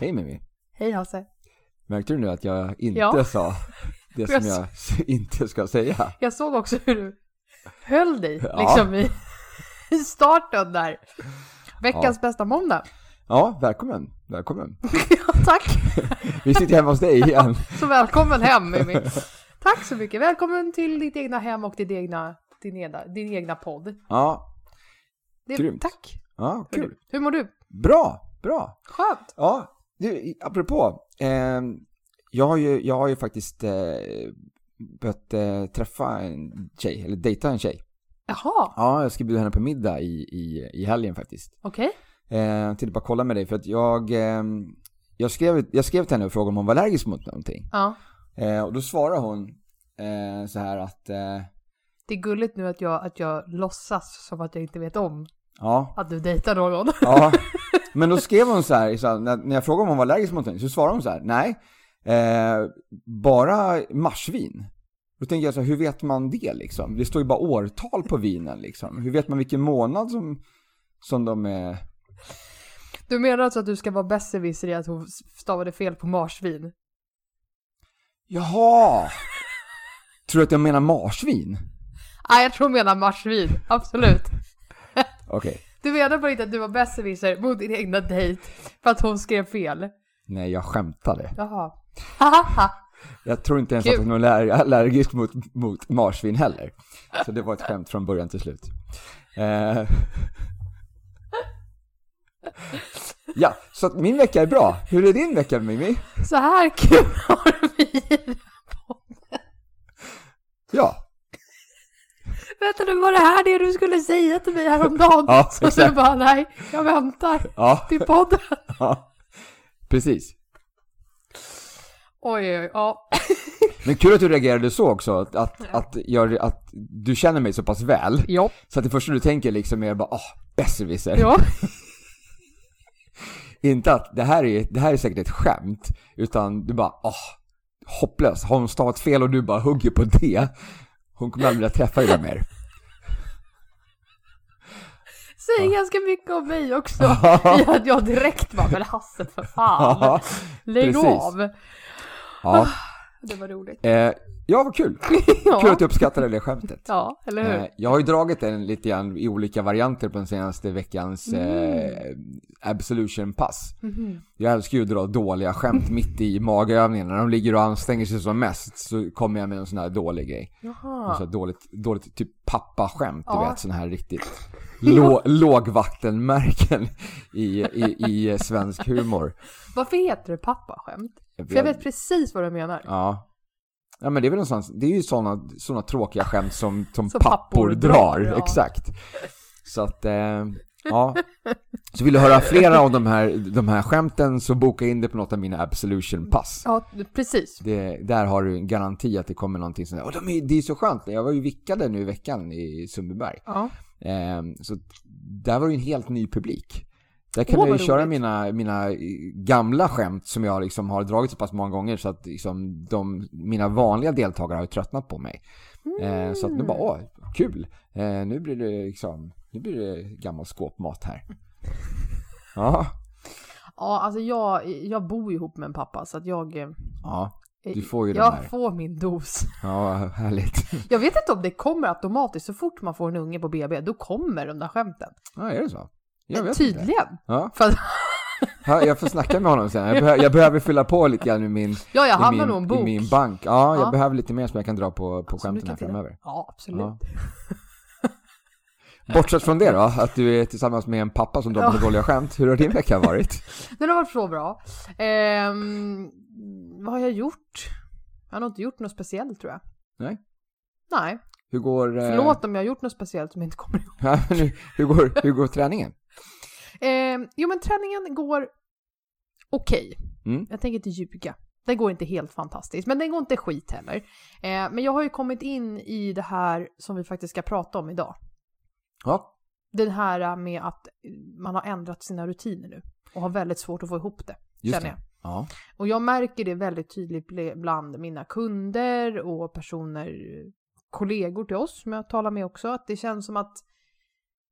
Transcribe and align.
Hej 0.00 0.12
Mimmi! 0.12 0.40
Hej 0.72 0.90
Hasse! 0.92 1.24
Märkte 1.86 2.12
du 2.12 2.18
nu 2.18 2.28
att 2.30 2.44
jag 2.44 2.74
inte 2.80 2.98
Ja. 3.00 3.24
sa 3.24 3.52
det 4.16 4.26
som 4.42 4.46
jag 4.48 4.66
inte 5.06 5.48
ska 5.48 5.66
säga? 5.66 6.12
Jag 6.20 6.32
såg 6.32 6.54
också 6.54 6.78
hur 6.84 6.94
du 6.94 7.16
höll 7.84 8.20
dig 8.20 8.40
Ja. 8.42 8.60
liksom 8.60 8.94
i, 8.94 9.08
i 9.94 9.98
starten 9.98 10.72
där. 10.72 10.96
Veckans 11.82 12.20
bästa 12.20 12.44
måndag. 12.44 12.82
Ja, 13.28 13.58
välkommen, 13.62 14.10
välkommen. 14.28 14.76
Ja, 15.10 15.32
tack! 15.44 15.64
Vi 16.44 16.54
sitter 16.54 16.74
hemma 16.76 16.90
hos 16.90 17.00
dig 17.00 17.20
igen. 17.20 17.54
Så 17.80 17.86
välkommen 17.86 18.42
hem 18.42 18.70
Mimmi. 18.70 18.94
Tack 19.60 19.84
så 19.84 19.96
mycket. 19.96 20.20
Välkommen 20.20 20.72
till 20.72 21.00
ditt 21.00 21.16
egna 21.16 21.38
hem 21.38 21.64
och 21.64 21.74
ditt 21.76 21.90
egna, 21.90 22.36
din, 22.62 22.76
egna, 22.76 23.04
din 23.06 23.32
egna 23.32 23.54
podd. 23.54 23.94
Ja, 24.08 24.54
Det, 25.46 25.56
Grymt. 25.56 25.82
Tack! 25.82 26.14
ja 26.36 26.68
kul. 26.72 26.94
Hur 27.12 27.20
mår 27.20 27.30
du? 27.30 27.52
Bra, 27.82 28.20
bra. 28.42 28.80
Skönt! 28.84 29.34
Ja, 29.36 29.77
du, 29.98 30.34
apropå. 30.40 31.00
Eh, 31.20 31.60
jag, 32.30 32.46
har 32.48 32.56
ju, 32.56 32.86
jag 32.86 32.96
har 32.98 33.08
ju 33.08 33.16
faktiskt 33.16 33.64
eh, 33.64 33.70
börjat 35.00 35.34
eh, 35.34 35.66
träffa 35.66 36.18
en 36.20 36.70
tjej, 36.78 37.02
eller 37.04 37.16
dejta 37.16 37.50
en 37.50 37.58
tjej. 37.58 37.82
Jaha, 38.26 38.72
Ja, 38.76 39.02
jag 39.02 39.12
ska 39.12 39.24
bjuda 39.24 39.38
henne 39.40 39.50
på 39.50 39.60
middag 39.60 40.00
i, 40.00 40.22
i, 40.22 40.70
i 40.72 40.84
helgen 40.84 41.14
faktiskt. 41.14 41.58
okej. 41.62 41.90
Eh, 42.30 42.38
jag 42.40 42.78
tänkte 42.78 42.92
bara 42.92 43.04
kolla 43.04 43.24
med 43.24 43.36
dig 43.36 43.46
för 43.46 43.56
att 43.56 43.66
jag, 43.66 44.10
eh, 44.10 44.42
jag, 45.16 45.30
skrev, 45.30 45.66
jag 45.72 45.84
skrev 45.84 46.04
till 46.04 46.14
henne 46.14 46.24
och 46.26 46.32
frågade 46.32 46.48
om 46.48 46.56
hon 46.56 46.66
var 46.66 46.74
allergisk 46.76 47.06
mot 47.06 47.26
någonting. 47.26 47.68
Ja. 47.72 47.94
Eh, 48.36 48.62
och 48.64 48.72
då 48.72 48.80
svarade 48.80 49.20
hon 49.20 49.48
eh, 49.98 50.46
så 50.48 50.58
här 50.58 50.76
att, 50.78 51.08
eh, 51.10 51.42
Det 52.08 52.14
är 52.14 52.20
gulligt 52.22 52.56
nu 52.56 52.68
att 52.68 52.80
jag, 52.80 53.06
att 53.06 53.18
jag 53.20 53.44
låtsas 53.52 54.26
som 54.28 54.40
att 54.40 54.54
jag 54.54 54.62
inte 54.64 54.78
vet 54.78 54.96
om 54.96 55.26
ja, 55.60 55.94
att 55.96 56.08
du 56.08 56.20
dejtar 56.20 56.54
någon. 56.54 56.86
ja. 57.00 57.32
Men 57.92 58.08
då 58.08 58.16
skrev 58.16 58.46
hon 58.46 58.62
så 58.62 58.74
här, 58.74 58.96
så 58.96 59.06
här 59.08 59.18
när, 59.18 59.54
jag 59.54 59.64
frågade 59.64 59.82
om 59.82 59.88
hon 59.88 59.96
var 59.96 60.04
allergisk 60.04 60.32
mot 60.32 60.46
någonting, 60.46 60.68
så 60.68 60.74
svarade 60.74 60.94
hon 60.94 61.02
så 61.02 61.10
här, 61.10 61.20
nej, 61.20 61.58
eh, 62.04 62.66
bara 63.06 63.82
marsvin. 63.90 64.66
Då 65.20 65.26
tänker 65.26 65.44
jag 65.44 65.54
så 65.54 65.60
här, 65.60 65.66
hur 65.66 65.76
vet 65.76 66.02
man 66.02 66.30
det 66.30 66.54
liksom? 66.54 66.96
Det 66.96 67.04
står 67.04 67.22
ju 67.22 67.28
bara 67.28 67.38
årtal 67.38 68.02
på 68.02 68.16
vinen 68.16 68.60
liksom. 68.60 69.02
Hur 69.02 69.10
vet 69.10 69.28
man 69.28 69.38
vilken 69.38 69.60
månad 69.60 70.10
som, 70.10 70.42
som 71.00 71.24
de 71.24 71.46
är... 71.46 71.76
Du 73.08 73.18
menar 73.18 73.38
alltså 73.38 73.60
att 73.60 73.66
du 73.66 73.76
ska 73.76 73.90
vara 73.90 74.04
besserwisser 74.04 74.68
i 74.68 74.74
att 74.74 74.86
hon 74.86 75.06
stavade 75.36 75.72
fel 75.72 75.94
på 75.94 76.06
marsvin? 76.06 76.72
Jaha! 78.26 79.10
Tror 80.30 80.40
du 80.40 80.44
att 80.44 80.52
jag 80.52 80.60
menar 80.60 80.80
marsvin? 80.80 81.58
Nej, 82.28 82.42
jag 82.42 82.52
tror 82.52 82.64
hon 82.64 82.72
menar 82.72 82.96
marsvin. 82.96 83.48
Absolut. 83.68 84.24
Okej. 85.28 85.67
Du 85.82 85.92
menar 85.92 86.18
på 86.18 86.26
riktigt 86.26 86.46
att 86.46 86.52
du 86.52 86.58
var 86.58 86.68
besserwisser 86.68 87.36
mot 87.40 87.58
din 87.58 87.74
egna 87.74 88.00
dejt 88.00 88.42
för 88.82 88.90
att 88.90 89.00
hon 89.00 89.18
skrev 89.18 89.44
fel? 89.44 89.88
Nej, 90.26 90.50
jag 90.50 90.64
skämtade. 90.64 91.30
Jaha. 91.36 91.72
Jag 93.24 93.42
tror 93.44 93.60
inte 93.60 93.74
ens 93.74 93.84
Kul. 93.86 93.94
att 94.00 94.06
hon 94.06 94.24
är 94.24 94.28
aller- 94.30 94.50
allergisk 94.54 95.12
mot, 95.12 95.30
mot 95.54 95.88
marsvin 95.88 96.34
heller. 96.36 96.70
Så 97.26 97.32
det 97.32 97.42
var 97.42 97.54
ett 97.54 97.62
skämt 97.62 97.88
från 97.90 98.06
början 98.06 98.28
till 98.28 98.40
slut. 98.40 98.60
Eh. 99.36 99.82
Ja, 103.34 103.56
så 103.72 103.86
att 103.86 103.94
min 103.94 104.16
vecka 104.16 104.42
är 104.42 104.46
bra. 104.46 104.76
Hur 104.90 105.08
är 105.08 105.12
din 105.12 105.34
vecka 105.34 105.60
Mimmi? 105.60 105.96
Så 106.28 106.36
här 106.36 106.70
kul 106.76 107.06
har 107.28 107.54
vi 107.76 108.02
Ja, 110.70 110.96
Vänta 112.68 112.92
nu, 112.92 113.00
var 113.00 113.12
det 113.12 113.18
här 113.18 113.44
det 113.44 113.58
du 113.58 113.72
skulle 113.72 114.00
säga 114.00 114.38
till 114.38 114.54
mig 114.54 114.68
häromdagen? 114.68 115.24
Ja, 115.28 115.48
så 115.52 115.66
exakt. 115.66 115.88
du 115.88 115.94
bara, 115.94 116.14
nej, 116.14 116.46
jag 116.72 116.84
väntar 116.84 117.40
ja, 117.56 117.86
till 117.88 118.00
podden. 118.00 118.38
ja. 118.78 119.14
Precis. 119.88 120.32
Oj, 122.20 122.58
oj, 122.58 122.70
ja. 122.74 123.08
Men 123.86 123.96
kul 123.96 124.14
att 124.14 124.20
du 124.20 124.28
reagerade 124.28 124.70
så 124.70 124.88
också, 124.88 125.18
att, 125.18 125.34
att, 125.34 125.60
att, 125.70 125.96
jag, 126.04 126.38
att 126.38 126.68
du 127.04 127.16
känner 127.16 127.40
mig 127.40 127.52
så 127.52 127.62
pass 127.62 127.82
väl. 127.82 128.22
Ja. 128.28 128.50
Så 128.68 128.78
att 128.78 128.84
det 128.84 128.90
första 128.90 129.12
du 129.12 129.20
tänker 129.20 129.52
liksom 129.52 129.82
är 129.82 129.94
bara, 129.94 130.08
åh, 130.10 130.20
besserwisser. 130.56 131.16
Ja. 131.16 131.36
Inte 133.60 133.92
att 133.92 134.16
det 134.16 134.24
här, 134.24 134.44
är, 134.44 134.66
det 134.70 134.80
här 134.80 134.92
är 134.92 134.96
säkert 134.96 135.18
ett 135.18 135.30
skämt, 135.30 135.88
utan 136.16 136.66
du 136.66 136.74
bara, 136.74 136.92
åh, 137.02 137.14
hopplöst. 138.00 138.44
Har 138.44 138.58
hon 138.58 138.68
stavat 138.68 138.98
fel 138.98 139.22
och 139.22 139.30
du 139.30 139.42
bara 139.42 139.60
hugger 139.60 139.90
på 139.90 140.04
det, 140.04 140.48
hon 141.14 141.30
kommer 141.30 141.46
aldrig 141.46 141.58
vilja 141.58 141.70
träffa 141.70 142.00
dig 142.00 142.22
mer. 142.22 142.57
Säger 145.56 145.70
ganska 145.76 145.98
mycket 146.06 146.30
om 146.30 146.48
mig 146.48 146.74
också. 146.74 147.02
I 147.04 147.64
att 147.70 147.86
jag 147.86 148.04
direkt 148.04 148.52
bara, 148.54 148.68
men 148.72 148.82
Hasse 148.82 149.24
för 149.24 149.42
fan. 149.42 150.20
Lägg 150.64 150.94
precis. 150.94 151.04
av. 151.22 151.48
ja. 152.42 152.66
Det 153.22 153.34
var 153.34 153.48
roligt. 153.48 153.78
Eh, 153.82 153.92
ja, 154.46 154.62
vad 154.64 154.74
kul. 154.74 154.98
Kul 155.02 155.22
Ja, 155.44 155.72
att 155.72 155.78
du 155.78 155.84
uppskattade 155.84 156.28
det 156.28 156.40
skämtet. 156.40 156.80
ja 156.88 157.20
eller 157.26 157.42
hur? 157.44 157.54
Eh, 157.54 157.64
jag 157.76 157.90
har 157.90 157.98
ju 157.98 158.04
dragit 158.04 158.40
den 158.40 158.66
lite 158.66 158.88
grann 158.88 159.16
i 159.16 159.28
olika 159.28 159.62
varianter 159.62 160.08
på 160.08 160.18
den 160.18 160.26
senaste 160.26 160.70
veckans 160.70 161.32
eh, 161.32 162.14
absolution-pass. 162.60 163.74
Mhm. 163.80 164.20
Jag 164.36 164.52
älskar 164.52 164.78
ju 164.78 164.82
att 164.84 164.90
dra 164.90 165.06
dåliga 165.06 165.54
skämt 165.54 165.90
mitt 165.90 166.20
i 166.20 166.40
magövningen. 166.40 167.08
När 167.08 167.16
de 167.16 167.28
ligger 167.28 167.54
och 167.54 167.60
anstränger 167.62 168.06
sig 168.06 168.20
som 168.20 168.38
mest 168.38 168.78
så 168.78 169.10
kommer 169.14 169.40
jag 169.40 169.48
med 169.48 169.58
en 169.58 169.66
sån 169.66 169.78
här 169.78 169.88
dålig 169.88 170.28
grej. 170.28 170.52
En 170.60 170.74
sån 170.82 170.90
Jaha. 170.90 171.16
här 171.18 171.26
dåligt, 171.26 171.66
dåligt 171.72 172.14
typ 172.14 172.28
pappaskämt, 172.44 173.26
du 173.26 173.32
Ja. 173.32 173.48
vet, 173.50 173.58
sån 173.58 173.70
här 173.70 173.88
riktigt 173.88 174.30
lå, 174.80 175.22
lågvattenmärken 175.24 176.88
i, 177.34 177.62
i, 177.62 177.96
i 178.08 178.38
svensk 178.38 178.86
humor. 178.86 179.34
Varför 179.76 179.96
heter 179.96 180.32
det 180.32 180.38
pappaskämt? 180.38 181.12
För 181.48 181.56
jag 181.56 181.64
vet 181.64 181.82
precis 181.82 182.34
vad 182.34 182.44
du 182.44 182.50
menar. 182.50 182.82
Ja. 182.84 183.24
Ja 184.00 184.10
men 184.10 184.22
det 184.22 184.28
är 184.28 184.30
väl 184.30 184.36
någonstans, 184.36 184.70
det 184.74 184.86
är 184.86 184.90
ju 184.90 185.02
sådana 185.02 185.48
såna 185.58 185.82
tråkiga 185.82 186.24
skämt 186.24 186.52
som, 186.52 186.86
som, 186.92 187.10
Som 187.10 187.20
pappor, 187.20 187.70
drar, 187.70 188.20
ja. 188.20 188.38
exakt. 188.38 188.86
Så 189.64 189.82
att, 189.82 190.04
eh, 190.04 190.44
ja. 190.84 191.16
Så 191.92 192.04
vill 192.04 192.14
du 192.14 192.20
höra 192.20 192.40
flera 192.40 192.80
av 192.80 192.90
de 192.90 193.06
här, 193.06 193.52
de 193.54 193.68
här 193.68 193.82
skämten 193.82 194.40
så 194.40 194.54
boka 194.54 194.86
in 194.86 195.00
det 195.00 195.08
på 195.08 195.16
något 195.16 195.32
av 195.32 195.38
mina 195.38 195.62
absolution-pass. 195.62 196.62
Ja, 196.64 196.84
precis. 197.14 197.58
Det, 197.58 197.98
där 198.08 198.26
har 198.26 198.42
du 198.42 198.56
en 198.56 198.66
garanti 198.66 199.18
att 199.18 199.26
det 199.26 199.34
kommer 199.34 199.58
någonting 199.58 199.86
sånt 199.86 200.00
där. 200.00 200.06
Och 200.06 200.12
de 200.12 200.28
är, 200.28 200.48
det 200.48 200.58
är 200.58 200.62
så 200.62 200.74
skönt, 200.74 201.02
jag 201.06 201.22
var 201.22 201.32
ju 201.32 201.40
vickade 201.40 201.88
nu 201.88 202.00
i 202.00 202.04
veckan 202.04 202.52
i 202.52 202.86
Sundbyberg. 202.88 203.38
Ja. 203.46 203.68
Eh, 204.00 204.42
så 204.60 204.76
där 205.44 205.58
var 205.58 205.66
det 205.66 205.72
ju 205.72 205.78
en 205.78 205.84
helt 205.84 206.08
ny 206.08 206.26
publik. 206.26 206.84
Där 207.34 207.44
kan 207.44 207.58
Åh, 207.60 207.68
jag 207.68 207.78
ju 207.80 207.86
köra 207.86 207.96
roligt. 207.96 208.08
mina, 208.08 208.52
mina 208.52 208.94
gamla 209.34 209.88
skämt 209.88 210.26
som 210.26 210.44
jag 210.44 210.62
liksom 210.62 210.90
har 210.90 211.04
dragit 211.04 211.30
så 211.30 211.36
pass 211.36 211.52
många 211.52 211.70
gånger 211.70 211.96
så 211.96 212.08
att 212.08 212.26
liksom 212.26 212.84
de, 212.84 213.28
mina 213.32 213.68
vanliga 213.68 214.12
deltagare 214.12 214.58
har 214.58 214.66
tröttnat 214.66 215.08
på 215.08 215.18
mig. 215.18 215.42
Eh, 216.00 216.32
så 216.32 216.46
att 216.46 216.52
nu 216.52 216.64
bara, 216.64 216.78
åh, 216.78 216.98
kul! 217.36 217.66
Eh, 217.92 218.26
nu 218.26 218.40
blir 218.40 218.56
det 218.56 218.84
liksom, 218.84 219.32
nu 219.50 219.60
blir 219.60 219.80
det 219.80 220.02
gammal 220.02 220.46
skåpmat 220.46 221.04
här. 221.04 221.24
Ja, 222.56 222.86
Ja, 223.76 224.00
alltså 224.00 224.20
jag, 224.20 224.68
jag 224.68 225.06
bor 225.06 225.32
ihop 225.32 225.56
med 225.56 225.66
en 225.66 225.72
pappa 225.72 226.06
så 226.06 226.16
att 226.16 226.26
jag... 226.26 226.56
eh, 226.56 226.68
ja, 227.02 227.32
du 227.64 227.82
får 227.82 228.08
ju 228.08 228.14
jag 228.14 228.30
här. 228.30 228.42
får 228.42 228.72
min 228.72 228.96
dos. 228.98 229.42
Ja, 229.62 229.92
härligt. 229.94 230.54
Jag 230.90 230.98
vet 230.98 231.14
inte 231.16 231.32
om 231.32 231.42
det 231.42 231.50
kommer 231.50 231.88
automatiskt 231.88 232.46
så 232.46 232.54
fort 232.54 232.82
man 232.82 232.94
får 232.94 233.08
en 233.08 233.16
unge 233.16 233.38
på 233.38 233.48
BB, 233.48 233.80
då 233.80 233.94
kommer 233.94 234.46
de 234.46 234.58
där 234.58 234.68
skämten. 234.68 235.08
Ja, 235.36 235.50
är 235.52 235.60
det 235.62 235.70
så? 235.70 235.88
Jag 236.26 236.42
vet 236.42 236.60
inte. 236.60 236.78
Tydligen. 236.78 237.06
Ja, 237.26 237.50
För 237.54 237.74
ja, 238.66 238.82
jag 238.82 238.98
får 239.00 239.06
snacka 239.06 239.40
med 239.40 239.50
honom 239.52 239.70
sen. 239.70 239.86
Jag, 239.88 240.02
behö, 240.04 240.16
jag 240.16 240.32
behöver 240.32 240.60
fylla 240.60 240.84
på 240.84 241.08
lite 241.08 241.24
grann 241.24 241.44
i 241.44 241.48
min, 241.48 241.76
ja, 241.92 242.06
jag 242.06 242.34
i 242.34 242.38
min, 242.38 242.50
en 242.50 242.62
i 242.64 242.66
bok. 242.66 242.84
min 242.84 243.08
bank. 243.08 243.40
Ja, 243.44 243.74
jag 243.76 243.86
Ja. 243.86 243.90
behöver 243.90 244.16
lite 244.16 244.32
mer 244.32 244.46
som 244.46 244.58
jag 244.58 244.66
kan 244.66 244.76
dra 244.76 244.90
på, 244.90 245.22
på 245.24 245.36
du 245.36 245.40
skämten 245.40 245.68
här 245.68 245.76
framöver. 245.76 246.16
Ja, 246.24 246.46
absolut. 246.48 246.80
Ja. 246.80 246.98
Bortsett 249.14 249.42
från 249.42 249.58
det 249.58 249.70
då, 249.70 249.78
att 249.78 250.14
du 250.14 250.40
är 250.40 250.44
tillsammans 250.44 250.86
med 250.86 251.02
en 251.02 251.10
pappa 251.10 251.42
som 251.42 251.52
drar 251.52 251.70
på 251.70 251.78
dåliga 251.78 252.02
skämt. 252.02 252.40
Hur 252.40 252.48
har 252.48 252.56
din 252.56 252.70
vecka 252.72 252.98
varit? 252.98 253.42
Den 253.78 253.88
har 253.88 253.96
varit 253.96 254.10
så 254.10 254.28
bra. 254.28 254.60
Ehm, 254.98 256.08
vad 256.84 256.92
har 256.92 256.98
jag 257.00 257.10
gjort? 257.12 257.68
Jag 258.28 258.36
har 258.36 258.40
nog 258.40 258.50
inte 258.50 258.62
gjort 258.62 258.78
något 258.78 258.92
speciellt 258.92 259.40
tror 259.40 259.52
jag. 259.52 259.60
Nej. 259.98 260.16
Nej. 260.90 261.18
Hur 261.50 261.58
går... 261.58 261.98
eh, 261.98 262.08
Förlåt 262.08 262.44
om 262.44 262.54
jag 262.54 262.62
har 262.62 262.66
gjort 262.66 262.82
något 262.82 262.92
speciellt 262.92 263.32
som 263.32 263.42
jag 263.42 263.46
inte 263.46 263.56
kommer 263.56 263.78
ihåg. 263.78 263.94
Ja, 264.00 264.18
men 264.28 264.38
hur, 264.38 264.58
hur, 264.76 264.84
går, 264.84 265.22
hur 265.22 265.32
går 265.32 265.46
träningen? 265.46 265.94
Eh, 266.80 267.18
jo 267.36 267.48
men 267.48 267.60
träningen 267.60 268.14
går 268.14 268.48
okej. 269.50 269.92
Mm. 270.26 270.46
Jag 270.50 270.60
tänker 270.60 270.76
inte 270.76 270.90
ljuga. 270.90 271.34
Den 271.66 271.76
går 271.76 271.90
inte 271.90 272.04
helt 272.04 272.32
fantastiskt, 272.32 272.88
men 272.88 272.98
den 272.98 273.10
går 273.10 273.18
inte 273.18 273.36
skit 273.36 273.70
heller. 273.70 273.96
Eh, 274.42 274.70
men 274.72 274.78
jag 274.78 274.92
har 274.92 275.02
ju 275.02 275.08
kommit 275.08 275.42
in 275.42 275.78
i 275.78 276.12
det 276.12 276.22
här 276.22 276.68
som 276.78 276.96
vi 276.96 277.04
faktiskt 277.04 277.30
ska 277.30 277.42
prata 277.42 277.78
om 277.78 277.90
idag. 277.90 278.14
Ja, 279.04 279.38
Den 279.72 279.90
här 279.90 280.36
med 280.36 280.62
att 280.62 280.88
man 281.38 281.54
har 281.54 281.62
ändrat 281.62 282.02
sina 282.02 282.26
rutiner 282.26 282.68
nu 282.68 282.82
och 283.14 283.22
har 283.22 283.28
väldigt 283.28 283.58
svårt 283.58 283.82
att 283.82 283.88
få 283.88 283.96
ihop 283.96 284.26
det. 284.26 284.36
just 284.62 284.76
känner 284.76 284.88
jag. 284.90 284.98
Ja. 285.22 285.46
Och 285.76 285.88
jag 285.88 286.02
märker 286.02 286.44
det 286.44 286.54
väldigt 286.54 286.94
tydligt 286.94 287.28
bl- 287.30 287.54
bland 287.60 287.98
mina 287.98 288.24
kunder 288.24 289.18
och 289.26 289.52
personer, 289.52 290.12
kollegor 290.90 291.44
till 291.44 291.56
oss 291.56 291.82
som 291.82 291.92
jag 291.92 292.08
talar 292.08 292.30
med 292.30 292.44
också, 292.44 292.68
att 292.68 292.86
det 292.86 292.96
känns 292.96 293.26
som 293.26 293.36
att 293.36 293.52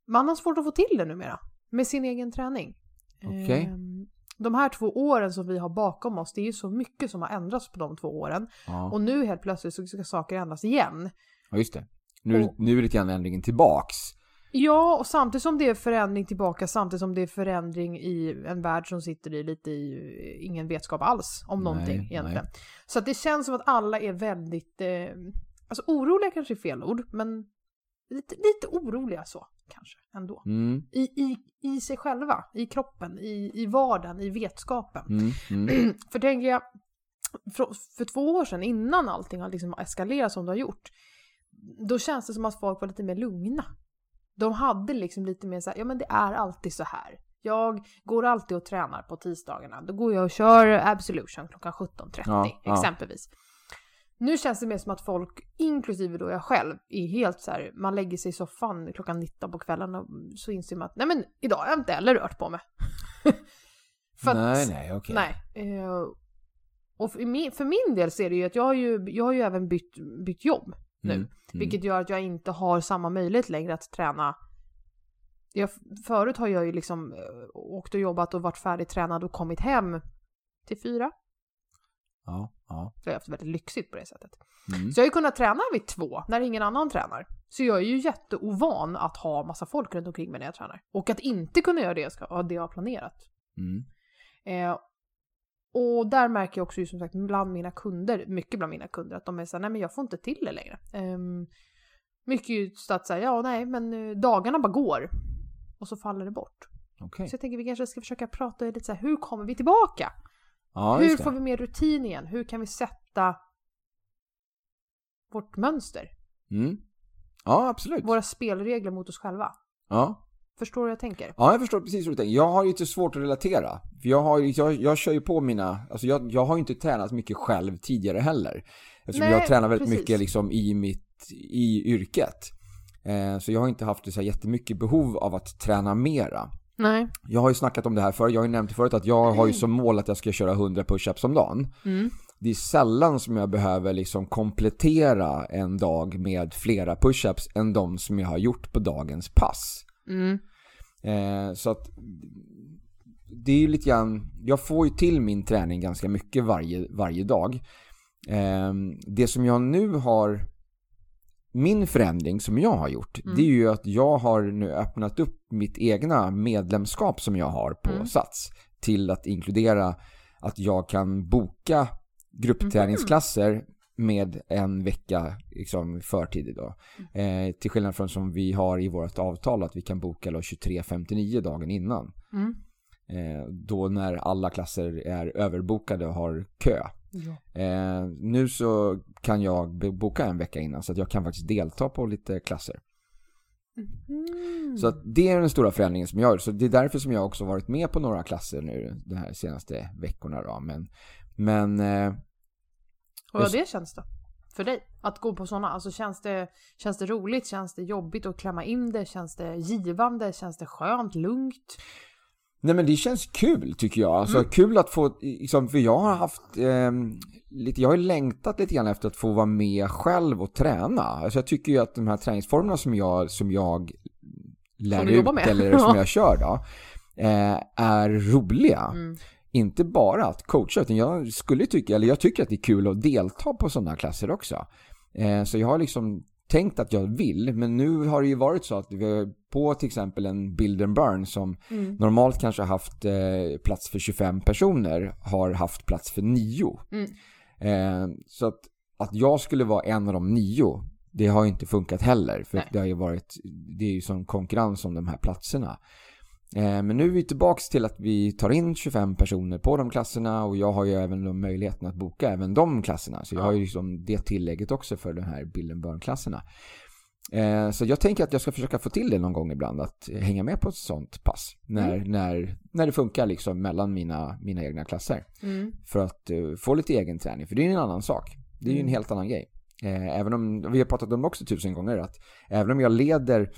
man 0.09 0.29
har 0.29 0.35
svårt 0.35 0.59
att 0.59 0.65
få 0.65 0.71
till 0.71 0.99
det 0.99 1.05
numera 1.05 1.39
med 1.71 1.87
sin 1.87 2.05
egen 2.05 2.33
träning. 2.33 2.77
Okej. 3.25 3.65
Ehm, 3.65 4.07
De 4.39 4.55
här 4.55 4.69
två 4.69 4.87
åren 4.97 5.33
som 5.33 5.47
vi 5.47 5.59
har 5.59 5.69
bakom 5.69 6.19
oss, 6.19 6.33
det 6.33 6.41
är 6.41 6.45
ju 6.45 6.53
så 6.53 6.71
mycket 6.71 7.11
som 7.11 7.23
har 7.23 7.29
ändrats 7.29 7.73
på 7.73 7.79
de 7.79 7.97
två 7.97 8.21
åren. 8.21 8.49
Ja. 8.67 8.91
Och 8.93 9.01
nu 9.01 9.27
helt 9.27 9.43
plötsligt 9.43 9.75
så 9.75 9.87
ska 9.87 10.05
saker 10.05 10.37
ändras 10.37 10.65
igen. 10.65 11.11
ja, 11.51 11.59
just 11.59 11.73
det. 11.75 11.87
Nu, 12.23 12.45
Och- 12.45 12.55
nu 12.59 12.73
är 12.73 12.77
det 12.77 12.83
lite 12.83 12.97
grann 12.97 13.11
ändringen 13.11 13.43
tillbaks. 13.43 13.97
Ja, 14.50 14.96
och 14.98 15.06
samtidigt 15.06 15.43
som 15.43 15.58
det 15.58 15.69
är 15.69 15.75
förändring 15.75 16.26
tillbaka, 16.26 16.66
samtidigt 16.66 17.00
som 17.00 17.14
det 17.14 17.22
är 17.22 17.26
förändring 17.26 17.98
i 17.98 18.44
en 18.46 18.62
värld 18.62 18.88
som 18.88 19.02
sitter 19.02 19.34
i 19.34 19.43
lite 19.43 19.70
i 19.70 20.38
ingen 20.40 20.69
vetskap 20.69 21.02
alls 21.02 21.44
om 21.48 21.64
någonting 21.64 21.98
Nej, 21.98 22.08
egentligen. 22.10 22.46
Så 22.87 22.98
att 22.98 23.06
det 23.06 23.14
känns 23.14 23.46
som 23.46 23.54
att 23.54 23.62
alla 23.66 24.00
är 24.00 24.12
väldigt, 24.12 24.81
eh, 24.81 25.08
alltså 25.69 25.82
oroliga 25.87 26.31
kanske 26.31 26.54
är 26.54 26.56
fel 26.56 26.84
ord, 26.84 27.02
men 27.12 27.46
lite, 28.10 28.34
lite 28.34 28.66
oroliga 28.70 29.25
så 29.25 29.46
kanske 29.69 29.98
ändå. 30.16 30.43
Mm, 30.46 30.82
I, 30.93 31.00
i, 31.00 31.37
I 31.60 31.81
sig 31.81 31.96
själva, 31.96 32.44
i 32.54 32.66
kroppen, 32.66 33.19
i, 33.19 33.50
i 33.54 33.66
vardagen, 33.66 34.20
i 34.20 34.31
vetskapen. 34.31 35.06
mm, 35.08 35.32
mm. 35.50 35.94
för 36.10 36.19
tänker 36.19 36.48
jag, 36.48 36.62
för, 37.54 37.69
för 37.96 38.04
två 38.04 38.37
år 38.37 38.44
sedan 38.44 38.62
innan 38.62 39.08
allting 39.08 39.40
har 39.40 39.48
liksom 39.48 39.75
eskalerat 39.78 40.32
som 40.32 40.46
det 40.46 40.52
har 40.52 40.56
gjort, 40.56 40.90
då 41.88 41.98
känns 41.98 42.26
det 42.26 42.34
som 42.34 42.44
att 42.44 42.60
folk 42.60 42.81
var 42.81 42.88
lite 42.88 43.02
mer 43.02 43.16
lugna. 43.16 43.64
De 44.37 44.53
hade 44.53 44.93
liksom 44.94 45.27
lite 45.27 45.47
mer 45.47 45.61
så 45.61 45.71
här, 45.71 45.79
ja 45.79 45.85
men 45.85 45.99
det 45.99 46.06
är 46.09 46.33
alltid 46.33 46.73
så 46.75 46.85
här. 46.85 47.19
Jag 47.43 47.87
går 48.05 48.25
alltid 48.25 48.56
och 48.56 48.65
tränar 48.65 49.03
på 49.03 49.17
tisdagarna. 49.17 49.83
Då 49.83 49.93
går 49.93 50.15
jag 50.15 50.25
och 50.25 50.31
kör 50.31 50.67
Absolution 50.67 51.49
klockan 51.49 51.73
17.30 51.73 52.23
Ja, 52.27 52.61
ja. 52.65 52.75
exempelvis. 52.75 53.29
Nu 54.19 54.38
känns 54.38 54.61
det 54.61 54.67
mer 54.67 54.79
som 54.79 54.93
att 54.93 55.00
folk, 55.05 55.55
inklusive 55.59 56.19
då 56.19 56.31
jag 56.31 56.43
själv, 56.44 56.75
är 56.88 57.06
helt 57.06 57.41
så 57.41 57.50
här, 57.50 57.71
man 57.75 57.94
lägger 57.94 58.17
sig 58.17 58.29
i 58.29 58.33
soffan 58.33 58.93
klockan 58.94 59.21
19 59.21 59.50
på 59.50 59.59
kvällen 59.59 59.94
och 59.94 60.06
så 60.37 60.50
inser 60.53 60.77
man 60.77 60.87
att 60.87 60.97
nej 60.97 61.06
men 61.06 61.25
idag 61.41 61.56
har 61.56 61.67
jag 61.67 61.79
inte 61.79 61.93
heller 61.93 62.15
rört 62.15 62.39
på 62.39 62.50
mig. 62.50 62.61
För 64.25 64.31
att- 64.31 64.37
nej, 64.37 64.67
nej, 64.69 64.93
okej. 64.97 65.15
Nej. 65.15 65.35
Eh, 65.79 66.03
och 66.99 67.12
för 67.12 67.27
min, 67.27 67.53
för 67.53 67.65
min 67.65 67.94
del 67.94 68.11
så 68.11 68.23
är 68.23 68.31
det 68.31 68.37
ju 68.37 68.44
att 68.44 68.55
jag 68.56 68.62
har 68.62 68.75
ju, 68.75 69.05
jag 69.11 69.25
har 69.25 69.32
ju 69.32 69.41
även 69.41 69.69
bytt, 69.69 69.94
bytt 70.27 70.44
jobb 70.44 70.75
nu. 71.06 71.14
Mm, 71.14 71.26
mm. 71.26 71.31
Vilket 71.53 71.85
gör 71.85 72.00
att 72.00 72.11
jag 72.11 72.23
inte 72.23 72.50
har 72.50 72.81
samma 72.81 73.11
möjlighet 73.11 73.49
längre 73.49 73.75
att 73.75 73.91
träna. 73.93 74.37
Jag, 75.53 75.70
förut 76.06 76.37
har 76.37 76.49
jag 76.49 76.67
ju 76.67 76.73
liksom 76.73 77.12
eh, 77.12 77.19
åkt 77.55 77.94
och 77.94 78.00
jobbat 78.00 78.35
och 78.35 78.43
varit 78.43 78.58
färdigtränad 78.58 79.25
och 79.25 79.32
kommit 79.32 79.61
hem 79.61 80.00
till 80.67 80.79
fyra. 80.79 81.11
Ja, 82.25 82.53
ja. 82.69 82.93
Så 82.97 83.08
jag 83.08 83.12
har 83.12 83.17
haft 83.17 83.29
väldigt 83.29 83.49
lyxigt 83.49 83.91
på 83.91 83.97
det 83.97 84.06
sättet. 84.06 84.31
Mm. 84.75 84.93
Så 84.93 85.00
jag 85.00 85.03
har 85.03 85.06
ju 85.06 85.11
kunnat 85.11 85.37
träna 85.37 85.61
vid 85.73 85.87
två 85.87 86.23
när 86.29 86.41
ingen 86.41 86.62
annan 86.62 86.91
tränar. 86.91 87.26
Så 87.49 87.62
jag 87.62 87.76
är 87.76 87.82
ju 87.82 87.99
jätteovan 87.99 88.97
att 88.97 89.17
ha 89.17 89.44
massa 89.44 89.67
folk 89.67 89.94
runt 89.94 90.06
omkring 90.06 90.31
mig 90.31 90.38
när 90.38 90.47
jag 90.47 90.55
tränar. 90.55 90.81
Och 90.93 91.11
att 91.11 91.20
inte 91.20 91.61
kunna 91.61 91.81
göra 91.81 91.94
det 91.94 92.00
jag, 92.00 92.12
ska, 92.12 92.43
det 92.43 92.55
jag 92.55 92.62
har 92.62 92.69
planerat. 92.69 93.14
Mm. 93.56 93.85
Eh, 94.44 94.79
och 95.76 96.06
där 96.11 96.28
märker 96.28 96.61
jag 96.61 96.62
också 96.67 96.81
ju 96.81 96.87
som 96.87 96.99
sagt 96.99 97.14
bland 97.14 97.52
mina 97.52 97.70
kunder, 97.70 98.26
mycket 98.26 98.58
bland 98.58 98.70
mina 98.70 98.88
kunder, 98.88 99.17
att 99.17 99.26
de 99.26 99.38
är 99.38 99.44
såhär, 99.44 99.61
nej 99.61 99.70
men 99.70 99.81
jag 99.81 99.94
får 99.94 100.02
inte 100.02 100.17
till 100.17 100.38
det 100.43 100.52
längre. 100.52 100.78
Um, 101.14 101.46
mycket 102.25 102.49
just 102.49 102.90
att 102.90 103.06
säga, 103.06 103.25
ja 103.25 103.43
nej 103.43 103.67
men 103.67 103.93
eh, 103.93 104.17
dagarna 104.17 104.58
bara 104.58 104.73
går. 104.73 105.08
Och 105.78 105.88
så 105.88 105.96
faller 105.96 106.25
det 106.25 106.31
bort. 106.31 106.69
Okej. 107.00 107.28
Så 107.28 107.34
jag 107.34 107.40
tänker 107.40 107.56
vi 107.58 107.64
kanske 107.64 107.87
ska 107.87 108.00
försöka 108.00 108.26
prata 108.26 108.64
lite 108.64 108.81
så 108.81 108.93
här, 108.93 109.00
hur 109.00 109.17
kommer 109.17 109.44
vi 109.44 109.55
tillbaka? 109.55 110.12
Ja, 110.75 110.99
hur 110.99 111.17
får 111.17 111.31
vi 111.31 111.40
mer 111.40 111.56
rutin 111.56 112.05
igen? 112.06 112.26
Hur 112.26 112.44
kan 112.44 112.61
vi 112.61 112.67
sätta 112.67 113.37
vårt 115.32 115.56
mönster? 115.56 116.08
Mm. 116.50 116.76
Ja, 117.44 117.69
absolut. 117.69 118.05
Våra 118.05 118.22
spelregler 118.22 118.90
mot 118.90 119.08
oss 119.08 119.19
själva. 119.19 119.52
Ja. 119.88 120.25
Förstår 120.58 120.81
du 120.81 120.85
vad 120.85 120.91
jag 120.91 120.99
tänker? 120.99 121.35
Ja, 121.37 121.53
jag 121.53 121.61
förstår 121.61 121.81
precis 121.81 122.06
hur 122.06 122.11
du 122.11 122.17
tänker. 122.17 122.35
Jag 122.35 122.49
har 122.49 122.64
ju 122.64 122.69
lite 122.69 122.87
svårt 122.87 123.17
att 123.17 123.23
relatera. 123.23 123.81
För 124.03 124.08
jag, 124.08 124.23
har, 124.23 124.58
jag, 124.58 124.75
jag 124.75 124.99
kör 124.99 125.12
ju 125.12 125.20
på 125.20 125.41
mina... 125.41 125.81
Alltså 125.91 126.06
jag, 126.06 126.32
jag 126.32 126.44
har 126.44 126.56
ju 126.56 126.61
inte 126.61 126.75
tränat 126.75 127.12
mycket 127.12 127.37
själv 127.37 127.76
tidigare 127.76 128.19
heller. 128.19 128.64
Eftersom 129.05 129.29
Nej, 129.29 129.38
jag 129.38 129.47
tränar 129.47 129.69
väldigt 129.69 129.88
precis. 129.88 130.00
mycket 130.00 130.20
liksom 130.20 130.53
i 130.53 130.75
mitt... 130.75 131.03
I 131.50 131.93
yrket. 131.93 132.53
Eh, 133.05 133.38
så 133.38 133.53
jag 133.53 133.61
har 133.61 133.69
inte 133.69 133.85
haft 133.85 134.12
så 134.12 134.20
här 134.20 134.26
jättemycket 134.26 134.79
behov 134.79 135.17
av 135.17 135.35
att 135.35 135.61
träna 135.61 135.94
mera. 135.94 136.50
Nej. 136.79 137.08
Jag 137.29 137.41
har 137.41 137.49
ju 137.49 137.55
snackat 137.55 137.87
om 137.87 137.94
det 137.94 138.00
här 138.00 138.12
förr. 138.12 138.29
Jag 138.29 138.41
har 138.41 138.47
ju 138.47 138.53
nämnt 138.53 138.73
förut 138.73 138.94
att 138.94 139.06
jag 139.06 139.32
har 139.32 139.47
ju 139.47 139.53
som 139.53 139.70
mål 139.70 139.99
att 139.99 140.08
jag 140.08 140.17
ska 140.17 140.32
köra 140.32 140.53
100 140.53 140.82
push-ups 140.82 141.25
om 141.25 141.35
dagen. 141.35 141.73
Mm. 141.85 142.11
Det 142.38 142.50
är 142.50 142.55
sällan 142.55 143.20
som 143.20 143.37
jag 143.37 143.50
behöver 143.50 143.93
liksom 143.93 144.26
komplettera 144.26 145.44
en 145.44 145.79
dag 145.79 146.19
med 146.19 146.55
flera 146.55 146.94
push-ups 146.94 147.49
än 147.55 147.73
de 147.73 147.99
som 147.99 148.19
jag 148.19 148.29
har 148.29 148.38
gjort 148.38 148.73
på 148.73 148.79
dagens 148.79 149.29
pass. 149.29 149.86
Mm. 150.08 150.38
Eh, 151.03 151.55
så 151.55 151.70
att 151.70 151.88
det 153.44 153.53
är 153.53 153.58
ju 153.58 153.69
lite 153.69 153.88
grann, 153.88 154.31
jag 154.44 154.67
får 154.67 154.87
ju 154.87 154.94
till 154.94 155.20
min 155.20 155.44
träning 155.44 155.81
ganska 155.81 156.08
mycket 156.08 156.44
varje, 156.44 156.87
varje 156.91 157.25
dag. 157.25 157.55
Eh, 158.29 158.73
det 159.06 159.26
som 159.26 159.44
jag 159.44 159.62
nu 159.62 159.88
har, 159.88 160.41
min 161.53 161.86
förändring 161.86 162.41
som 162.41 162.58
jag 162.58 162.77
har 162.77 162.89
gjort, 162.89 163.20
Mm. 163.25 163.36
det 163.36 163.43
är 163.43 163.46
ju 163.46 163.69
att 163.70 163.86
jag 163.86 164.19
har 164.19 164.43
nu 164.43 164.72
öppnat 164.72 165.20
upp 165.20 165.36
mitt 165.51 165.79
egna 165.79 166.31
medlemskap 166.31 167.20
som 167.20 167.36
jag 167.36 167.48
har 167.48 167.75
på 167.84 167.91
Mm. 167.91 168.06
Sats 168.06 168.51
till 168.81 169.10
att 169.10 169.27
inkludera 169.27 169.94
att 170.41 170.58
jag 170.58 170.89
kan 170.89 171.29
boka 171.29 171.89
gruppträningsklasser 172.43 173.65
med 173.96 174.41
en 174.48 174.84
vecka 174.84 175.36
liksom, 175.50 176.00
förtid 176.00 176.55
då. 176.56 176.74
Eh, 177.20 177.53
till 177.53 177.70
skillnad 177.70 177.96
från 177.96 178.08
som 178.08 178.32
vi 178.32 178.53
har 178.53 178.82
i 178.82 178.88
vårt 178.88 179.19
avtal 179.19 179.62
att 179.62 179.76
vi 179.76 179.82
kan 179.82 180.00
boka 180.00 180.31
då 180.31 180.41
23.59 180.41 181.41
dagen 181.41 181.70
innan. 181.70 182.12
Mm. 182.32 182.55
Eh, 183.08 183.46
då 183.48 183.88
när 183.88 184.15
alla 184.15 184.50
klasser 184.50 185.06
är 185.06 185.36
överbokade 185.36 186.06
och 186.06 186.15
har 186.15 186.46
kö. 186.58 186.81
Ja. 187.10 187.60
Eh, 187.62 188.06
nu 188.06 188.48
så 188.48 189.00
kan 189.20 189.43
jag 189.43 189.94
boka 189.94 190.24
en 190.24 190.38
vecka 190.38 190.60
innan 190.60 190.82
så 190.82 190.93
att 190.93 190.98
jag 190.98 191.10
kan 191.10 191.24
faktiskt 191.24 191.48
delta 191.48 191.88
på 191.88 192.06
lite 192.06 192.41
klasser. 192.41 192.81
Mm. 194.08 194.79
Så 194.79 194.91
det 194.91 195.29
är 195.29 195.41
den 195.41 195.50
stora 195.50 195.70
förändringen 195.70 196.08
som 196.08 196.20
jag 196.20 196.31
gör. 196.31 196.38
Så 196.38 196.50
det 196.50 196.65
är 196.65 196.69
därför 196.69 196.98
som 196.98 197.12
jag 197.12 197.26
också 197.26 197.44
varit 197.44 197.69
med 197.69 197.93
på 197.93 198.00
några 198.00 198.22
klasser 198.22 198.62
nu 198.62 199.03
de 199.06 199.15
här 199.15 199.32
senaste 199.32 199.91
veckorna 200.00 200.43
då. 200.43 200.60
Men, 200.60 200.88
men 201.36 201.81
eh, 201.81 202.15
hur 203.33 203.41
Just- 203.41 203.53
det 203.53 203.69
känns 203.69 203.95
då? 203.95 204.03
För 204.56 204.65
dig? 204.65 204.87
Att 205.01 205.19
gå 205.21 205.33
på 205.35 205.47
sådana? 205.47 205.69
Alltså 205.69 205.91
känns 205.91 206.21
det, 206.23 206.49
känns 206.79 206.99
det 206.99 207.06
roligt? 207.06 207.47
Känns 207.47 207.75
det 207.75 207.83
jobbigt 207.83 208.27
att 208.27 208.37
klämma 208.37 208.65
in 208.65 208.93
det? 208.93 209.09
Känns 209.09 209.37
det 209.37 209.56
givande? 209.56 210.33
Känns 210.33 210.56
det 210.59 210.67
skönt? 210.67 211.15
Lugnt? 211.15 211.77
Nej 212.61 212.75
men 212.75 212.87
det 212.87 212.97
känns 212.97 213.27
kul 213.27 213.75
tycker 213.79 214.01
jag. 214.01 214.15
Alltså 214.15 214.39
Mm. 214.39 214.51
kul 214.51 214.79
att 214.79 214.91
få, 214.91 215.17
liksom, 215.21 215.69
för 215.69 215.79
jag 215.79 215.99
har 215.99 216.15
haft 216.15 216.56
ehm, 216.56 217.19
lite, 217.51 217.83
jag 217.83 217.89
har 217.89 217.97
längtat 217.97 218.59
lite 218.61 218.75
grann 218.75 218.87
efter 218.87 219.09
att 219.09 219.17
få 219.17 219.33
vara 219.33 219.47
med 219.47 219.91
själv 219.91 220.43
och 220.43 220.55
träna. 220.55 221.03
Alltså 221.03 221.39
jag 221.39 221.47
tycker 221.47 221.73
ju 221.73 221.79
att 221.79 221.95
de 221.95 222.09
här 222.09 222.17
träningsformerna 222.17 222.77
som 222.77 222.95
jag, 222.95 223.31
som 223.31 223.53
jag 223.53 223.93
lär 224.79 225.05
du 225.05 225.13
ut 225.13 225.27
eller 225.47 225.79
som 225.79 225.89
Ja. 225.89 225.97
jag 225.97 226.06
kör 226.06 226.37
då, 226.37 226.65
eh, 227.23 227.61
är 227.77 228.33
roliga. 228.33 228.91
Mm. 228.95 229.17
Inte 229.56 229.84
bara 229.84 230.27
att 230.27 230.43
coacha, 230.43 230.81
utan 230.81 230.96
jag 230.96 231.32
skulle 231.32 231.67
tycka, 231.67 231.94
eller 231.94 232.06
jag 232.08 232.20
tycker 232.20 232.43
att 232.43 232.48
det 232.48 232.55
är 232.55 232.63
kul 232.63 232.89
att 232.89 233.03
delta 233.03 233.55
på 233.55 233.69
sådana 233.70 233.96
klasser 233.96 234.31
också. 234.31 234.67
Eh, 235.15 235.44
så 235.44 235.58
jag 235.58 235.69
har 235.69 235.79
liksom 235.79 236.22
tänkt 236.48 236.79
att 236.79 236.93
jag 236.93 237.17
vill, 237.17 237.55
men 237.55 237.77
nu 237.77 237.96
har 238.06 238.22
det 238.22 238.29
ju 238.29 238.34
varit 238.34 238.65
så 238.65 238.79
att 238.79 238.86
vi 238.91 239.27
på 239.53 239.75
till 239.75 239.86
exempel 239.86 240.27
en 240.27 240.55
Build 240.55 240.82
and 240.82 240.94
Burn 240.94 241.27
som 241.27 241.56
Mm. 241.70 241.94
normalt 241.94 242.41
kanske 242.41 242.63
har 242.63 242.69
haft 242.69 243.05
eh, 243.05 243.13
plats 243.65 243.89
för 243.91 243.98
25 243.98 244.41
personer 244.41 245.15
har 245.20 245.53
haft 245.53 245.86
plats 245.86 246.10
för 246.10 246.22
9. 246.22 246.79
Mm. 246.93 247.10
Eh, 247.60 248.08
så 248.27 248.46
att, 248.46 248.60
att 248.96 249.10
jag 249.13 249.41
skulle 249.41 249.65
vara 249.65 249.82
en 249.82 250.06
av 250.06 250.13
de 250.13 250.34
nio, 250.34 250.84
det 251.10 251.27
har 251.27 251.44
ju 251.44 251.51
inte 251.51 251.67
funkat 251.67 252.03
heller. 252.03 252.43
För 252.43 252.56
Nej. 252.56 252.69
det 252.72 252.79
har 252.79 252.86
ju 252.86 252.94
varit, 252.94 253.34
det 253.79 253.84
är 253.84 253.93
ju 253.93 254.01
sån 254.01 254.25
konkurrens 254.25 254.84
om 254.84 254.94
de 254.94 255.08
här 255.08 255.19
platserna. 255.19 255.79
Eh, 256.56 256.82
men 256.82 256.88
nu 256.96 257.05
är 257.05 257.08
vi 257.08 257.24
tillbaks 257.24 257.69
till 257.69 257.84
att 257.84 257.96
vi 257.98 258.32
tar 258.32 258.50
in 258.50 258.74
25 258.74 259.17
personer 259.17 259.58
på 259.58 259.76
de 259.76 259.91
klasserna 259.91 260.44
och 260.44 260.56
jag 260.56 260.72
har 260.72 260.84
ju 260.84 260.93
även 260.94 261.41
möjligheten 261.41 261.88
att 261.88 261.94
boka 261.94 262.31
även 262.31 262.55
de 262.55 262.82
klasserna. 262.82 263.24
Så 263.24 263.34
jag 263.34 263.41
Ja. 263.43 263.44
har 263.44 263.53
ju 263.53 263.60
liksom 263.60 264.05
det 264.05 264.19
tillägget 264.26 264.70
också 264.70 264.96
för 264.96 265.12
de 265.12 265.22
här 265.22 265.44
Bill 265.44 265.74
Burn-klasserna. 265.76 266.43
Eh, 267.32 267.70
så 267.70 267.84
jag 267.84 268.00
tänker 268.00 268.24
att 268.24 268.32
jag 268.32 268.43
ska 268.43 268.53
försöka 268.53 268.79
få 268.79 268.91
till 268.91 269.10
det 269.10 269.19
någon 269.19 269.32
gång 269.32 269.53
ibland, 269.53 269.81
att 269.81 270.08
hänga 270.20 270.43
med 270.43 270.60
på 270.60 270.69
ett 270.69 270.74
sånt 270.74 271.24
pass. 271.24 271.53
När, 271.67 271.94
Mm. 271.96 272.10
när, 272.10 272.56
när 272.72 272.86
det 272.86 272.93
funkar 272.93 273.26
liksom 273.26 273.62
mellan 273.62 273.93
mina, 273.94 274.38
mina 274.43 274.65
egna 274.65 274.84
klasser. 274.84 275.24
Mm. 275.43 275.72
För 275.86 276.05
att 276.05 276.31
eh, 276.31 276.36
få 276.58 276.74
lite 276.74 276.93
egen 276.94 277.19
träning, 277.19 277.46
för 277.46 277.55
det 277.55 277.62
är 277.62 277.67
ju 277.67 277.72
en 277.72 277.79
annan 277.79 278.03
sak. 278.03 278.24
Det 278.60 278.69
är 278.70 278.72
ju 278.74 278.79
en 278.81 278.84
Mm. 278.86 278.93
helt 278.93 279.10
annan 279.10 279.29
grej. 279.29 279.50
Även 280.10 280.32
om, 280.32 280.72
vi 280.72 280.79
har 280.79 280.84
pratat 280.86 281.12
om 281.12 281.22
det 281.22 281.26
också 281.26 281.44
tusen 281.44 281.72
gånger, 281.74 281.96
att 281.98 282.15
även 282.50 282.70
om 282.70 282.81
jag 282.81 282.93
leder 282.93 283.50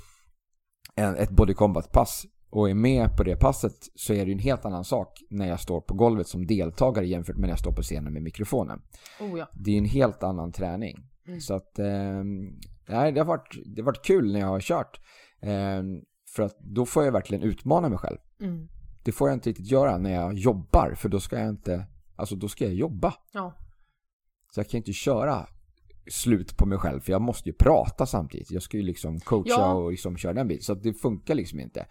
ett 1.17 1.29
body 1.29 1.53
combat-pass 1.53 2.23
och 2.49 2.69
är 2.69 2.73
med 2.73 3.17
på 3.17 3.23
det 3.23 3.35
passet 3.35 3.73
så 3.95 4.13
är 4.13 4.25
det 4.25 4.25
ju 4.25 4.33
en 4.33 4.39
helt 4.39 4.65
annan 4.65 4.83
sak 4.83 5.23
när 5.29 5.47
jag 5.47 5.59
står 5.59 5.81
på 5.81 5.93
golvet 5.93 6.27
som 6.27 6.47
deltagare 6.47 7.07
jämfört 7.07 7.35
med 7.35 7.41
när 7.41 7.49
jag 7.49 7.59
står 7.59 7.71
på 7.71 7.81
scenen 7.81 8.13
med 8.13 8.23
mikrofonen. 8.23 8.81
Oh 9.19 9.39
ja. 9.39 9.47
Det 9.53 9.71
är 9.71 9.77
en 9.77 9.85
helt 9.85 10.23
annan 10.23 10.51
träning. 10.51 10.97
Mm. 11.27 11.41
Så 11.41 11.53
att, 11.53 11.79
eh, 11.79 12.23
det 12.85 13.19
har, 13.19 13.25
varit, 13.25 13.57
det 13.65 13.81
har 13.81 13.85
varit 13.85 14.05
kul 14.05 14.33
när 14.33 14.39
jag 14.39 14.47
har 14.47 14.59
kört. 14.59 14.99
Eh, 15.41 15.83
för 16.35 16.43
att 16.43 16.57
då 16.59 16.85
får 16.85 17.05
jag 17.05 17.11
verkligen 17.11 17.43
utmana 17.43 17.89
mig 17.89 17.97
själv. 17.97 18.17
Mm. 18.41 18.67
Det 19.03 19.11
får 19.11 19.29
jag 19.29 19.35
inte 19.35 19.49
riktigt 19.49 19.71
göra 19.71 19.97
när 19.97 20.13
jag 20.13 20.33
jobbar, 20.33 20.93
för 20.97 21.09
då 21.09 21.19
ska 21.19 21.39
jag 21.39 21.49
inte, 21.49 21.85
alltså 22.15 22.35
då 22.35 22.47
ska 22.47 22.65
jag 22.65 22.73
jobba. 22.73 23.13
Ja. 23.33 23.53
Så 24.53 24.59
jag 24.59 24.69
kan 24.69 24.77
inte 24.77 24.93
köra 24.93 25.47
slut 26.11 26.57
på 26.57 26.65
mig 26.65 26.77
själv, 26.77 26.99
för 26.99 27.11
jag 27.11 27.21
måste 27.21 27.49
ju 27.49 27.55
prata 27.59 28.05
samtidigt. 28.05 28.51
Jag 28.51 28.63
ska 28.63 28.77
ju 28.77 28.83
liksom 28.83 29.19
coacha 29.19 29.49
Ja. 29.49 29.73
och 29.73 29.91
liksom 29.91 30.17
köra 30.17 30.33
den 30.33 30.47
biten, 30.47 30.63
så 30.63 30.73
det 30.73 30.93
funkar 30.93 31.35
liksom 31.35 31.59
inte. 31.59 31.85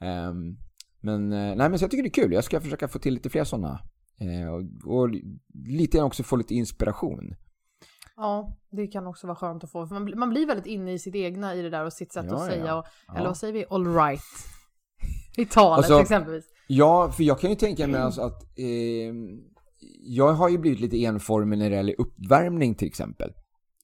Ehm, 0.00 0.56
men, 1.00 1.32
eh, 1.32 1.56
nej, 1.56 1.68
men 1.70 1.78
så 1.78 1.82
jag 1.84 1.90
tycker 1.90 2.02
det 2.02 2.08
är 2.08 2.22
kul. 2.22 2.32
Jag 2.32 2.44
ska 2.44 2.60
försöka 2.60 2.88
få 2.88 2.98
till 2.98 3.14
lite 3.14 3.30
fler 3.30 3.44
sådana. 3.44 3.80
Eh, 4.20 4.48
och, 4.54 4.94
och 4.98 5.08
lite 5.68 5.96
grann 5.96 6.06
också 6.06 6.22
få 6.22 6.36
lite 6.36 6.54
inspiration. 6.54 7.34
ja, 8.16 8.56
det 8.70 8.86
kan 8.86 9.06
också 9.06 9.26
vara 9.26 9.36
skönt 9.36 9.64
att 9.64 9.70
få. 9.72 9.86
För 9.86 9.94
man, 9.94 10.04
blir- 10.04 10.16
man 10.16 10.30
blir 10.30 10.46
väldigt 10.46 10.66
inne 10.66 10.92
i 10.92 10.98
sitt 10.98 11.14
egna 11.14 11.54
i 11.54 11.62
det 11.62 11.70
där 11.70 11.84
och 11.84 11.92
sitt 11.92 12.12
sätt 12.12 12.26
Ja, 12.28 12.34
att 12.36 12.46
säga. 12.46 12.66
ja. 12.66 12.78
Och, 12.78 12.84
Ja. 13.08 13.14
Eller 13.16 13.26
vad 13.26 13.36
säger 13.36 13.52
vi? 13.52 13.64
All 13.70 13.94
right. 13.94 14.20
I 15.36 15.44
talet 15.44 15.76
Alltså- 15.78 16.00
exempelvis. 16.00 16.44
Ja, 16.68 17.12
för 17.12 17.22
jag 17.24 17.40
kan 17.40 17.50
ju 17.50 17.56
tänka 17.56 17.86
mig 17.86 18.00
alltså 18.00 18.22
att 18.22 18.42
eh, 18.58 19.14
jag 20.02 20.32
har 20.32 20.48
ju 20.48 20.58
blivit 20.58 20.80
lite 20.80 20.96
enformig 21.04 21.58
när 21.58 21.70
det 21.70 21.76
gäller 21.76 21.94
uppvärmning 22.00 22.74
till 22.74 22.88
exempel. 22.88 23.32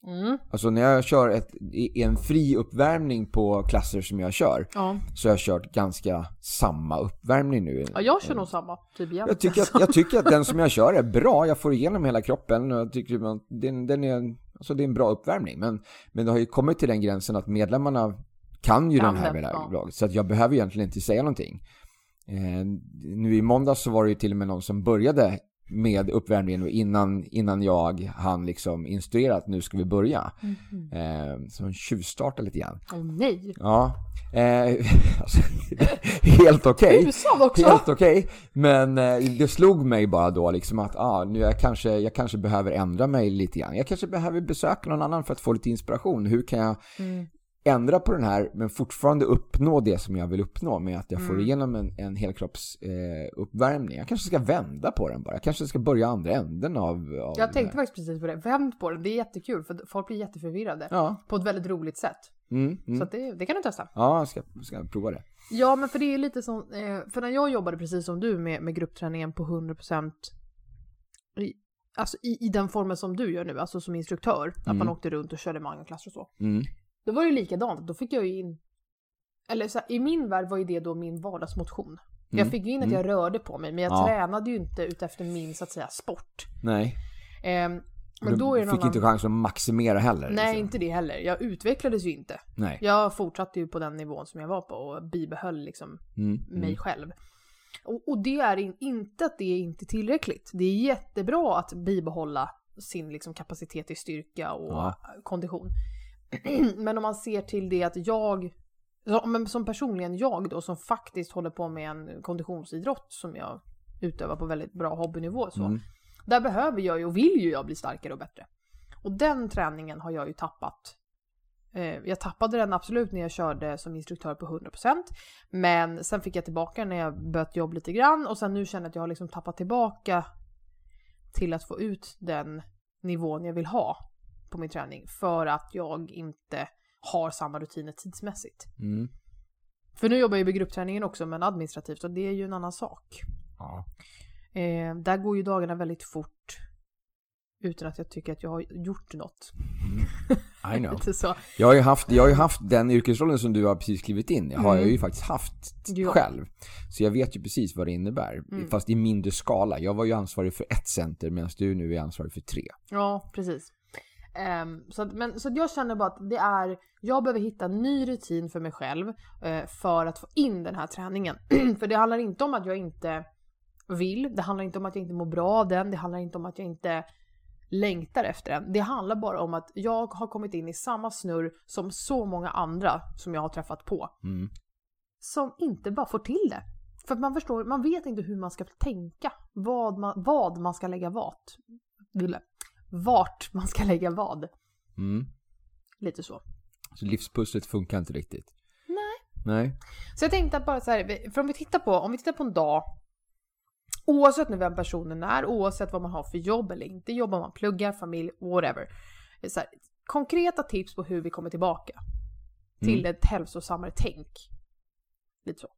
Mm. 0.07 0.39
Alltså 0.51 0.71
när 0.71 0.81
jag 0.83 1.05
kör 1.05 1.29
ett, 1.29 1.51
en 1.95 2.17
fri 2.17 2.57
uppvärmning 2.57 3.27
på 3.27 3.63
klasser 3.63 4.01
som 4.01 4.21
jag 4.21 4.33
kör 4.33 4.69
Ja. 4.75 4.97
så 5.15 5.29
har 5.29 5.33
jag 5.33 5.39
kört 5.39 5.73
ganska 5.75 6.27
samma 6.41 6.99
uppvärmning 6.99 7.65
nu. 7.65 7.85
ja, 7.95 8.01
jag 8.01 8.23
kör 8.23 8.35
nog 8.35 8.49
samma. 8.49 8.79
Typ 8.97 9.13
jämt. 9.13 9.29
Jag 9.29 9.41
tycker, 9.41 9.63
att, 9.63 9.81
jag 9.81 9.93
tycker 9.93 10.19
att 10.19 10.25
den 10.25 10.45
som 10.45 10.59
jag 10.59 10.71
kör 10.79 10.93
är 10.95 11.03
bra. 11.03 11.47
Jag 11.47 11.59
får 11.59 11.73
igenom 11.73 12.05
hela 12.05 12.23
kroppen 12.23 12.73
och 12.73 12.79
jag 12.79 12.93
tycker 12.93 13.15
att 13.15 13.43
den, 13.49 13.87
den 13.87 14.05
är, 14.05 14.37
alltså 14.55 14.75
det 14.75 14.83
är 14.83 14.85
en 14.85 14.95
bra 14.95 15.11
uppvärmning. 15.11 15.59
Men, 15.59 15.81
men 16.13 16.25
det 16.27 16.33
har 16.33 16.39
ju 16.39 16.47
kommit 16.47 16.79
till 16.79 16.89
den 16.89 17.01
gränsen 17.01 17.37
att 17.37 17.47
medlemmarna 17.47 18.15
kan 18.61 18.91
ju 18.91 18.99
Kan 18.99 19.15
den 19.15 19.23
här 19.23 19.33
vid 19.33 19.43
ja. 19.45 19.69
laget. 19.73 19.95
Så 19.95 20.05
att 20.05 20.13
jag 20.13 20.27
behöver 20.27 20.55
egentligen 20.55 20.89
inte 20.89 21.01
säga 21.01 21.23
någonting. 21.23 21.63
Eh, 22.29 22.67
nu 23.05 23.37
i 23.37 23.43
måndags 23.43 23.83
så 23.83 23.91
var 23.91 24.05
det 24.05 24.09
ju 24.11 24.15
till 24.15 24.31
och 24.31 24.37
med 24.37 24.49
någon 24.49 24.63
som 24.63 24.83
började 24.83 25.39
med 25.75 26.11
uppvärmningen 26.11 26.63
och 26.63 26.69
innan, 26.69 27.25
innan 27.25 27.63
jag 27.63 28.13
hann 28.17 28.47
liksom 28.47 28.87
instruera 28.87 29.37
att 29.37 29.47
nu 29.47 29.61
ska 29.61 29.77
vi 29.77 29.85
börja. 29.85 30.33
Mhm. 30.41 30.93
Eh, 30.93 31.49
så 31.49 31.65
en 31.65 31.73
tjuvstarta 31.73 32.43
lite 32.43 32.59
grann. 32.59 32.81
Åh 32.93 33.05
nej. 33.05 33.55
Ja, 33.59 33.95
eh, 34.33 34.67
alltså, 35.21 35.39
helt 36.23 36.67
okej. 36.67 37.11
Också! 37.41 37.69
Helt 37.69 37.89
okej, 37.89 38.29
men 38.53 38.99
eh, 38.99 39.17
det 39.39 39.49
slog 39.49 39.85
mig 39.85 40.07
bara 40.07 40.31
då 40.31 40.51
liksom 40.51 40.79
att 40.79 40.97
ah, 40.97 41.25
nu 41.25 41.39
jag 41.39 41.61
kanske, 41.61 41.99
jag 41.99 42.15
kanske 42.15 42.39
behöver 42.39 42.71
ändra 42.73 43.07
mig 43.07 43.31
lite 43.31 43.59
grann. 43.59 43.77
Jag 43.77 43.87
kanske 43.87 44.07
behöver 44.07 44.41
besöka 44.41 44.91
någon 44.91 45.03
annan 45.03 45.25
för 45.25 45.33
att 45.33 45.41
få 45.41 45.53
lite 45.53 45.71
inspiration. 45.71 46.27
Hur 46.27 46.47
kan 46.47 46.59
jag 46.59 46.77
Mm. 46.99 47.27
Ändra 47.65 48.01
på 48.01 48.13
den 48.13 48.25
här 48.25 48.51
men 48.55 48.69
fortfarande 48.71 49.25
uppnå 49.25 49.81
det 49.81 49.99
som 49.99 50.17
jag 50.17 50.27
vill 50.27 50.41
uppnå 50.41 50.79
med 50.79 50.99
att 50.99 51.11
jag 51.11 51.21
får 51.21 51.33
Mm. 51.35 51.45
igenom 51.45 51.75
en, 51.75 51.95
en 51.99 52.17
helkropps 52.17 52.77
eh. 52.83 53.91
Jag 53.97 54.09
kanske 54.09 54.27
ska 54.27 54.39
vända 54.39 54.91
på 54.93 55.09
den 55.09 55.23
bara. 55.23 55.35
Jag 55.35 55.43
kanske 55.43 55.67
ska 55.67 55.79
börja 55.79 56.09
andra 56.09 56.31
änden 56.33 56.77
av, 56.77 56.97
av 57.23 57.35
Jag 57.37 57.53
tänkte 57.53 57.77
faktiskt 57.77 57.95
precis 57.95 58.21
på 58.21 58.27
det. 58.27 58.37
Vänd 58.37 58.81
på 58.81 58.91
den. 58.91 59.03
Det 59.03 59.09
är 59.11 59.17
jättekul 59.17 59.65
för 59.65 59.81
folk 59.87 60.07
blir 60.07 60.17
jätteförvirrade. 60.17 60.89
Ja, 60.91 61.25
På 61.29 61.37
ett 61.37 61.45
väldigt 61.45 61.67
roligt 61.67 61.97
sätt. 61.99 62.17
mm, 62.51 62.79
mm. 62.87 62.99
Så 62.99 63.05
att 63.05 63.11
det, 63.13 63.33
det 63.33 63.47
kan 63.47 63.57
du 63.57 63.63
testa. 63.63 63.89
ja 63.95 64.19
jag 64.19 64.29
ska, 64.29 64.43
ska 64.63 64.85
prova 64.85 65.11
det. 65.11 65.23
Ja, 65.51 65.77
men 65.77 65.89
för 65.89 65.99
det 65.99 66.15
är 66.15 66.19
lite 66.19 66.43
som, 66.43 66.59
eh, 66.73 67.11
för 67.11 67.21
när 67.21 67.29
jag 67.29 67.51
jobbade 67.51 67.77
precis 67.77 68.05
som 68.07 68.21
du 68.21 68.39
med, 68.39 68.63
med 68.63 68.75
gruppträningen 68.75 69.33
på 69.33 69.45
100% 69.45 70.11
i, 71.41 71.53
alltså 71.97 72.17
i, 72.23 72.47
i 72.47 72.49
den 72.49 72.69
formen 72.69 72.97
som 72.97 73.17
du 73.17 73.33
gör 73.33 73.45
nu, 73.45 73.61
alltså 73.61 73.81
som 73.81 73.95
instruktör, 73.95 74.49
att 74.57 74.67
Mm. 74.67 74.79
man 74.79 74.89
åkte 74.89 75.11
runt 75.11 75.33
och 75.33 75.39
körde 75.39 75.61
magnoklasser 75.61 76.09
och 76.09 76.13
så. 76.13 76.29
Mm. 77.07 77.15
Då 77.15 77.21
var 77.21 77.23
det 77.23 77.29
ju 77.29 77.35
likadant, 77.35 77.87
då 77.87 77.95
fick 77.95 78.13
jag 78.13 78.27
ju 78.27 78.39
in, 78.39 78.59
eller 79.49 79.69
så 79.69 79.79
här, 79.79 79.93
i 79.93 80.01
min 80.01 80.29
värld 80.29 80.49
var 80.49 80.57
ju 80.57 80.65
det 80.65 80.81
då 80.81 80.95
min 80.95 81.21
vardagsmotion. 81.21 81.99
Jag 82.31 82.41
Mm. 82.41 82.51
fick 82.51 82.67
ju 82.67 82.73
in 82.73 82.81
att 82.81 82.85
Mm. 82.89 82.97
jag 82.97 83.09
rörde 83.09 83.39
på 83.39 83.59
mig, 83.59 83.73
men 83.73 83.85
jag 83.85 83.93
Ja. 83.93 84.07
tränade 84.07 84.51
ju 84.51 84.57
inte 84.57 84.83
utefter 84.83 85.25
min 85.25 85.55
så 85.55 85.65
att 85.65 85.71
säga 85.71 85.89
sport. 85.89 86.47
Nej, 86.63 86.95
Ehm, 87.45 87.73
men 87.73 87.83
men 88.31 88.39
då 88.39 88.55
är 88.55 88.59
det 88.61 88.65
du 88.65 88.71
fick 88.71 88.79
annan... 88.81 88.87
inte 88.89 89.01
chans 89.01 89.25
att 89.25 89.31
maximera 89.31 89.99
heller. 89.99 90.31
Nej, 90.31 90.47
liksom. 90.47 90.61
inte 90.61 90.79
det 90.79 90.89
heller. 90.91 91.19
Jag 91.19 91.43
utvecklades 91.43 92.05
ju 92.05 92.11
inte. 92.13 92.41
Nej. 92.57 92.79
Jag 92.81 93.17
fortsatte 93.17 93.61
ju 93.61 93.67
på 93.69 93.79
den 93.79 93.97
nivån 93.97 94.27
som 94.27 94.41
jag 94.41 94.49
var 94.49 94.61
på 94.61 94.75
och 94.75 95.03
bibehöll 95.03 95.59
liksom 95.65 95.99
Mm. 96.17 96.37
mig 96.49 96.59
Mm. 96.69 96.77
själv. 96.77 97.11
Och, 97.85 98.09
och 98.09 98.23
det 98.23 98.41
är 98.41 98.57
in, 98.57 98.77
inte 98.81 99.25
att 99.25 99.39
det 99.39 99.45
är 99.45 99.59
inte 99.59 99.85
tillräckligt. 99.87 100.51
Det 100.55 100.65
är 100.65 100.75
jättebra 100.77 101.59
att 101.59 101.73
bibehålla 101.73 102.51
sin 102.79 103.13
liksom, 103.13 103.35
kapacitet 103.35 103.91
i 103.91 103.95
styrka 103.95 104.53
och 104.53 104.73
Ja. 104.73 104.95
kondition. 105.23 105.71
men 106.77 106.99
om 106.99 107.03
man 107.03 107.15
ser 107.15 107.43
till 107.43 107.69
det 107.69 107.85
att 107.85 108.07
jag, 108.07 108.55
men 109.27 109.47
som 109.47 109.65
personligen 109.65 110.17
jag 110.17 110.49
då, 110.49 110.61
som 110.61 110.77
faktiskt 110.77 111.33
håller 111.33 111.51
på 111.51 111.69
med 111.69 111.91
en 111.91 112.23
konditionsidrott 112.23 113.07
som 113.09 113.37
jag 113.37 113.61
utövar 114.01 114.37
på 114.37 114.47
väldigt 114.47 114.73
bra 114.73 114.95
hobbynivå. 114.95 115.51
Så. 115.51 115.65
Mm. 115.65 115.81
Där 116.27 116.41
behöver 116.41 116.81
jag 116.81 116.99
ju 116.99 117.05
och 117.05 117.17
vill 117.17 117.41
ju 117.41 117.51
jag 117.51 117.67
bli 117.67 117.75
starkare 117.75 118.13
och 118.13 118.19
bättre. 118.19 118.47
Och 119.03 119.13
den 119.13 119.49
träningen 119.49 120.01
har 120.01 120.11
jag 120.11 120.27
ju 120.29 120.33
tappat. 120.33 120.97
Eh, 121.75 121.99
jag 122.05 122.21
tappade 122.21 122.57
den 122.57 122.73
absolut 122.73 123.13
när 123.13 123.21
jag 123.21 123.31
körde 123.31 123.79
som 123.79 123.97
instruktör 123.97 124.35
på 124.35 124.47
100%. 124.47 125.03
Men 125.51 126.05
sen 126.05 126.21
fick 126.21 126.37
jag 126.37 126.45
tillbaka 126.45 126.85
när 126.85 126.97
jag 126.97 127.31
böt 127.31 127.57
jobb 127.57 127.75
lite 127.75 127.93
grann 127.93 128.27
och 128.27 128.39
sen 128.39 128.55
nu 128.55 128.67
känner 128.67 128.85
jag 128.85 128.89
att 128.89 128.95
jag 128.95 129.03
har 129.03 129.09
liksom 129.09 129.29
tappat 129.29 129.57
tillbaka 129.57 130.25
till 131.35 131.53
att 131.53 131.65
få 131.65 131.81
ut 131.81 132.17
den 132.21 132.63
nivån 133.03 133.45
jag 133.45 133.55
vill 133.55 133.67
ha 133.67 134.14
på 134.51 134.59
min 134.59 134.71
träning 134.71 135.07
för 135.21 135.47
att 135.47 135.71
jag 135.73 136.11
inte 136.11 136.69
har 137.13 137.31
samma 137.31 137.59
rutiner 137.59 137.93
tidsmässigt. 137.93 138.65
Mm. 138.79 139.09
För 139.97 140.09
nu 140.09 140.17
jobbar 140.19 140.37
jag 140.37 140.45
med 140.45 140.55
gruppträningen 140.55 141.05
också 141.05 141.27
men 141.27 141.43
administrativt 141.43 142.05
och 142.05 142.11
det 142.11 142.21
är 142.29 142.33
ju 142.33 142.45
en 142.45 142.53
annan 142.53 142.73
sak. 142.73 143.21
Ja. 143.59 143.85
Eh, 144.61 144.95
där 144.97 145.17
går 145.17 145.37
ju 145.37 145.43
dagarna 145.43 145.75
väldigt 145.75 146.03
fort 146.13 146.57
utan 147.61 147.89
att 147.89 147.99
jag 147.99 148.11
tycker 148.11 148.33
att 148.33 148.43
jag 148.43 148.51
har 148.51 148.65
gjort 148.71 149.15
något. 149.15 149.53
I 150.75 150.79
know. 150.79 150.99
Så. 151.13 151.35
Jag 151.59 151.67
har, 151.67 151.75
ju 151.75 151.81
haft, 151.81 152.11
jag 152.11 152.23
har 152.23 152.33
haft 152.35 152.61
den 152.71 152.91
yrkesrollen 152.91 153.39
som 153.39 153.53
du 153.53 153.65
har 153.65 153.77
precis 153.77 154.03
klivit 154.03 154.31
in 154.31 154.53
i, 154.53 154.55
har 154.55 154.73
Mm. 154.73 154.83
jag 154.83 154.91
ju 154.93 154.99
faktiskt 154.99 155.23
haft 155.25 155.55
Ja. 155.87 156.11
själv. 156.11 156.47
Så 156.91 157.03
jag 157.03 157.11
vet 157.11 157.37
ju 157.37 157.43
precis 157.43 157.77
vad 157.77 157.87
det 157.87 157.93
innebär. 157.93 158.43
Mm. 158.53 158.69
Fast 158.71 158.91
i 158.91 158.95
mindre 158.95 159.31
skala. 159.31 159.79
Jag 159.79 159.95
var 159.95 160.05
ju 160.05 160.13
ansvarig 160.13 160.55
för 160.55 160.67
ett 160.71 160.89
center 160.89 161.31
medan 161.31 161.51
du 161.59 161.75
nu 161.75 161.95
är 161.95 162.01
ansvarig 162.01 162.33
för 162.33 162.41
tre. 162.41 162.63
Ja, 162.91 163.31
precis. 163.35 163.73
Ehm, 164.35 164.85
så, 164.91 165.03
att, 165.03 165.13
men, 165.13 165.41
så 165.41 165.51
jag 165.55 165.71
känner 165.71 165.95
bara 165.95 166.09
att 166.09 166.31
det 166.31 166.37
är, 166.37 166.77
jag 167.01 167.25
behöver 167.25 167.41
hitta 167.41 167.65
en 167.65 167.83
ny 167.83 168.07
rutin 168.07 168.49
för 168.49 168.61
mig 168.61 168.73
själv 168.73 169.09
eh, 169.43 169.67
för 169.67 170.07
att 170.07 170.19
få 170.19 170.27
in 170.35 170.63
den 170.63 170.75
här 170.75 170.87
träningen. 170.87 171.37
för 171.79 171.87
det 171.87 171.97
handlar 171.97 172.19
inte 172.19 172.45
om 172.45 172.55
att 172.55 172.67
jag 172.67 172.77
inte 172.77 173.25
vill, 173.89 174.35
det 174.37 174.43
handlar 174.43 174.65
inte 174.65 174.79
om 174.79 174.87
att 174.87 174.97
jag 174.97 175.03
inte 175.03 175.15
mår 175.15 175.27
bra 175.27 175.51
av 175.51 175.69
den, 175.69 175.91
det 175.91 175.97
handlar 175.97 176.19
inte 176.19 176.39
om 176.39 176.47
att 176.47 176.59
jag 176.59 176.67
inte 176.67 177.05
längtar 177.71 178.25
efter 178.25 178.53
den. 178.53 178.73
Det 178.73 178.81
handlar 178.81 179.17
bara 179.17 179.41
om 179.41 179.55
att 179.55 179.71
jag 179.75 180.15
har 180.15 180.27
kommit 180.27 180.55
in 180.55 180.69
i 180.69 180.73
samma 180.73 181.11
snurr 181.11 181.53
som 181.67 181.91
så 181.91 182.25
många 182.25 182.49
andra 182.49 183.01
som 183.17 183.35
jag 183.35 183.41
har 183.41 183.49
träffat 183.49 183.85
på. 183.85 184.09
Mm. 184.25 184.49
som 185.19 185.55
inte 185.59 185.91
bara 185.91 186.07
får 186.07 186.19
till 186.19 186.49
det. 186.51 186.63
För 187.07 187.15
att 187.15 187.21
man 187.21 187.35
förstår, 187.35 187.65
man 187.65 187.83
vet 187.83 188.07
inte 188.07 188.23
hur 188.23 188.37
man 188.37 188.51
ska 188.51 188.65
tänka. 188.65 189.33
Vad 189.53 189.99
man, 189.99 190.23
vad 190.23 190.59
man 190.59 190.75
ska 190.75 190.87
lägga 190.87 191.11
vart. 191.11 191.57
Ville. 192.13 192.41
Vart 192.89 193.53
man 193.53 193.69
ska 193.69 193.85
lägga 193.85 194.11
vad. 194.11 194.49
Mm. 194.99 195.27
Lite 195.99 196.23
så. 196.23 196.43
Så 196.95 197.05
livspusslet 197.05 197.67
funkar 197.67 197.99
inte 197.99 198.13
riktigt. 198.13 198.53
Nej. 198.89 199.45
Nej. 199.45 199.79
Så 200.17 200.25
jag 200.25 200.33
tänkte 200.33 200.57
att 200.57 200.67
bara 200.67 200.81
så 200.81 200.91
här, 200.91 201.31
för 201.31 201.41
om 201.41 201.47
vi 201.47 201.53
tittar 201.53 201.79
på, 201.79 201.93
om 201.93 202.13
vi 202.13 202.19
tittar 202.19 202.33
på 202.33 202.43
en 202.43 202.53
dag. 202.53 202.83
Oavsett 204.07 204.49
nu 204.49 204.57
vem 204.57 204.77
personen 204.77 205.23
är, 205.23 205.47
oavsett 205.47 205.93
vad 205.93 206.03
man 206.03 206.11
har 206.11 206.25
för 206.25 206.39
jobb 206.39 206.73
eller 206.73 206.87
inte 206.87 207.13
jobb, 207.13 207.35
om 207.35 207.41
man 207.41 207.53
pluggar, 207.53 207.93
familj, 207.93 208.31
whatever. 208.41 208.89
Så 209.49 209.61
här, 209.61 209.69
konkreta 210.05 210.63
tips 210.63 210.95
på 210.95 211.03
hur 211.03 211.21
vi 211.21 211.31
kommer 211.31 211.51
tillbaka. 211.51 212.01
Till 212.81 213.07
ett 213.07 213.25
hälsosammare 213.25 213.93
tänk. 213.97 214.29
Lite 215.45 215.61
så. 215.61 215.69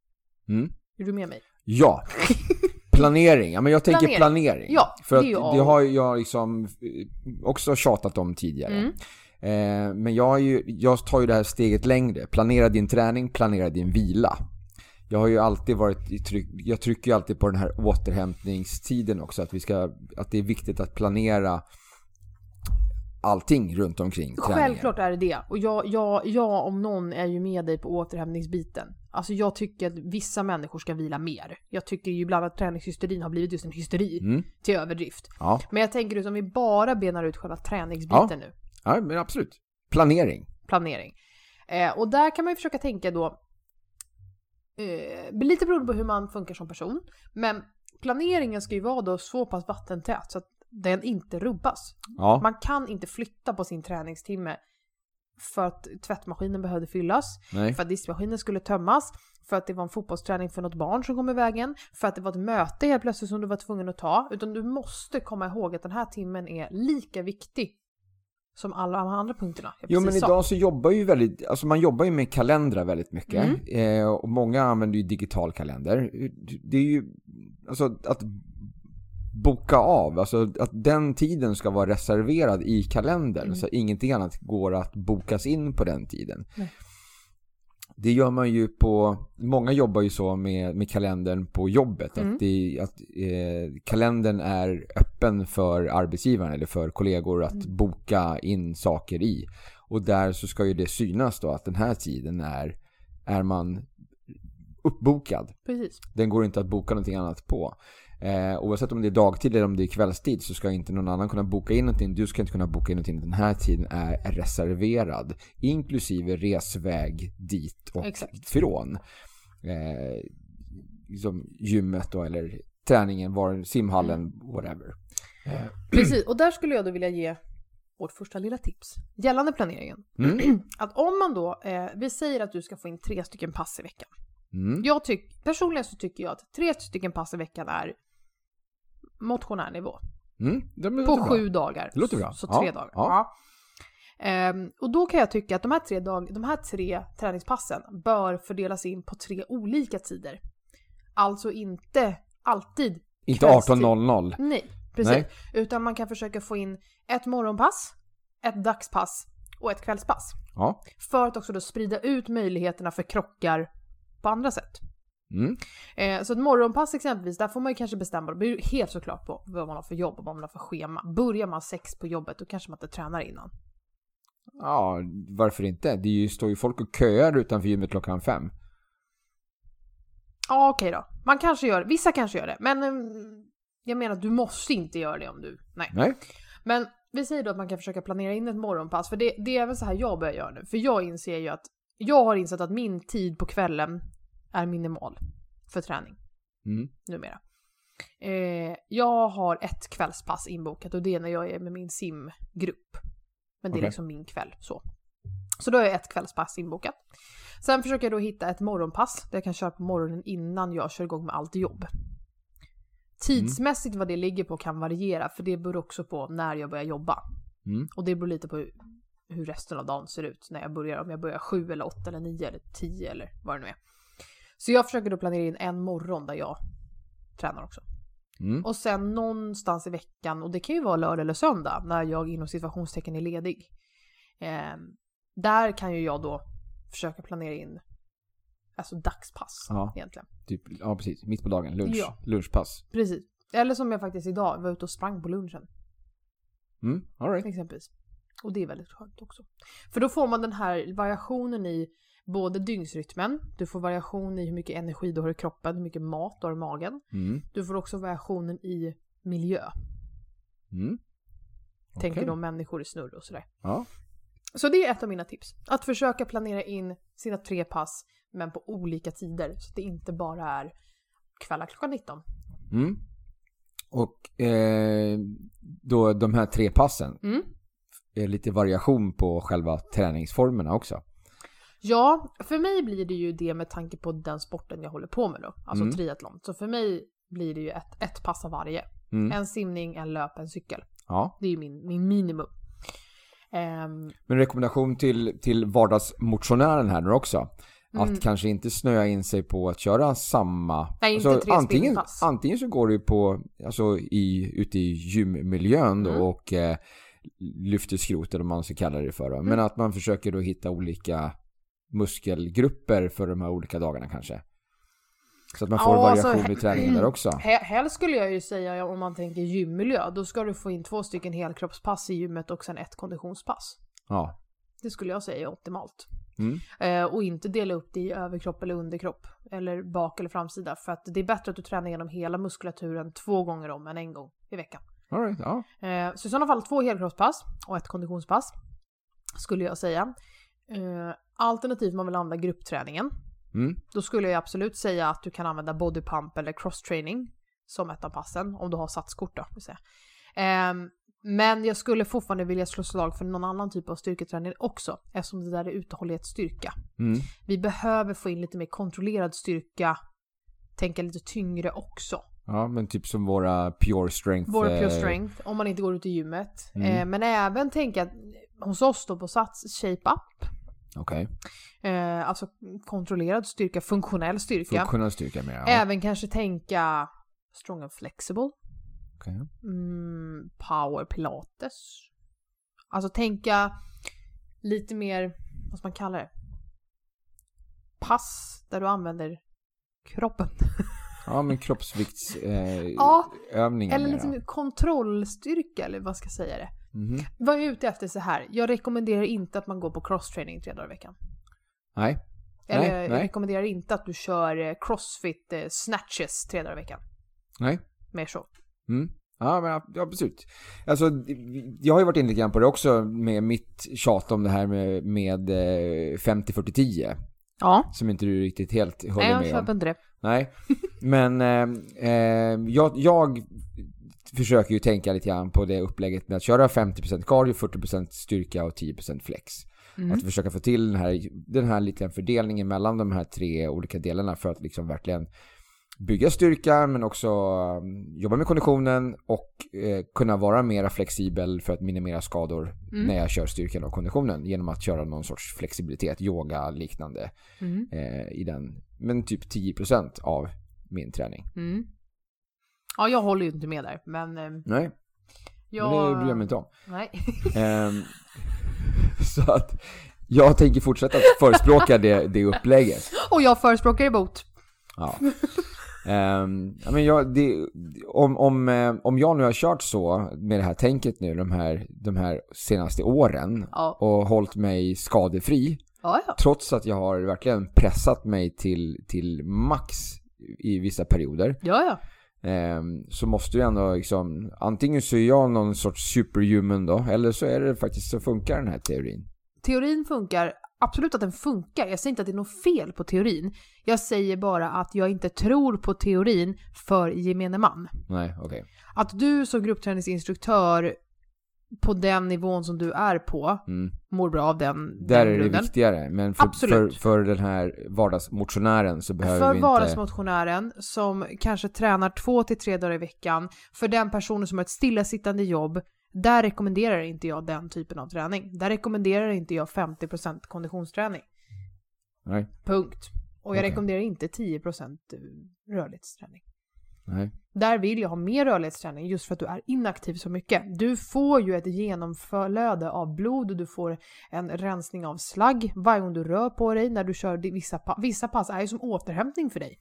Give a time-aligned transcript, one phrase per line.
[0.47, 0.73] Mm.
[0.97, 1.41] Är du med mig?
[1.63, 2.03] Ja.
[2.97, 3.53] Planering.
[3.53, 4.17] Ja, men jag tänker Planering.
[4.17, 4.73] planering.
[4.73, 8.73] Ja, För det att det har jag liksom eh, också tjatat om tidigare.
[8.73, 8.91] Mm.
[9.39, 12.27] Eh, men jag, ju, jag tar ju det här steget längre.
[12.27, 14.37] Planera din träning, planera din vila.
[15.09, 19.21] Jag har ju alltid varit i tryck, jag trycker ju alltid på den här återhämtningstiden
[19.21, 19.41] också.
[19.41, 21.61] Att, vi ska, att det är viktigt att planera
[23.21, 24.67] allting runt omkring träningen.
[24.67, 25.37] Självklart är det det.
[25.49, 28.87] Och jag, jag, jag om någon är ju med dig på återhämtningsbiten.
[29.11, 31.57] Alltså jag tycker att vissa människor ska vila mer.
[31.69, 34.43] Jag tycker ju ibland att träningshysterin har blivit just en hysteri Mm.
[34.63, 35.27] till överdrift.
[35.39, 35.59] Ja.
[35.71, 38.35] Men jag tänker att om vi bara benar ut själva träningsbiten Ja.
[38.35, 38.53] nu.
[38.83, 39.61] ja, men absolut.
[39.91, 40.45] Planering.
[40.67, 41.13] planering.
[41.67, 43.25] Eh, och där kan man ju försöka tänka då,
[44.77, 47.01] eh, lite beroende på hur man funkar som person,
[47.33, 47.63] men
[48.01, 51.95] planeringen ska ju vara då så pass vattentät så att den inte rubbas.
[52.17, 52.39] Ja.
[52.43, 54.57] Man kan inte flytta på sin träningstimme
[55.39, 57.73] för att tvättmaskinen behövde fyllas, Nej.
[57.73, 59.13] för att diskmaskinen skulle tömmas,
[59.49, 62.15] för att det var en fotbollsträning för något barn som kom i vägen, för att
[62.15, 64.27] det var ett möte helt plötsligt som du var tvungen att ta.
[64.31, 67.73] Utan du måste komma ihåg att den här timmen är lika viktig
[68.55, 72.05] som alla de andra punkterna Jo men idag så jobbar ju väldigt, alltså man jobbar
[72.05, 73.45] ju med kalendrar väldigt mycket.
[73.45, 74.01] Mm.
[74.01, 76.09] Eh, och många använder ju digital kalender.
[76.63, 77.03] Det är ju,
[77.67, 78.23] alltså att
[79.43, 83.43] boka av, alltså att den tiden ska vara reserverad i kalendern.
[83.45, 83.55] Mm.
[83.55, 86.45] Så ingenting annat går att bokas in på den tiden.
[86.55, 86.71] Nej.
[87.99, 92.17] Det gör man ju på, många jobbar ju så med, med kalendern på jobbet.
[92.17, 92.33] Mm.
[92.33, 97.75] Att, det, att eh, kalendern är öppen för arbetsgivaren eller för kollegor att Mm.
[97.75, 99.45] boka in saker i.
[99.89, 102.75] Och där så ska ju det synas då att den här tiden är,
[103.25, 103.85] är man
[104.83, 105.51] uppbokad.
[105.65, 105.99] Precis.
[106.13, 107.73] Den går inte att boka någonting annat på.
[108.19, 111.07] Eh, oavsett om det är dagtid eller om det är kvällstid så ska inte någon
[111.07, 112.15] annan kunna boka in någonting.
[112.15, 113.19] Du ska inte kunna boka in någonting.
[113.19, 115.33] Den här tiden är reserverad.
[115.61, 118.49] Inklusive resväg dit och Exakt.
[118.49, 118.95] från.
[119.63, 120.23] Eh,
[121.07, 124.93] liksom gymmet då eller träningen, var, simhallen, whatever.
[125.45, 127.35] Eh, Precis, och där skulle jag då vilja ge
[127.99, 130.03] vårt första lilla tips gällande planeringen.
[130.19, 130.61] Mm.
[130.77, 133.79] Att om man då, eh, vi säger att du ska få in tre stycken pass
[133.79, 134.09] i veckan.
[134.53, 134.81] Mm.
[134.83, 137.93] Jag tyck, personligen så tycker jag att tre stycken pass i veckan är
[139.19, 139.99] motionärnivå.
[140.39, 140.61] Mm.
[140.75, 141.25] Det låter På bra.
[141.25, 141.89] sju dagar.
[141.93, 142.33] Det låter bra.
[142.33, 142.89] Så Ja, tre dagar.
[142.93, 143.07] ja.
[143.09, 143.33] Ja.
[144.25, 147.81] Ehm, och då kan jag tycka att de här, tre dag, de här tre träningspassen
[148.03, 150.39] bör fördelas in på tre olika tider.
[151.13, 153.75] Alltså inte alltid Inte kvällstid.
[153.75, 154.35] 18.00.
[154.37, 155.11] Nej, precis.
[155.13, 155.27] Nej.
[155.53, 156.77] Utan man kan försöka få in
[157.07, 157.93] ett morgonpass,
[158.43, 159.25] ett dagspass
[159.59, 160.31] och ett kvällspass.
[160.55, 160.81] Ja.
[161.11, 163.69] För att också då sprida ut möjligheterna för krockar
[164.21, 164.79] på andra sätt.
[165.33, 165.57] Mm.
[165.97, 169.25] Eh, så ett morgonpass exempelvis, där får man ju kanske bestämma, det beror helt såklart
[169.25, 171.03] på vad man har för jobb och vad man har för schema.
[171.15, 173.49] Börjar man sex på jobbet, då kanske man inte tränar innan.
[174.53, 174.99] Ja,
[175.37, 175.95] varför inte?
[175.95, 178.51] Det ju, står ju folk och köar utanför gymmet klockan fem.
[180.49, 181.07] Ja, okej då.
[181.25, 182.89] Man kanske gör vissa kanske gör det, men eh,
[183.83, 185.57] jag menar att du måste inte göra det om du...
[185.75, 185.91] Nej.
[185.93, 186.17] Nej?
[186.63, 189.57] Men vi säger då att man kan försöka planera in ett morgonpass, för det, det
[189.57, 190.65] är även så här jag börjar göra nu.
[190.65, 191.61] För jag inser ju att,
[191.97, 194.01] jag har insett att min tid på kvällen
[194.57, 195.17] är minimal
[195.73, 196.15] för träning
[196.65, 196.89] Mm.
[197.07, 197.39] numera.
[198.19, 202.97] Eh, jag har ett kvällspass inbokat och det är när jag är med min simgrupp.
[203.61, 203.81] Men det är Okej.
[203.81, 204.81] liksom min kväll så.
[205.59, 206.95] Så då har jag ett kvällspass inbokat.
[207.65, 210.91] Sen försöker jag då hitta ett morgonpass där jag kan köra på morgonen innan jag
[210.91, 211.85] kör igång med allt jobb.
[213.19, 216.83] Tidsmässigt vad det ligger på kan variera för det beror också på när jag börjar
[216.83, 217.23] jobba.
[217.65, 217.87] Mm.
[217.95, 218.73] Och det beror lite på hur,
[219.29, 221.01] hur resten av dagen ser ut när jag börjar.
[221.01, 223.75] Om jag börjar sju eller åtta eller nio eller tio eller vad det nu är.
[224.57, 226.57] Så jag försöker då planera in en morgon där jag
[227.39, 227.81] tränar också.
[228.39, 228.65] Mm.
[228.65, 232.29] Och sen någonstans i veckan, och det kan ju vara lördag eller söndag, när jag
[232.29, 233.69] inom situationstecken är ledig.
[234.39, 234.75] Eh,
[235.35, 236.41] där kan ju jag då
[236.91, 237.79] försöka planera in
[238.75, 239.93] alltså dagspass Ja.
[239.95, 240.25] egentligen.
[240.47, 241.25] Typ, ja, precis.
[241.25, 241.77] Mitt på dagen.
[241.77, 241.95] Lunch.
[241.95, 242.17] Ja.
[242.25, 242.83] Lunchpass.
[242.91, 243.23] Precis.
[243.53, 245.67] Eller som jag faktiskt idag var ute och sprang på lunchen
[246.83, 247.07] Mm.
[247.17, 247.45] All right.
[247.45, 247.89] exempelvis.
[248.43, 249.43] Och det är väldigt skönt också.
[249.93, 251.87] För då får man den här variationen i
[252.27, 256.01] både dygnsrytmen, du får variation i hur mycket energi du har i kroppen, hur mycket
[256.01, 257.01] mat du har i magen.
[257.13, 257.41] Mm.
[257.53, 259.61] Du får också variationen i miljö.
[260.71, 260.97] Mm.
[262.01, 263.45] Tänker då människor i snurr och sådär.
[263.61, 263.85] Ja.
[264.53, 265.55] Så det är ett av mina tips.
[265.67, 269.55] Att försöka planera in sina tre pass, men på olika tider.
[269.57, 270.73] Så att det inte bara är
[271.47, 272.21] kvällar klockan 19.
[272.71, 272.97] Mm.
[273.89, 275.19] Och eh,
[275.81, 277.19] då de här tre passen.
[277.23, 277.43] Mm.
[278.15, 281.01] Är lite variation på själva träningsformerna också.
[281.89, 285.27] Ja, för mig blir det ju det med tanke på den sporten jag håller på
[285.29, 285.53] med då.
[285.65, 285.95] Alltså Mm.
[285.95, 286.39] triathlon.
[286.43, 288.85] Så för mig blir det ju ett, ett pass av varje.
[289.11, 289.31] Mm.
[289.31, 290.83] En simning, en löp, en cykel.
[291.07, 291.37] Ja.
[291.41, 292.47] Det är ju min, min minimum.
[293.51, 297.49] Ehm, Men rekommendation till, till vardagsmotionären här nu också.
[297.93, 298.13] Mm.
[298.13, 300.79] Att kanske inte snöa in sig på att köra samma...
[300.79, 306.03] Alltså, Nej, inte tre antingen, antingen så går du på, alltså i, ute i gymmiljön
[306.03, 306.21] då Mm.
[306.21, 306.77] och eh,
[307.39, 309.29] lyfter skrot eller vad man ska kalla det för.
[309.29, 309.41] Då.
[309.43, 311.31] Men att man försöker då hitta olika
[311.93, 314.41] muskelgrupper för de här olika dagarna kanske.
[315.57, 317.29] Så att man får Ja, variation alltså, i träningen där också.
[317.43, 320.83] He- Helst skulle jag ju säga om man tänker gymmiljö, då ska du få in
[320.83, 323.77] två stycken helkroppspass i gymmet och sen ett konditionspass.
[324.09, 324.39] Ja.
[324.81, 326.07] Det skulle jag säga är optimalt.
[326.39, 326.59] Mm.
[326.79, 329.27] Eh, och inte dela upp det i överkropp eller underkropp.
[329.51, 330.75] Eller bak eller framsida.
[330.75, 333.97] För att det är bättre att du tränar genom hela muskulaturen två gånger om än
[333.97, 334.81] en gång i veckan.
[335.11, 335.87] All right, ja.
[335.87, 338.53] Eh, så i sådana fall två helkroppspass och ett konditionspass.
[339.37, 340.13] Skulle jag säga.
[340.71, 343.11] Eh, alternativt om man vill använda gruppträningen.
[343.53, 343.75] Mm.
[343.93, 347.31] Då skulle jag absolut säga att du kan använda bodypump eller crosstraining
[347.65, 348.55] som ett av passen.
[348.55, 349.45] Om du har satskort då.
[349.53, 349.77] Vill säga.
[350.35, 350.89] Ehm,
[351.21, 354.97] men jag skulle fortfarande vilja slå slag för någon annan typ av styrketräning också.
[355.13, 356.73] Eftersom det där är uthållighetsstyrka.
[356.99, 357.19] Mm.
[357.47, 359.97] Vi behöver få in lite mer kontrollerad styrka.
[360.75, 362.21] Tänka lite tyngre också.
[362.45, 364.51] Ja, men typ som våra pure strength.
[364.51, 366.71] Vår pure eh, strength, om man inte går ut i gymmet.
[366.75, 366.87] Mm.
[366.87, 368.09] Eh, men även tänka
[368.59, 370.56] hos oss då på Sats Shape Up.
[370.97, 371.27] Okej.
[371.81, 372.47] Eh, alltså
[372.85, 374.79] kontrollerad styrka, funktionell styrka.
[374.79, 375.53] Funktionell styrka mer.
[375.53, 375.67] Ja.
[375.67, 377.09] Även kanske tänka
[377.55, 378.49] strong and flexible.
[379.17, 379.33] Okej.
[379.63, 381.73] Mm, power pilates.
[382.89, 383.71] Alltså tänka
[384.61, 385.33] lite mer,
[385.71, 386.29] vad ska man kalla det?
[387.99, 389.37] Pass där du använder
[390.15, 390.49] kroppen.
[391.25, 392.83] Ja, men kroppsviktsövningar.
[392.83, 393.31] Eh, Ja,
[393.91, 396.69] Eller lite mer kontrollstyrka eller vad ska jag säga det.
[396.97, 397.19] Mhm.
[397.37, 398.47] Vad jag är ute efter så här.
[398.51, 401.15] Jag rekommenderar inte att man går på crosstraining tre dagar i veckan.
[401.95, 402.17] Nej.
[402.67, 403.21] Eller Nej, jag nej.
[403.23, 406.99] rekommenderar inte att du kör eh, crossfit eh, snatches tre dagar i veckan.
[407.59, 407.79] Nej.
[408.13, 408.45] Mer så.
[408.89, 409.09] Mm.
[409.39, 410.45] Ja, men absolut.
[410.87, 411.11] Alltså,
[411.81, 414.49] jag har ju varit inne lite grann på det också med mitt tjat om det
[414.49, 417.15] här med, med eh, 50-40-10.
[417.59, 417.89] Ja.
[417.93, 419.59] Som inte du riktigt helt håller Nej, jag med om.
[419.59, 419.95] köper inte det.
[420.21, 420.51] Nej,
[421.01, 423.41] men eh, eh, jag, jag
[424.35, 428.63] försöker ju tänka lite grann på det upplägget med att köra 50% cardio, 40% styrka
[428.65, 429.53] och 10% flex.
[429.97, 430.11] Mm.
[430.11, 433.99] Att försöka få till den här, den här lite fördelningen mellan de här tre olika
[433.99, 435.27] delarna för att liksom verkligen
[435.99, 439.51] bygga styrka men också um, jobba med konditionen och
[439.83, 443.07] eh, kunna vara mera flexibel för att minimera skador Mm.
[443.07, 447.87] när jag kör styrkan och konditionen genom att köra någon sorts flexibilitet, yoga liknande Mm.
[447.91, 448.81] eh, i den.
[448.99, 450.47] Men typ 10% av
[450.89, 451.43] min träning.
[451.55, 451.85] Mm.
[452.97, 454.91] Ja, jag håller ju inte med där, men eh, Nej,
[455.69, 455.91] jag...
[455.91, 456.65] men det bryr jag mig inte om.
[456.87, 457.11] Nej.
[457.55, 458.01] Ehm,
[459.35, 459.81] så att
[460.27, 463.11] jag tänker fortsätta förespråka det, det upplägget.
[463.31, 464.45] Och jag förespråkar emot.
[464.97, 465.15] Ja.
[466.07, 467.67] Ehm, ja, men jag, det,
[468.07, 471.51] om, om, eh, om jag nu har kört så med det här tänket nu de
[471.51, 473.97] här, de här senaste åren Ja.
[473.99, 476.35] och hållit mig skadefri Ja, ja.
[476.41, 479.95] trots att jag har verkligen pressat mig till, till max
[480.59, 481.99] i vissa perioder Ja, ja.
[482.41, 487.31] Ehm, så måste ju ändå liksom, antingen så är jag någon sorts superhuman då, eller
[487.31, 489.27] så är det faktiskt så funkar den här teorin.
[489.61, 490.53] Teorin funkar.
[490.79, 491.87] Absolut att den funkar.
[491.87, 493.53] Jag säger inte att det är något fel på teorin.
[493.85, 497.87] Jag säger bara att jag inte tror på teorin för gemene man.
[498.09, 498.65] Nej, okej.
[498.95, 500.95] Att du som gruppträningsinstruktör
[501.81, 503.91] på den nivån som du är på Mm.
[504.11, 505.61] mår bra av den, Där den är det grunden.
[505.61, 509.67] viktigare, men för, för, för den här vardagsmotionären så behöver För vi inte...
[509.67, 514.63] vardagsmotionären som kanske tränar två till tre dagar i veckan, för den personen som har
[514.63, 515.81] ett stillasittande jobb,
[516.13, 518.57] där rekommenderar inte jag den typen av träning.
[518.57, 521.21] Där rekommenderar inte jag 50% konditionsträning.
[522.25, 523.09] Nej, Punkt.
[523.41, 523.69] Och jag Okej.
[523.71, 524.97] rekommenderar inte 10%
[525.69, 526.41] rörlighetsträning.
[527.07, 527.31] Nej.
[527.53, 530.79] Där vill jag ha mer rörlighetsträning just för att du är inaktiv så mycket.
[530.79, 533.97] Du får ju ett genomflöde av blod och du får
[534.29, 537.97] en rensning av slagg varje gång du rör på dig när du kör vissa pass.
[538.01, 539.79] Vissa pass är ju som återhämtning för dig.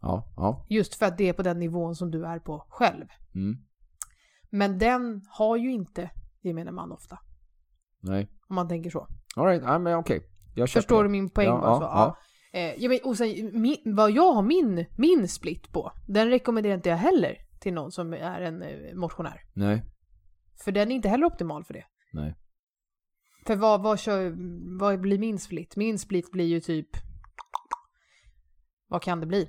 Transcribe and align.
Ja, 0.00 0.32
ja. 0.36 0.66
Just 0.68 0.94
för 0.94 1.06
att 1.06 1.18
det 1.18 1.28
är 1.28 1.32
på 1.32 1.42
den 1.42 1.58
nivån 1.58 1.94
som 1.94 2.10
du 2.10 2.26
är 2.26 2.38
på 2.38 2.66
själv. 2.68 3.06
Mm. 3.34 3.56
Men 4.50 4.78
den 4.78 5.22
har 5.30 5.56
ju 5.56 5.72
inte 5.72 6.10
gemene 6.40 6.72
man 6.72 6.92
ofta. 6.92 7.18
Nej. 8.00 8.30
Om 8.48 8.54
man 8.56 8.68
tänker 8.68 8.90
så. 8.90 9.06
Alright, 9.36 9.62
ja, 9.64 9.78
men 9.78 9.94
okej. 9.98 10.22
Jag 10.54 10.68
köper 10.68 10.80
Förstår 10.80 11.02
det. 11.02 11.08
du 11.08 11.12
min 11.12 11.30
poäng? 11.30 11.46
Ja, 11.46 11.60
bara 11.60 11.76
så? 11.76 11.82
ja, 11.82 11.90
Ja. 11.94 12.16
Eh, 12.52 12.74
ja, 12.82 12.88
men, 12.88 12.98
och 13.04 13.16
sen, 13.16 13.50
min, 13.60 13.76
vad 13.84 14.10
jag 14.10 14.32
har 14.32 14.42
min, 14.42 14.86
min 14.98 15.28
split 15.28 15.72
på, 15.72 15.92
den 16.08 16.28
rekommenderar 16.28 16.74
inte 16.74 16.88
jag 16.88 16.96
heller 16.96 17.36
till 17.60 17.72
någon 17.74 17.92
som 17.92 18.12
är 18.12 18.40
en 18.40 18.62
eh, 18.62 18.94
motionär. 18.94 19.40
Nej, 19.54 19.82
För 20.64 20.72
den 20.72 20.90
är 20.90 20.94
inte 20.94 21.08
heller 21.08 21.26
optimal 21.26 21.64
för 21.64 21.74
det. 21.74 21.84
nej. 22.12 22.34
För 23.46 23.56
vad, 23.56 23.82
vad, 23.82 23.98
kör, 24.00 24.34
vad 24.78 25.00
blir 25.00 25.18
min 25.18 25.38
split? 25.38 25.76
Min 25.76 25.98
split 25.98 26.30
blir 26.30 26.44
ju 26.44 26.60
typ... 26.60 26.88
Vad 28.88 29.02
kan 29.02 29.20
det 29.20 29.26
bli? 29.26 29.48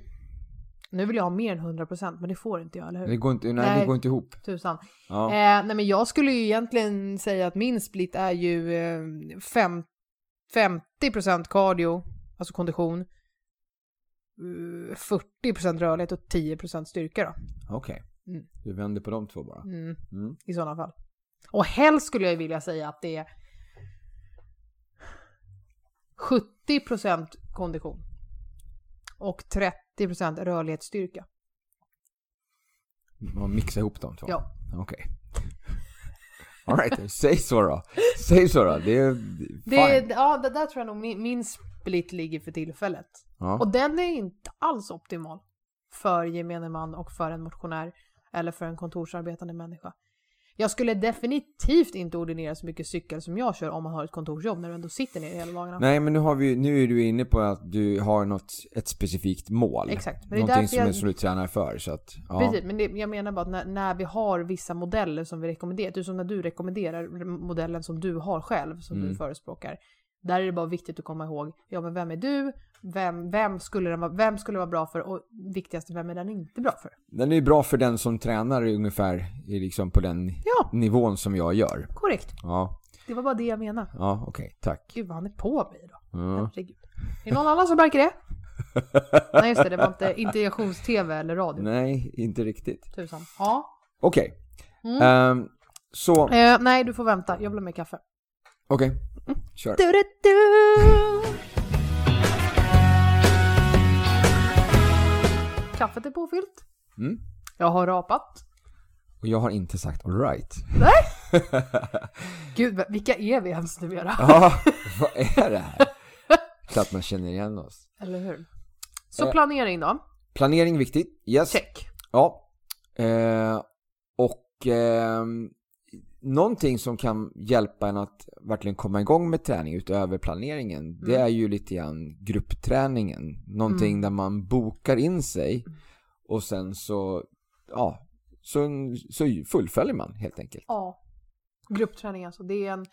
Nu 0.90 1.06
vill 1.06 1.16
jag 1.16 1.22
ha 1.22 1.30
mer 1.30 1.56
än 1.56 1.78
100% 1.78 2.20
men 2.20 2.28
det 2.28 2.34
får 2.34 2.62
inte 2.62 2.78
jag, 2.78 2.88
eller 2.88 3.00
hur? 3.00 3.06
Det 3.06 3.16
går 3.16 3.32
inte, 3.32 3.46
nej, 3.52 3.66
Nej. 3.66 3.80
det 3.80 3.86
går 3.86 3.94
inte 3.94 4.08
ihop. 4.08 4.42
Tusan. 4.44 4.78
Ja. 5.08 5.26
Eh, 5.26 5.66
nej 5.66 5.76
men 5.76 5.86
jag 5.86 6.08
skulle 6.08 6.32
ju 6.32 6.42
egentligen 6.44 7.18
säga 7.18 7.46
att 7.46 7.54
min 7.54 7.80
split 7.80 8.14
är 8.14 8.30
ju 8.32 8.74
eh, 8.74 9.00
fem, 9.54 9.82
50% 11.00 11.44
cardio, 11.50 12.02
alltså 12.42 12.54
kondition. 12.54 13.00
eh, 13.00 14.94
40% 15.44 15.78
rörlighet 15.78 16.12
och 16.12 16.20
10% 16.28 16.84
styrka 16.84 17.24
då. 17.24 17.34
Okej. 17.76 18.02
Mm. 18.26 18.46
Du 18.64 18.72
vänder 18.72 19.00
på 19.00 19.10
de 19.10 19.28
två 19.28 19.44
bara. 19.44 19.62
Mm, 19.62 19.96
Mm. 20.12 20.36
I 20.44 20.52
sådana 20.54 20.76
fall. 20.76 20.92
Och 21.52 21.64
helst 21.64 22.06
skulle 22.06 22.30
jag 22.30 22.36
vilja 22.36 22.60
säga 22.60 22.88
att 22.88 23.02
det 23.02 23.16
är 23.16 23.26
70% 26.68 27.26
kondition. 27.52 28.02
Och 29.18 29.42
30% 29.98 30.44
rörlighetsstyrka. 30.44 31.26
Man 33.18 33.54
mixar 33.54 33.80
ihop 33.80 34.00
de 34.00 34.16
två? 34.16 34.26
Ja. 34.28 34.54
Okej. 34.76 35.06
All 36.64 36.76
right, 36.76 37.12
säg 37.12 37.36
så 37.36 37.62
då. 37.62 37.82
Säg 38.28 38.48
så 38.48 38.64
då. 38.64 38.78
Det 38.78 38.96
är 38.98 39.12
Det, 39.64 40.00
fine. 40.00 40.10
ja, 40.10 40.38
det 40.38 40.50
där 40.50 40.66
tror 40.66 40.80
jag 40.80 40.86
nog 40.86 40.96
min, 40.96 41.22
min 41.22 41.44
split 41.82 42.12
ligger 42.12 42.40
för 42.40 42.52
tillfället. 42.52 43.06
Ja. 43.38 43.58
Och 43.58 43.72
den 43.72 43.98
är 43.98 44.12
inte 44.12 44.50
alls 44.58 44.90
optimal 44.90 45.38
för 45.92 46.24
gemene 46.24 46.68
man 46.68 46.94
och 46.94 47.12
för 47.12 47.30
en 47.30 47.42
motionär 47.42 47.92
eller 48.32 48.52
för 48.52 48.66
en 48.66 48.76
kontorsarbetande 48.76 49.54
människa. 49.54 49.92
Jag 50.56 50.70
skulle 50.70 50.94
definitivt 50.94 51.94
inte 51.94 52.18
ordinera 52.18 52.54
så 52.54 52.66
mycket 52.66 52.86
cykel 52.86 53.22
som 53.22 53.38
jag 53.38 53.56
kör 53.56 53.70
om 53.70 53.82
man 53.84 53.92
har 53.92 54.04
ett 54.04 54.10
kontorsjobb 54.10 54.58
när 54.58 54.68
du 54.68 54.74
ändå 54.74 54.88
sitter 54.88 55.20
ner 55.20 55.34
hela 55.34 55.52
dagarna. 55.52 55.78
Nej 55.78 56.00
men 56.00 56.12
nu 56.12 56.18
har 56.18 56.34
vi 56.34 56.56
nu 56.56 56.82
är 56.82 56.86
du 56.88 57.02
inne 57.02 57.24
på 57.24 57.40
att 57.40 57.72
du 57.72 58.00
har 58.00 58.24
något, 58.24 58.50
ett 58.76 58.88
specifikt 58.88 59.50
mål. 59.50 59.90
Exakt, 59.90 60.30
men 60.30 60.40
Någonting 60.40 60.68
som, 60.68 60.78
jag- 60.78 60.94
som 60.94 61.08
du 61.08 61.12
tränar 61.14 61.46
för 61.46 61.78
så 61.78 61.92
att, 61.92 62.10
ja. 62.28 62.38
Precis, 62.40 62.64
men 62.64 62.76
det, 62.76 62.84
jag 62.84 63.10
menar 63.10 63.32
bara 63.32 63.40
att 63.42 63.48
när, 63.50 63.64
när 63.64 63.94
vi 63.94 64.04
har 64.04 64.40
vissa 64.40 64.74
modeller 64.74 65.24
som 65.24 65.40
vi 65.40 65.48
rekommenderar, 65.48 65.90
typ 65.92 66.04
som 66.04 66.16
när 66.16 66.24
du 66.24 66.42
rekommenderar 66.42 67.24
modellen 67.24 67.82
som 67.82 68.00
du 68.00 68.16
har 68.16 68.40
själv, 68.40 68.78
som 68.80 68.96
Mm. 68.96 69.08
du 69.08 69.14
förespråkar. 69.14 69.76
Där 70.22 70.40
är 70.40 70.44
det 70.46 70.52
bara 70.52 70.66
viktigt 70.66 70.98
att 70.98 71.04
komma 71.04 71.24
ihåg, 71.24 71.52
ja 71.68 71.80
men 71.80 71.94
vem 71.94 72.10
är 72.10 72.16
du? 72.16 72.52
Vem, 72.94 73.30
vem, 73.30 73.60
skulle 73.60 73.90
den 73.90 74.00
vara, 74.00 74.12
vem 74.12 74.38
skulle 74.38 74.58
vara 74.58 74.66
bra 74.66 74.86
för? 74.86 75.00
Och 75.00 75.20
viktigast, 75.54 75.90
vem 75.90 76.10
är 76.10 76.14
den 76.14 76.28
inte 76.28 76.60
bra 76.60 76.72
för? 76.82 76.90
Den 77.06 77.32
är 77.32 77.40
bra 77.40 77.62
för 77.62 77.76
den 77.76 77.98
som 77.98 78.18
tränar 78.18 78.66
ungefär 78.66 79.24
liksom 79.46 79.90
på 79.90 80.00
den 80.00 80.28
Ja, 80.28 80.70
nivån 80.72 81.16
som 81.16 81.36
jag 81.36 81.54
gör. 81.54 81.86
korrekt. 81.94 82.32
Ja, 82.42 82.80
Det 83.06 83.14
var 83.14 83.22
bara 83.22 83.34
det 83.34 83.44
jag 83.44 83.58
menade. 83.58 83.86
ja 83.98 84.24
okej, 84.26 84.56
tack. 84.60 84.90
Gud 84.94 85.06
vad 85.08 85.14
han 85.14 85.26
är 85.26 85.30
på 85.30 85.68
mig 85.72 85.80
idag. 85.84 85.98
Ja. 86.12 86.50
Herregud. 86.54 86.76
Är 87.24 87.30
det 87.30 87.34
någon 87.34 87.46
annan 87.46 87.66
som 87.66 87.76
märker 87.76 87.98
det? 87.98 88.10
Nej 89.40 89.48
just 89.48 89.62
det, 89.62 89.68
det 89.68 89.76
var 89.76 89.86
inte 89.86 90.14
integrations-tv 90.20 91.14
eller 91.14 91.36
radio. 91.36 91.62
Nej, 91.62 92.10
inte 92.16 92.44
riktigt. 92.44 92.94
Tusan. 92.94 93.20
Ja. 93.38 93.78
Okej. 94.00 94.34
Mm. 94.84 95.02
Ehm, 95.02 95.48
så, 95.92 96.28
Eh, 96.28 96.58
nej, 96.60 96.84
du 96.84 96.94
får 96.94 97.04
vänta. 97.04 97.32
Jag 97.42 97.50
vill 97.50 97.58
ha 97.58 97.64
mer 97.64 97.72
kaffe. 97.72 97.98
Okej. 98.74 98.92
Kör. 99.54 99.76
Du, 99.76 99.92
du, 99.92 100.02
du. 100.22 100.32
Kaffet 105.78 106.06
är 106.06 106.10
påfyllt. 106.10 106.64
Mm. 106.98 107.18
Jag 107.58 107.70
har 107.70 107.86
rapat. 107.86 108.44
Och 109.20 109.28
jag 109.28 109.40
har 109.40 109.50
inte 109.50 109.78
sagt 109.78 110.06
alright. 110.06 110.54
Gud, 112.56 112.76
v- 112.76 112.84
vilka 112.88 113.14
är 113.14 113.40
vi 113.40 113.50
ens 113.50 113.80
numera? 113.80 114.14
Ja, 114.18 114.52
vad 115.00 115.10
är 115.16 115.50
det 115.50 115.58
här? 115.58 115.86
Klart 116.68 116.92
man 116.92 117.02
känner 117.02 117.28
igen 117.28 117.58
oss. 117.58 117.88
Eller 118.00 118.18
hur? 118.20 118.44
Så 119.10 119.26
Eh. 119.26 119.30
planering 119.32 119.80
då? 119.80 120.06
Planering 120.34 120.78
viktigt. 120.78 121.22
Yes. 121.26 121.52
Check. 121.52 121.88
Ja. 122.12 122.50
Eh, 122.98 123.62
och 124.18 124.66
ehm, 124.66 125.50
någonting 126.22 126.78
som 126.78 126.96
kan 126.96 127.32
hjälpa 127.36 127.88
en 127.88 127.96
att 127.96 128.28
verkligen 128.48 128.74
komma 128.74 129.00
igång 129.00 129.30
med 129.30 129.44
träning 129.44 129.74
utöver 129.74 130.18
planeringen, 130.18 131.00
det 131.00 131.14
Mm. 131.14 131.22
är 131.26 131.28
ju 131.28 131.48
lite 131.48 131.74
grann 131.74 132.24
gruppträningen. 132.24 133.44
Någonting 133.46 133.90
Mm. 133.90 134.00
där 134.00 134.10
man 134.10 134.46
bokar 134.46 134.96
in 134.96 135.22
sig 135.22 135.64
och 136.28 136.42
sen 136.42 136.74
så, 136.74 137.24
ja, 137.68 138.06
så, 138.40 138.68
så 139.10 139.24
fullföljer 139.46 139.94
man 139.94 140.14
helt 140.14 140.38
enkelt. 140.38 140.64
Ja. 140.68 140.98
Gruppträning 141.68 142.24
alltså. 142.24 142.42
Det 142.42 142.66
är 142.66 142.72
en... 142.72 142.86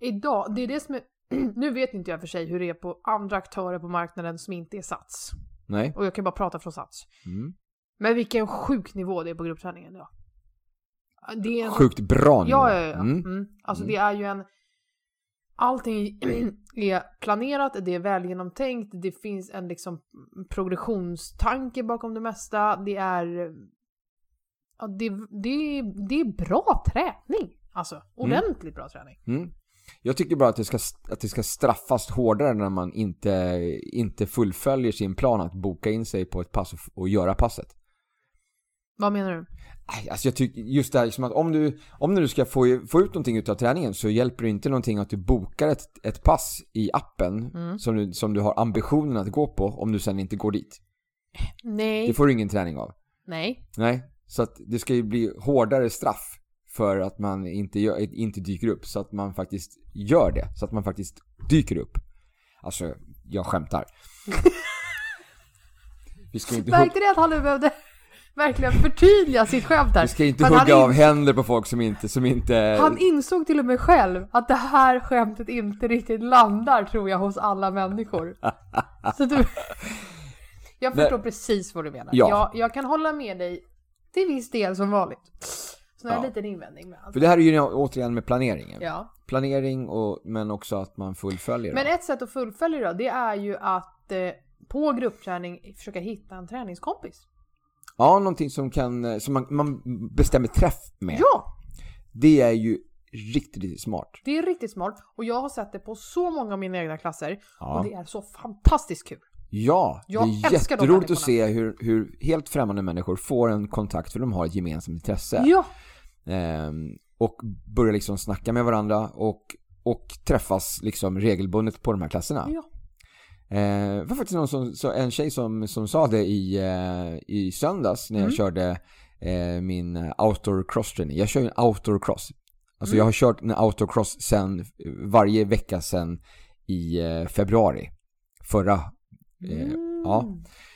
Idag, 0.00 0.54
det 0.54 0.62
är 0.62 0.66
det 0.66 0.80
som 0.80 0.94
är... 0.94 1.02
nu 1.56 1.70
vet 1.70 1.94
inte 1.94 2.10
jag 2.10 2.20
för 2.20 2.26
sig 2.26 2.46
hur 2.46 2.60
det 2.60 2.68
är 2.68 2.74
på 2.74 3.00
andra 3.04 3.36
aktörer 3.36 3.78
på 3.78 3.88
marknaden 3.88 4.38
som 4.38 4.52
inte 4.52 4.76
är 4.76 4.82
Sats. 4.82 5.30
Nej? 5.68 5.92
Och 5.96 6.06
jag 6.06 6.14
kan 6.14 6.24
bara 6.24 6.32
prata 6.32 6.58
från 6.58 6.72
Sats. 6.72 7.02
Mm. 7.26 7.52
Men 7.98 8.14
vilken 8.14 8.46
sjuk 8.46 8.94
nivå 8.94 9.22
det 9.22 9.30
är 9.30 9.34
på 9.34 9.44
gruppträningen 9.44 9.94
idag. 9.94 10.08
Det 11.36 11.60
är 11.60 11.64
en... 11.64 11.70
Sjukt 11.70 12.00
bra 12.00 12.44
nivå. 12.44 12.50
Ja, 12.50 12.74
ja, 12.74 12.80
ja. 12.80 12.94
Mm. 12.94 13.24
Mm. 13.24 13.46
Alltså 13.62 13.84
Mm. 13.84 13.94
det 13.94 14.00
är 14.00 14.12
ju 14.12 14.24
en... 14.24 14.44
Allting 15.56 16.18
är 16.76 17.02
planerat, 17.20 17.76
det 17.82 17.94
är 17.94 17.98
väl 17.98 18.24
genomtänkt, 18.24 18.90
det 19.02 19.12
finns 19.22 19.50
en 19.50 19.68
liksom 19.68 20.00
progressionstanke 20.50 21.82
bakom 21.82 22.14
det 22.14 22.20
mesta. 22.20 22.76
Det 22.76 22.96
är... 22.96 23.54
Ja, 24.78 24.86
det, 24.86 25.08
det, 25.42 25.82
det 26.08 26.20
är 26.20 26.46
bra 26.46 26.84
träning. 26.92 27.56
Alltså, 27.72 28.02
ordentligt 28.14 28.74
bra 28.74 28.88
träning. 28.88 29.18
Mm. 29.26 29.50
Jag 30.02 30.16
tycker 30.16 30.36
bara 30.36 30.48
att 30.48 30.56
det, 30.56 30.64
ska, 30.64 30.78
att 31.12 31.20
det 31.20 31.28
ska 31.28 31.42
straffas 31.42 32.10
hårdare 32.10 32.54
när 32.54 32.70
man 32.70 32.92
inte, 32.92 33.60
inte 33.82 34.26
fullföljer 34.26 34.92
sin 34.92 35.14
plan 35.14 35.40
att 35.40 35.52
boka 35.52 35.90
in 35.90 36.04
sig 36.04 36.24
på 36.24 36.40
ett 36.40 36.52
pass 36.52 36.72
och, 36.72 36.78
och 36.94 37.08
göra 37.08 37.34
passet. 37.34 37.76
Vad 39.00 39.12
menar 39.12 39.32
du? 39.32 39.46
Alltså 40.10 40.28
jag 40.28 40.36
tycker 40.36 40.60
just 40.60 40.92
det 40.92 40.98
här 40.98 41.06
liksom 41.06 41.24
att 41.24 41.32
om 41.32 41.52
du, 41.52 41.78
om 41.98 42.14
du 42.14 42.28
ska 42.28 42.44
få, 42.44 42.80
få 42.88 43.00
ut 43.00 43.14
någonting 43.14 43.36
utav 43.36 43.54
träningen 43.54 43.94
så 43.94 44.08
hjälper 44.08 44.44
det 44.44 44.50
inte 44.50 44.68
någonting 44.68 44.98
att 44.98 45.10
du 45.10 45.16
bokar 45.16 45.68
ett, 45.68 45.82
ett 46.02 46.22
pass 46.22 46.60
i 46.72 46.90
appen 46.92 47.50
Mm. 47.54 47.78
som, 47.78 47.96
du, 47.96 48.12
som 48.12 48.34
du 48.34 48.40
har 48.40 48.60
ambitionen 48.60 49.16
att 49.16 49.28
gå 49.28 49.54
på 49.54 49.66
om 49.66 49.92
du 49.92 49.98
sen 49.98 50.18
inte 50.18 50.36
går 50.36 50.52
dit. 50.52 50.80
Nej. 51.64 52.06
Det 52.06 52.14
får 52.14 52.26
du 52.26 52.32
ingen 52.32 52.48
träning 52.48 52.76
av. 52.76 52.92
Nej. 53.26 53.68
Nej, 53.76 54.02
så 54.26 54.42
att 54.42 54.56
det 54.66 54.78
ska 54.78 54.94
ju 54.94 55.02
bli 55.02 55.32
hårdare 55.40 55.90
straff 55.90 56.38
för 56.68 57.00
att 57.00 57.18
man 57.18 57.46
inte, 57.46 57.80
gör, 57.80 58.14
inte 58.14 58.40
dyker 58.40 58.68
upp 58.68 58.86
så 58.86 59.00
att 59.00 59.12
man 59.12 59.34
faktiskt 59.34 59.72
gör 59.94 60.32
det. 60.32 60.48
Så 60.58 60.64
att 60.64 60.72
man 60.72 60.84
faktiskt 60.84 61.18
dyker 61.48 61.76
upp. 61.76 61.98
Alltså, 62.62 62.94
jag 63.28 63.46
skämtar. 63.46 63.84
Vi 66.32 66.38
ska 66.38 66.54
inte, 66.54 66.70
Märkte 66.70 66.98
ni 66.98 67.10
att 67.10 67.16
han 67.16 67.30
nu 67.30 67.40
behövde 67.40 67.72
verkligen 68.34 68.72
förtydliga 68.72 69.46
sitt 69.46 69.64
skämt 69.64 69.94
här? 69.94 70.02
vi 70.02 70.08
ska 70.08 70.24
inte 70.24 70.42
Men 70.42 70.58
hugga 70.58 70.76
av 70.76 70.92
händer 70.92 71.32
på 71.32 71.42
folk 71.42 71.66
som 71.66 71.80
inte, 71.80 72.08
som 72.08 72.26
inte... 72.26 72.78
Han 72.80 72.98
insåg 72.98 73.46
till 73.46 73.58
och 73.58 73.64
med 73.64 73.80
själv 73.80 74.26
att 74.30 74.48
det 74.48 74.54
här 74.54 75.00
skämtet 75.00 75.48
inte 75.48 75.88
riktigt 75.88 76.22
landar 76.22 76.84
tror 76.84 77.10
jag 77.10 77.18
hos 77.18 77.36
alla 77.36 77.70
människor. 77.70 78.36
Så 79.16 79.24
du... 79.24 79.44
Jag 80.78 80.94
förstår 80.94 81.18
precis 81.18 81.74
vad 81.74 81.84
du 81.84 81.90
menar. 81.90 82.10
Ja. 82.12 82.28
Jag, 82.28 82.60
jag 82.60 82.74
kan 82.74 82.84
hålla 82.84 83.12
med 83.12 83.38
dig 83.38 83.64
till 84.12 84.26
viss 84.28 84.50
del 84.50 84.76
som 84.76 84.90
vanligt. 84.90 85.18
Så 85.96 86.08
har 86.08 86.14
jag 86.14 86.18
Ja. 86.18 86.22
en 86.22 86.28
liten 86.28 86.44
invändning 86.44 86.90
med 86.90 86.98
allt. 87.04 87.12
För 87.12 87.20
det 87.20 87.28
här 87.28 87.38
är 87.38 87.42
ju 87.42 87.60
återigen 87.60 88.14
med 88.14 88.26
planeringen. 88.26 88.80
Ja. 88.82 89.12
Planering 89.26 89.88
och, 89.88 90.20
men 90.24 90.50
också 90.50 90.76
att 90.76 90.96
man 90.96 91.14
fullföljer 91.14 91.74
Men 91.74 91.86
ett 91.86 92.04
sätt 92.04 92.22
att 92.22 92.30
fullfölja 92.30 92.92
då, 92.92 92.98
det 92.98 93.08
är 93.08 93.34
ju 93.34 93.56
att 93.56 94.12
eh, 94.12 94.30
på 94.68 94.92
gruppträning 94.92 95.74
försöka 95.76 96.00
hitta 96.00 96.34
en 96.34 96.48
träningskompis. 96.48 97.26
Ja, 97.96 98.18
någonting 98.18 98.50
som 98.50 98.70
kan, 98.70 99.20
som 99.20 99.34
man, 99.34 99.46
man 99.50 99.82
bestämmer 100.16 100.48
träff 100.48 100.78
med. 100.98 101.16
Ja! 101.20 101.56
Det 102.12 102.40
är 102.40 102.50
ju 102.52 102.78
riktigt, 103.34 103.62
riktigt 103.62 103.80
smart. 103.82 104.10
Det 104.24 104.38
är 104.38 104.42
riktigt 104.42 104.70
smart 104.72 104.94
och 105.16 105.24
jag 105.24 105.40
har 105.40 105.48
sett 105.48 105.72
det 105.72 105.78
på 105.78 105.94
så 105.94 106.30
många 106.30 106.52
av 106.52 106.58
mina 106.58 106.78
egna 106.78 106.98
klasser 106.98 107.38
Ja. 107.60 107.78
och 107.78 107.84
det 107.84 107.92
är 107.92 108.04
så 108.04 108.22
fantastiskt 108.22 109.08
kul. 109.08 109.18
Ja, 109.52 110.02
Jag 110.06 110.28
det 110.28 110.46
är 110.46 110.50
de 110.50 110.56
jätteroligt 110.56 111.10
att 111.10 111.18
se 111.18 111.46
hur, 111.46 111.76
hur 111.80 112.18
helt 112.20 112.48
främmande 112.48 112.82
människor 112.82 113.16
får 113.16 113.50
en 113.50 113.68
kontakt 113.68 114.12
för 114.12 114.20
de 114.20 114.32
har 114.32 114.46
ett 114.46 114.54
gemensamt 114.54 114.94
intresse. 114.94 115.42
Ja! 115.46 115.64
Ehm, 116.32 116.88
och 117.18 117.36
börjar 117.76 117.92
liksom 117.92 118.18
snacka 118.18 118.52
med 118.52 118.64
varandra 118.64 119.08
och, 119.08 119.42
och 119.82 120.06
träffas 120.26 120.80
liksom 120.82 121.20
regelbundet 121.20 121.82
på 121.82 121.92
de 121.92 122.02
här 122.02 122.08
klasserna. 122.08 122.46
ja. 122.48 122.62
Eh, 123.50 123.96
det 123.96 124.04
var 124.04 124.16
faktiskt 124.16 124.34
någon 124.36 124.48
som, 124.48 124.74
så 124.74 124.92
en 124.92 125.10
tjej 125.10 125.30
som, 125.30 125.68
som 125.68 125.88
sa 125.88 126.06
det 126.06 126.24
i, 126.24 126.56
eh, 126.58 127.18
i 127.28 127.52
söndags 127.52 128.10
när 128.10 128.18
jag 128.18 128.24
Mm. 128.26 128.36
körde 128.36 128.80
eh, 129.20 129.60
min 129.62 129.96
eh, 129.96 130.12
outdoor 130.18 130.64
cross 130.68 130.92
training. 130.92 131.16
Jag 131.16 131.28
kör 131.28 131.40
ju 131.40 131.46
en 131.46 131.64
outdoor 131.64 131.98
cross. 132.02 132.28
Alltså 132.78 132.94
Mm. 132.94 132.98
jag 132.98 133.04
har 133.04 133.12
kört 133.12 133.42
en 133.42 133.54
outdoor 133.58 133.86
cross 133.92 134.16
sen, 134.22 134.64
varje 135.12 135.44
vecka 135.44 135.80
sen 135.80 136.18
i 136.66 137.00
eh, 137.00 137.26
februari. 137.26 137.90
Förra. 138.50 138.74
Eh, 139.48 139.62
Mm. 139.62 140.02
ja. 140.04 140.24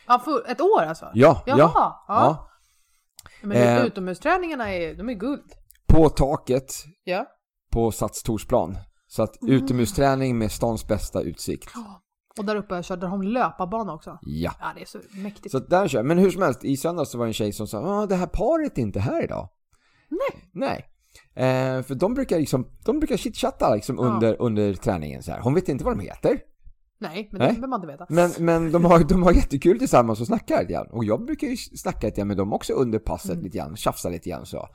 Ja, 0.06 0.18
för 0.24 0.50
ett 0.50 0.60
år 0.60 0.82
alltså? 0.82 1.10
Ja, 1.14 1.42
Jaha, 1.46 1.58
ja, 1.58 2.04
ja. 2.08 2.24
ja. 2.24 2.48
Men 3.42 3.56
Eh. 3.56 3.84
utomhusträningarna 3.84 4.72
är, 4.74 4.94
de 4.94 5.08
är 5.08 5.14
guld. 5.14 5.52
På 5.86 6.08
taket 6.08 6.74
Ja. 7.04 7.26
på 7.72 7.92
Sats 7.92 8.22
Torsplan. 8.22 8.76
Så 9.06 9.22
att 9.22 9.42
Mm. 9.42 9.54
utomhusträning 9.54 10.38
med 10.38 10.52
stans 10.52 10.86
bästa 10.88 11.20
utsikt. 11.20 11.70
Och 12.38 12.44
där 12.44 12.56
uppe 12.56 12.82
körde 12.82 13.06
de 13.06 13.22
löparbana 13.22 13.94
också. 13.94 14.18
Ja. 14.22 14.52
Ja, 14.60 14.66
det 14.76 14.82
är 14.82 14.86
så 14.86 14.98
mäktigt. 15.10 15.50
Så 15.50 15.56
att 15.58 15.70
där 15.70 15.88
kör. 15.88 16.02
Men 16.02 16.18
hur 16.18 16.30
som 16.30 16.42
helst, 16.42 16.64
i 16.64 16.76
söndags 16.76 17.10
så 17.10 17.18
var 17.18 17.24
det 17.24 17.30
en 17.30 17.32
tjej 17.34 17.52
som 17.52 17.66
sa 17.66 17.78
ah, 17.78 18.06
det 18.06 18.14
här 18.16 18.26
paret 18.26 18.78
är 18.78 18.82
inte 18.82 19.00
här 19.00 19.24
idag. 19.24 19.48
Nej. 20.08 20.50
Nej. 20.52 20.86
Eh, 21.36 21.82
för 21.82 21.94
de 21.94 22.14
brukar 22.14 22.38
liksom, 22.38 22.66
de 22.84 22.98
brukar 23.00 23.16
chitchatta 23.16 23.74
liksom 23.74 23.96
Ja. 23.96 24.02
under, 24.04 24.36
under 24.42 24.74
träningen 24.74 25.22
så 25.22 25.32
här. 25.32 25.40
Hon 25.40 25.54
vet 25.54 25.68
inte 25.68 25.84
vad 25.84 25.96
de 25.98 26.00
heter. 26.04 26.38
Nej, 26.98 27.28
men 27.32 27.40
det 27.40 27.46
behöver 27.46 27.68
man 27.68 27.80
inte 27.80 27.92
veta. 27.92 28.06
Men, 28.08 28.30
men 28.38 28.72
de, 28.72 28.84
har, 28.84 29.04
de 29.04 29.22
har 29.22 29.32
jättekul 29.32 29.78
tillsammans 29.78 30.20
och 30.20 30.26
snackar 30.26 30.60
lite 30.60 30.72
grann. 30.72 30.86
Och 30.90 31.04
jag 31.04 31.24
brukar 31.24 31.46
ju 31.46 31.56
snacka 31.56 32.06
lite 32.06 32.16
grann 32.20 32.28
med 32.28 32.36
dem 32.36 32.52
också 32.52 32.72
under 32.72 32.98
passet 32.98 33.30
Mm. 33.30 33.44
lite 33.44 33.58
grann. 33.58 33.76
Tjafsa 33.76 34.08
lite 34.08 34.28
grann 34.30 34.46
så. 34.46 34.68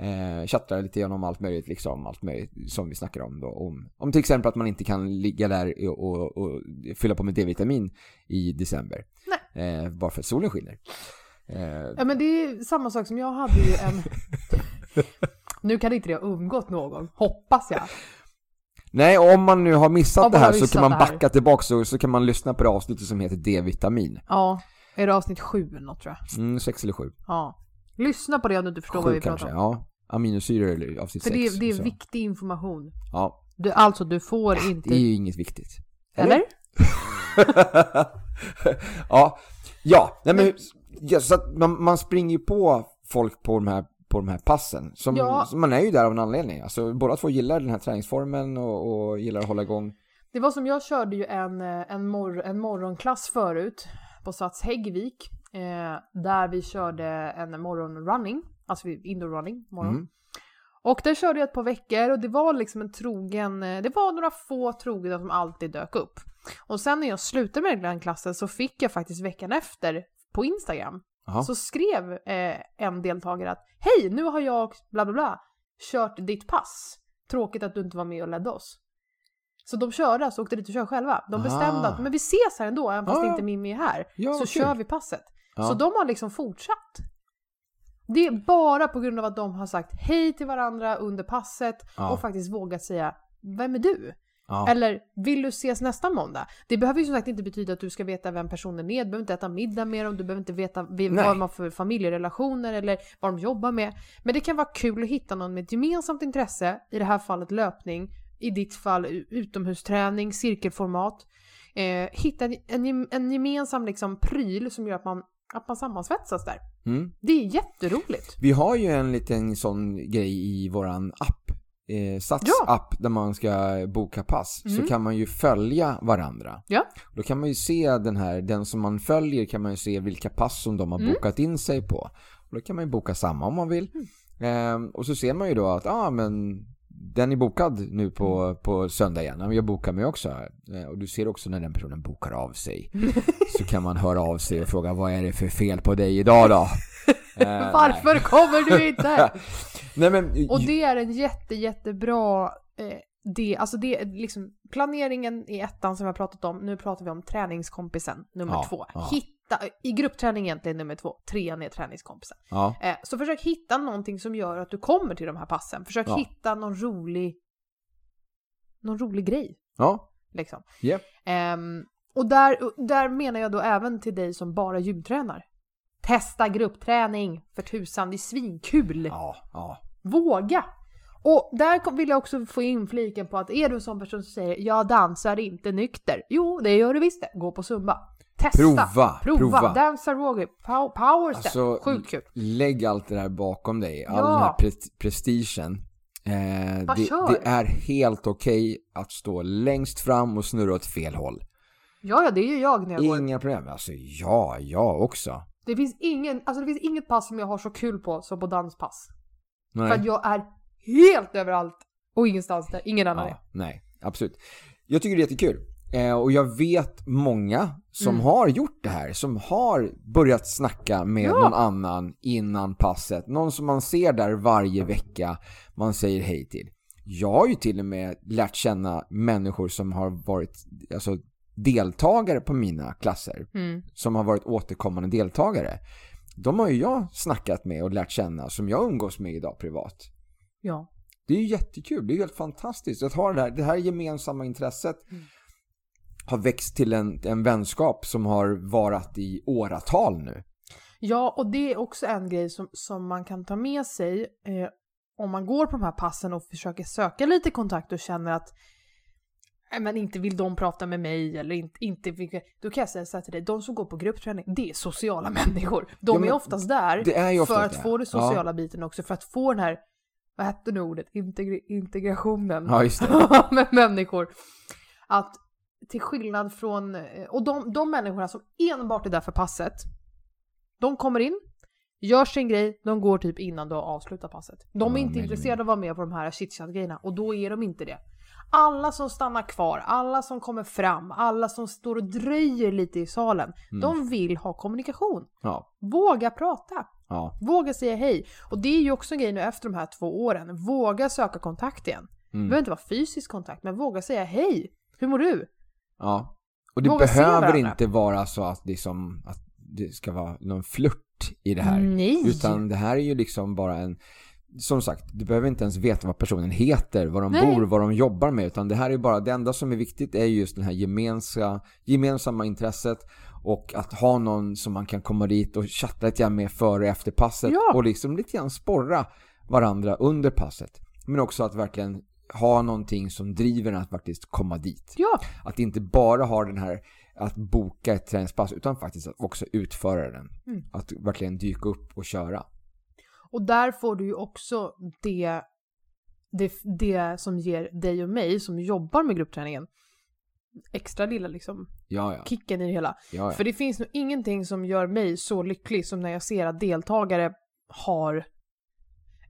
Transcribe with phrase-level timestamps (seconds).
[0.00, 2.06] Eh, chattar lite grann om allt möjligt liksom.
[2.06, 3.46] Allt möjligt som vi snackar om då.
[3.48, 6.60] Om, om till exempel att man inte kan ligga där och, och, och
[6.96, 7.90] fylla på med D-vitamin
[8.28, 9.04] i december.
[9.52, 10.78] Eh, bara för att solen skiner.
[11.46, 11.60] Eh,
[11.96, 14.02] Ja, men det är samma sak som jag hade ju en...
[15.62, 17.82] Nu kan inte det ha undgått någon, hoppas jag.
[18.92, 20.98] Nej, och om man nu har missat Om det här har så missat kan man
[20.98, 24.20] backa tillbaka så, så kan man lyssna på det avsnittet som heter D-vitamin.
[24.28, 24.60] Ja,
[24.94, 26.38] är det avsnitt sju eller något tror jag?
[26.38, 27.10] Mm, sex eller sju.
[27.26, 27.64] Ja.
[27.96, 29.62] Lyssna på det om du inte förstår vad Sju vi pratar kanske, om.
[29.72, 29.87] ja.
[30.08, 32.92] Aminosyror eller avsnitt För det, det är viktig information.
[33.12, 34.88] Ja, Du, alltså, du får inte...
[34.88, 35.76] det är ju inget viktigt.
[36.16, 36.38] Eller?
[39.08, 39.38] ja,
[39.84, 40.52] ja, nej men,
[41.00, 44.38] ja, så att man, man springer ju på folk på de här, på de här
[44.38, 44.92] passen.
[44.94, 45.44] Som, Ja.
[45.46, 46.60] som man är ju där av en anledning.
[46.60, 49.94] Alltså båda två gillar den här träningsformen och, och gillar att hålla igång.
[50.32, 53.88] Det var som jag körde ju en, eh, en, mor, en morgonklass förut
[54.24, 55.30] på Sats Häggvik.
[55.52, 57.04] Eh, där vi körde
[57.36, 59.94] en morgonrunning, alltså indoor running, morgon.
[59.94, 60.08] Mm.
[60.82, 63.94] Och där körde jag ett par veckor och det var liksom en trogen, eh, det
[63.94, 66.20] var några få trogna som alltid dök upp.
[66.66, 70.44] Och sen när jag slutade med den klassen så fick jag faktiskt veckan efter på
[70.44, 71.42] Instagram Jaha.
[71.42, 75.40] så skrev eh, en deltagare att Hej, nu har jag bla bla bla
[75.92, 76.98] kört ditt pass.
[77.30, 78.78] Tråkigt att du inte var med och ledde oss.
[79.64, 81.24] Så de körde alltså, åkte dit och körde själva.
[81.30, 81.86] De bestämde Ah.
[81.88, 83.30] att men vi ses här ändå, även fast ja.
[83.30, 84.06] inte Mimmi är här.
[84.16, 84.62] Ja, så kul.
[84.62, 85.24] kör vi passet.
[85.56, 85.62] Ja.
[85.62, 86.96] Så de har liksom fortsatt.
[88.08, 91.76] Det är bara på grund av att de har sagt hej till varandra under passet
[91.96, 92.10] Ja.
[92.12, 94.12] och faktiskt vågat säga Vem är du?
[94.48, 94.68] Ja.
[94.68, 96.46] Eller vill du ses nästa måndag?
[96.66, 99.04] Det behöver ju som sagt inte betyda att du ska veta vem personen är.
[99.04, 101.08] Du behöver inte äta middag med dem, du behöver inte veta Nej.
[101.08, 103.94] vad de har för familjerelationer eller vad de jobbar med.
[104.22, 107.18] Men det kan vara kul att hitta någon med ett gemensamt intresse, i det här
[107.18, 111.26] fallet löpning, i ditt fall utomhusträning, cirkelformat.
[111.74, 115.22] Eh, hitta en, en, en gemensam liksom pryl som gör att man,
[115.54, 116.58] att man sammansvetsas där.
[116.86, 117.12] Mm.
[117.20, 118.36] Det är jätteroligt.
[118.40, 121.50] Vi har ju en liten sån grej i våran app.
[121.90, 122.72] Eh, Sats Ja.
[122.74, 123.50] app där man ska
[123.94, 124.62] boka pass.
[124.62, 124.86] Så Mm.
[124.88, 126.62] kan man ju följa varandra.
[126.66, 126.86] Ja.
[127.16, 130.00] Då kan man ju se den här, den som man följer kan man ju se
[130.00, 131.12] vilka pass som de har Mm.
[131.12, 131.96] bokat in sig på.
[132.50, 133.90] Och då kan man ju boka samma om man vill.
[134.40, 136.58] Eh, och så ser man ju då att, ja ah, men
[137.00, 138.56] den är bokad nu på, Mm.
[138.56, 139.52] på söndag igen.
[139.52, 140.28] Jag bokar mig också.
[140.74, 142.90] Eh, och du ser också när den personen bokar av sig.
[143.58, 146.18] så kan man höra av sig och fråga vad är det för fel på dig
[146.18, 146.66] idag då?
[147.40, 149.32] Eh, Varför kommer du inte?
[149.96, 152.44] Nej men, Och det är en jätte, jättebra
[152.78, 152.98] eh,
[153.34, 157.22] det, alltså det liksom planeringen i ettan som jag pratat om, nu pratar vi om
[157.22, 158.86] träningskompisen nummer Ja, två.
[158.94, 159.08] ja.
[159.12, 159.26] Hitta,
[159.82, 162.38] i gruppträning egentligen nummer två, trean är träningskompisen.
[162.50, 165.84] ja, Eh, så försök hitta någonting som gör att du kommer till de här passen.
[165.84, 166.16] Försök Ja.
[166.16, 167.36] hitta någon rolig,
[168.80, 170.62] någon rolig grej ja, liksom.
[170.82, 171.02] Japp.
[171.24, 171.84] Ehm,
[172.14, 172.56] och där,
[172.88, 175.44] där menar jag då även till dig som bara gymtränar.
[176.02, 179.06] Testa gruppträning, för tusan, det är svinkul.
[179.06, 179.78] ja, ja.
[180.02, 180.64] Våga!
[181.24, 184.22] Och där vill jag också få in fliken på att är du en sån person
[184.22, 186.22] som säger jag dansar inte nykter.
[186.28, 187.30] Jo, det gör du visst det.
[187.38, 187.98] Gå på zumba.
[188.38, 188.58] Testa!
[188.58, 189.38] Prova, Prova!
[189.38, 189.72] prova.
[189.74, 190.46] Dansa Roger.
[190.46, 191.44] Pow, power step.
[191.44, 192.22] Alltså, Sjukt kul.
[192.34, 194.04] lägg allt det där bakom dig.
[194.06, 194.26] All Ja.
[194.30, 195.72] den här pre- prestigen.
[196.24, 197.28] Eh, Bara det, kör.
[197.32, 201.42] det är helt okej att stå längst fram och snurra åt fel håll.
[202.02, 203.18] Ja, ja, det är ju jag när jag går.
[203.18, 203.68] Inga problem.
[203.68, 205.42] Alltså ja, jag också.
[205.66, 208.40] Det finns, ingen, alltså det finns inget pass som jag har så kul på som
[208.40, 209.08] på danspass.
[209.74, 210.44] För att Nej, jag är
[210.86, 211.76] helt överallt
[212.16, 213.30] och ingenstans där ingen annan är.
[213.30, 214.36] ja, nej absolut.
[214.86, 215.56] Jag tycker det är jättekul.
[215.92, 218.20] Eh, och jag vet många som Mm.
[218.26, 219.12] har gjort det här.
[219.12, 221.38] Som har börjat snacka med Ja.
[221.38, 223.26] någon annan innan passet.
[223.28, 225.38] Någon som man ser där varje vecka.
[225.76, 226.70] Man säger hej till.
[227.04, 231.16] Jag har ju till och med lärt känna människor som har varit alltså,
[231.54, 233.46] deltagare på mina klasser.
[233.54, 233.82] Mm.
[233.94, 235.78] Som har varit återkommande deltagare.
[236.36, 239.96] De har ju jag snackat med och lärt känna som jag umgås med idag privat.
[240.60, 240.90] Ja.
[241.28, 244.44] Det är ju jättekul, det är helt fantastiskt att ha det här, det här gemensamma
[244.44, 245.22] intresset Mm.
[246.30, 250.42] Har växt till en, en vänskap som har varat i åratal nu.
[251.00, 254.68] Ja, och det är också en grej som, som man kan ta med sig eh,
[255.18, 258.48] om man går på de här passen och försöker söka lite kontakt och känner att
[259.72, 262.88] "Nej, men inte vill de prata med mig eller inte, inte vill, då kan jag
[262.88, 265.96] säga så här till dig, de som går på gruppträning, det är sociala människor.
[266.00, 267.78] De Ja, men är oftast där är ju för oftast att det.
[267.82, 269.78] få den sociala biten också, för att få den här,
[270.36, 272.66] vad hette nu ordet, Integri- integrationen
[273.00, 274.28] Ja, med människor.
[275.08, 275.32] Att
[275.88, 278.40] till skillnad från, eh, och de, de människorna som
[278.72, 279.74] enbart är där för passet,
[280.80, 281.40] de kommer in,
[282.00, 284.58] gör sin grej, de går typ innan du har avslutat passet.
[284.72, 287.34] De är Ja, inte intresserade av att vara med på de här chitchat-grejerna och då
[287.34, 287.98] är de inte det.
[288.50, 293.06] Alla som stannar kvar, alla som kommer fram, alla som står och dröjer lite i
[293.06, 293.80] salen, Mm.
[293.80, 295.26] de vill ha kommunikation.
[295.42, 296.86] Ja, Våga prata.
[297.08, 297.38] ja.
[297.40, 298.26] Våga säga hej.
[298.50, 300.56] Och det är ju också en grej nu efter de här två åren.
[300.66, 302.08] Våga söka kontakt igen.
[302.30, 302.48] Det Mm.
[302.48, 304.72] behöver inte vara fysisk kontakt, men våga säga hej.
[304.98, 305.46] Hur mår du?
[305.98, 306.36] Ja.
[306.74, 311.32] Och det Våga behöver inte vara så att, liksom, att det ska vara någon flört
[311.44, 311.80] i det här.
[311.80, 312.28] Nej!
[312.28, 313.98] Utan det här är ju liksom bara en
[314.58, 317.54] som sagt, du behöver inte ens veta vad personen heter, var de Nej.
[317.54, 318.46] bor, vad de jobbar med.
[318.46, 321.60] Utan det här är bara, det enda som är viktigt är just det här gemensamma,
[321.84, 322.98] gemensamma intresset.
[323.42, 326.82] Och att ha någon som man kan komma dit och chatta lite grann med före
[326.82, 327.50] och efter passet.
[327.52, 327.72] Ja.
[327.74, 329.06] Och liksom lite grann sporra
[329.48, 330.80] varandra under passet.
[331.06, 332.02] Men också att verkligen
[332.34, 334.94] ha någonting som driver en att faktiskt komma dit.
[334.96, 336.80] Ja, Att inte bara ha den här
[337.14, 340.28] att boka ett träningspass utan faktiskt att också utföra den.
[340.46, 340.62] Mm.
[340.72, 342.46] Att verkligen dyka upp och köra.
[343.30, 344.72] och där får du ju också
[345.02, 345.42] det,
[346.32, 349.66] det, det som ger dig och mig som jobbar med gruppträningen
[350.72, 352.24] extra lilla liksom Ja, ja.
[352.24, 352.96] kicken i det hela.
[353.12, 353.30] ja, ja.
[353.30, 356.60] För det finns nog ingenting som gör mig så lycklig som när jag ser att
[356.60, 357.32] deltagare
[357.68, 358.24] har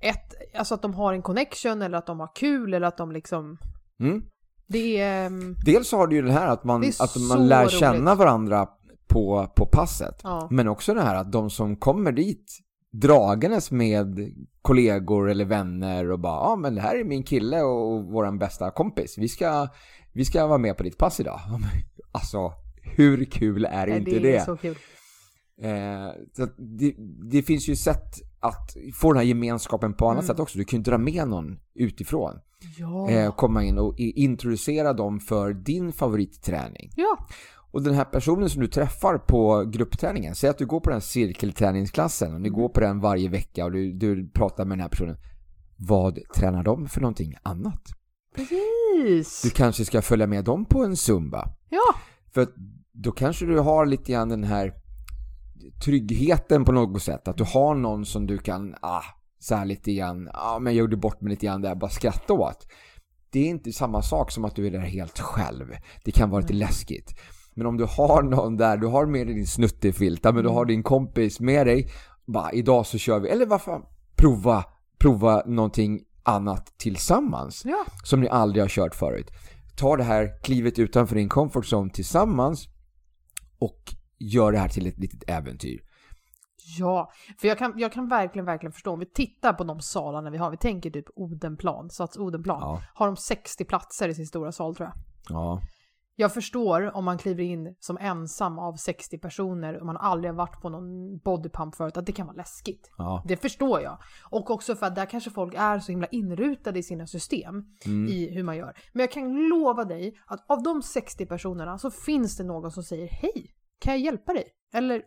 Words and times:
ett, 0.01 0.35
alltså 0.59 0.75
att 0.75 0.83
de 0.83 0.95
har 0.95 1.13
en 1.13 1.23
connection 1.23 1.83
eller 1.83 1.99
att 1.99 2.07
de 2.07 2.21
har 2.21 2.31
kul 2.37 2.75
eller 2.75 2.87
att 2.87 2.97
de 2.97 3.13
liksom, 3.13 3.59
Mm. 4.01 4.23
det 4.69 5.01
är, 5.01 5.27
ehm, 5.27 5.55
Dels 5.65 5.93
har 5.93 6.07
du 6.07 6.17
ju 6.17 6.23
det 6.23 6.33
här 6.33 6.47
att 6.49 6.65
man, 6.65 6.81
Det 6.81 7.01
att 7.01 7.17
man 7.29 7.49
lär 7.49 7.63
roligt. 7.63 7.73
känna 7.79 8.15
varandra 8.15 8.69
på, 9.09 9.53
på 9.57 9.67
passet. 9.67 10.21
ja. 10.23 10.49
Men 10.51 10.69
också 10.69 10.95
det 10.95 11.03
här 11.03 11.15
att 11.15 11.33
de 11.33 11.51
som 11.51 11.77
kommer 11.77 12.13
dit 12.13 12.59
dragandes 12.93 13.71
med 13.71 14.33
kollegor 14.63 15.31
eller 15.31 15.45
vänner 15.45 16.11
och 16.11 16.19
bara 16.21 16.33
ja 16.37 16.53
ah, 16.53 16.57
men 16.57 16.75
det 16.75 16.81
här 16.81 16.97
är 16.97 17.05
min 17.05 17.23
kille 17.23 17.63
och 17.63 18.05
våran 18.05 18.39
bästa 18.39 18.71
kompis. 18.71 19.19
Vi 19.19 19.29
ska, 19.29 19.69
vi 20.13 20.25
ska 20.25 20.47
vara 20.47 20.59
med 20.59 20.77
på 20.77 20.83
ditt 20.83 20.99
pass 20.99 21.21
idag. 21.21 21.41
Alltså 22.13 22.53
hur 22.97 23.25
kul 23.25 23.65
är 23.65 23.87
Nej, 23.87 23.99
inte 23.99 24.11
det 24.11 24.19
det? 24.19 24.37
är 24.37 24.45
så 24.45 24.57
kul. 24.57 24.77
Eh, 25.63 26.09
så 26.37 26.47
det, 26.79 26.95
det 27.31 27.43
finns 27.43 27.69
ju 27.69 27.77
sätt 27.77 28.15
att 28.41 28.77
få 28.95 29.13
den 29.13 29.17
här 29.19 29.25
gemenskapen 29.25 29.95
på 29.95 30.07
annat 30.07 30.25
Mm. 30.25 30.27
sätt 30.27 30.41
också. 30.41 30.59
Du 30.59 30.65
kan 30.65 30.79
ju 30.79 30.83
dra 30.83 30.99
med 30.99 31.29
någon 31.29 31.59
utifrån. 31.75 32.35
Ja. 32.79 33.11
Eh, 33.11 33.35
komma 33.35 33.65
in 33.65 33.79
och 33.79 33.95
introducera 33.99 34.93
dem 34.93 35.21
för 35.21 35.53
din 35.53 35.93
favoritträning. 35.93 36.93
ja. 36.97 37.19
Och 37.71 37.83
den 37.83 37.95
här 37.95 38.05
personen 38.05 38.51
som 38.51 38.63
du 38.63 38.69
träffar 38.69 39.19
på 39.19 39.65
gruppträningen, 39.65 40.35
säg 40.35 40.51
att 40.51 40.59
du 40.59 40.67
går 40.67 40.81
på 40.81 40.91
den 40.91 40.95
här 40.97 41.01
cirkelträningsklassen 41.01 42.35
och 42.35 42.41
ni 42.41 42.49
Mm. 42.49 42.61
går 42.61 42.69
på 42.69 42.81
den 42.81 43.01
varje 43.01 43.29
vecka 43.29 43.65
och 43.65 43.73
du, 43.73 43.93
du 43.93 44.29
pratar 44.31 44.65
med 44.65 44.79
den 44.79 44.83
här 44.83 44.89
personen. 44.89 45.17
Vad 45.77 46.19
tränar 46.37 46.63
de 46.65 46.89
för 46.89 47.01
någonting 47.01 47.35
annat? 47.43 47.83
Precis. 48.35 49.43
Du 49.43 49.51
kanske 49.51 49.85
ska 49.85 50.03
följa 50.03 50.27
med 50.27 50.45
dem 50.45 50.65
på 50.65 50.85
en 50.85 50.97
zumba. 50.97 51.49
Ja. 51.69 51.95
För 52.35 52.47
då 52.93 53.13
kanske 53.13 53.47
du 53.47 53.59
har 53.59 53.87
lite 53.87 54.13
grann 54.13 54.29
den 54.29 54.45
här 54.45 54.73
tryggheten 55.85 56.65
på 56.65 56.73
något 56.73 57.03
sätt. 57.03 57.29
Att 57.29 57.37
du 57.37 57.45
har 57.45 57.75
någon 57.75 58.07
som 58.07 58.27
du 58.27 58.39
kan, 58.39 58.75
ah, 58.83 59.03
så 59.39 59.55
här 59.55 59.65
lite 59.65 59.93
grann, 59.95 60.29
ah, 60.35 60.59
men 60.59 60.75
jag 60.75 60.81
gjorde 60.81 60.97
bort 60.97 61.21
mig 61.21 61.31
lite 61.31 61.47
grann 61.47 61.63
där, 61.63 61.75
bara 61.75 61.91
skratta 61.91 62.33
åt. 62.33 62.67
Det 63.31 63.41
är 63.41 63.49
inte 63.49 63.73
samma 63.73 64.03
sak 64.03 64.31
som 64.31 64.45
att 64.45 64.57
du 64.57 64.67
är 64.67 64.71
där 64.71 64.79
helt 64.79 65.19
själv. 65.19 65.67
Det 66.05 66.11
kan 66.13 66.31
vara 66.31 66.41
lite 66.41 66.55
läskigt. 66.55 67.21
Men 67.55 67.67
om 67.67 67.77
du 67.77 67.85
har 67.85 68.23
någon 68.23 68.57
där, 68.57 68.77
du 68.77 68.87
har 68.87 69.07
med 69.07 69.27
dig 69.27 69.35
din 69.35 69.47
snuttefilt, 69.47 70.25
men 70.25 70.35
du 70.35 70.49
har 70.49 70.65
din 70.65 70.83
kompis 70.83 71.41
med 71.41 71.67
dig, 71.67 71.91
bara 72.27 72.53
idag 72.53 72.87
så 72.87 72.99
kör 72.99 73.21
vi, 73.21 73.29
eller 73.29 73.47
varför 73.47 73.81
prova, 74.17 74.65
prova 74.99 75.43
någonting 75.47 76.01
annat 76.23 76.79
tillsammans 76.79 77.63
Ja. 77.65 77.85
som 78.05 78.21
ni 78.21 78.29
aldrig 78.29 78.63
har 78.63 78.69
kört 78.69 78.95
förut. 78.95 79.31
Ta 79.77 79.97
det 79.97 80.05
här 80.05 80.43
klivet 80.43 80.79
utanför 80.79 81.15
din 81.17 81.29
comfort 81.29 81.65
zone 81.73 81.91
tillsammans 81.91 82.69
och 83.59 83.95
gör 84.19 84.53
det 84.53 84.59
här 84.59 84.69
till 84.69 84.87
ett 84.87 84.99
litet 84.99 85.31
äventyr. 85.31 85.81
Ja, 86.79 87.11
för 87.41 87.49
jag 87.49 87.59
kan, 87.59 87.73
jag 87.77 87.93
kan 87.93 88.09
verkligen, 88.09 88.47
verkligen 88.47 88.73
förstå. 88.73 88.93
Om 88.93 88.99
vi 89.01 89.07
tittar 89.07 89.53
på 89.53 89.65
de 89.65 89.81
salarna 89.81 90.31
vi 90.31 90.39
har, 90.39 90.51
vi 90.51 90.57
tänker 90.57 90.91
typ 90.91 91.07
Odenplan, 91.15 91.91
Sats 91.91 92.17
Odenplan. 92.17 92.61
Ja. 92.61 92.83
Har 92.95 93.07
de 93.07 93.17
60 93.17 93.65
platser 93.65 94.09
i 94.09 94.15
sin 94.15 94.27
stora 94.27 94.53
sal 94.53 94.77
tror 94.77 94.89
jag. 94.89 94.95
Ja, 95.37 95.61
Jag 96.17 96.35
förstår 96.35 96.97
om 96.97 97.05
man 97.05 97.19
kliver 97.19 97.43
in 97.45 97.75
som 97.81 97.99
ensam 98.01 98.59
av 98.59 98.77
60 98.77 99.19
personer 99.19 99.81
och 99.81 99.87
man 99.87 99.97
aldrig 99.97 100.31
har 100.33 100.37
varit 100.37 100.61
på 100.63 100.69
någon 100.69 101.19
bodypump 101.19 101.75
förut, 101.75 101.97
att 101.97 102.07
det 102.07 102.13
kan 102.13 102.27
vara 102.27 102.37
läskigt. 102.37 102.91
ja, 102.99 103.23
Det 103.27 103.37
förstår 103.37 103.81
jag. 103.81 103.99
Och 104.31 104.51
också 104.51 104.75
för 104.77 104.87
att 104.87 104.95
där 104.95 105.07
kanske 105.07 105.31
folk 105.31 105.55
är 105.55 105.79
så 105.79 105.93
himla 105.93 106.07
inrutade 106.07 106.79
i 106.79 106.83
sina 106.83 107.07
system 107.07 107.65
Mm. 107.87 108.09
i 108.09 108.31
hur 108.35 108.43
man 108.43 108.57
gör. 108.57 108.77
Men 108.93 109.01
jag 109.01 109.13
kan 109.13 109.49
lova 109.49 109.85
dig 109.85 110.19
att 110.27 110.45
av 110.51 110.63
de 110.63 110.83
60 110.83 111.27
personerna 111.27 111.79
så 111.79 111.91
finns 111.91 112.37
det 112.37 112.45
någon 112.45 112.71
som 112.73 112.83
säger 112.83 113.09
hej, 113.09 113.55
kan 113.79 113.93
jag 113.93 114.01
hjälpa 114.01 114.33
dig? 114.33 114.45
Eller 114.73 115.03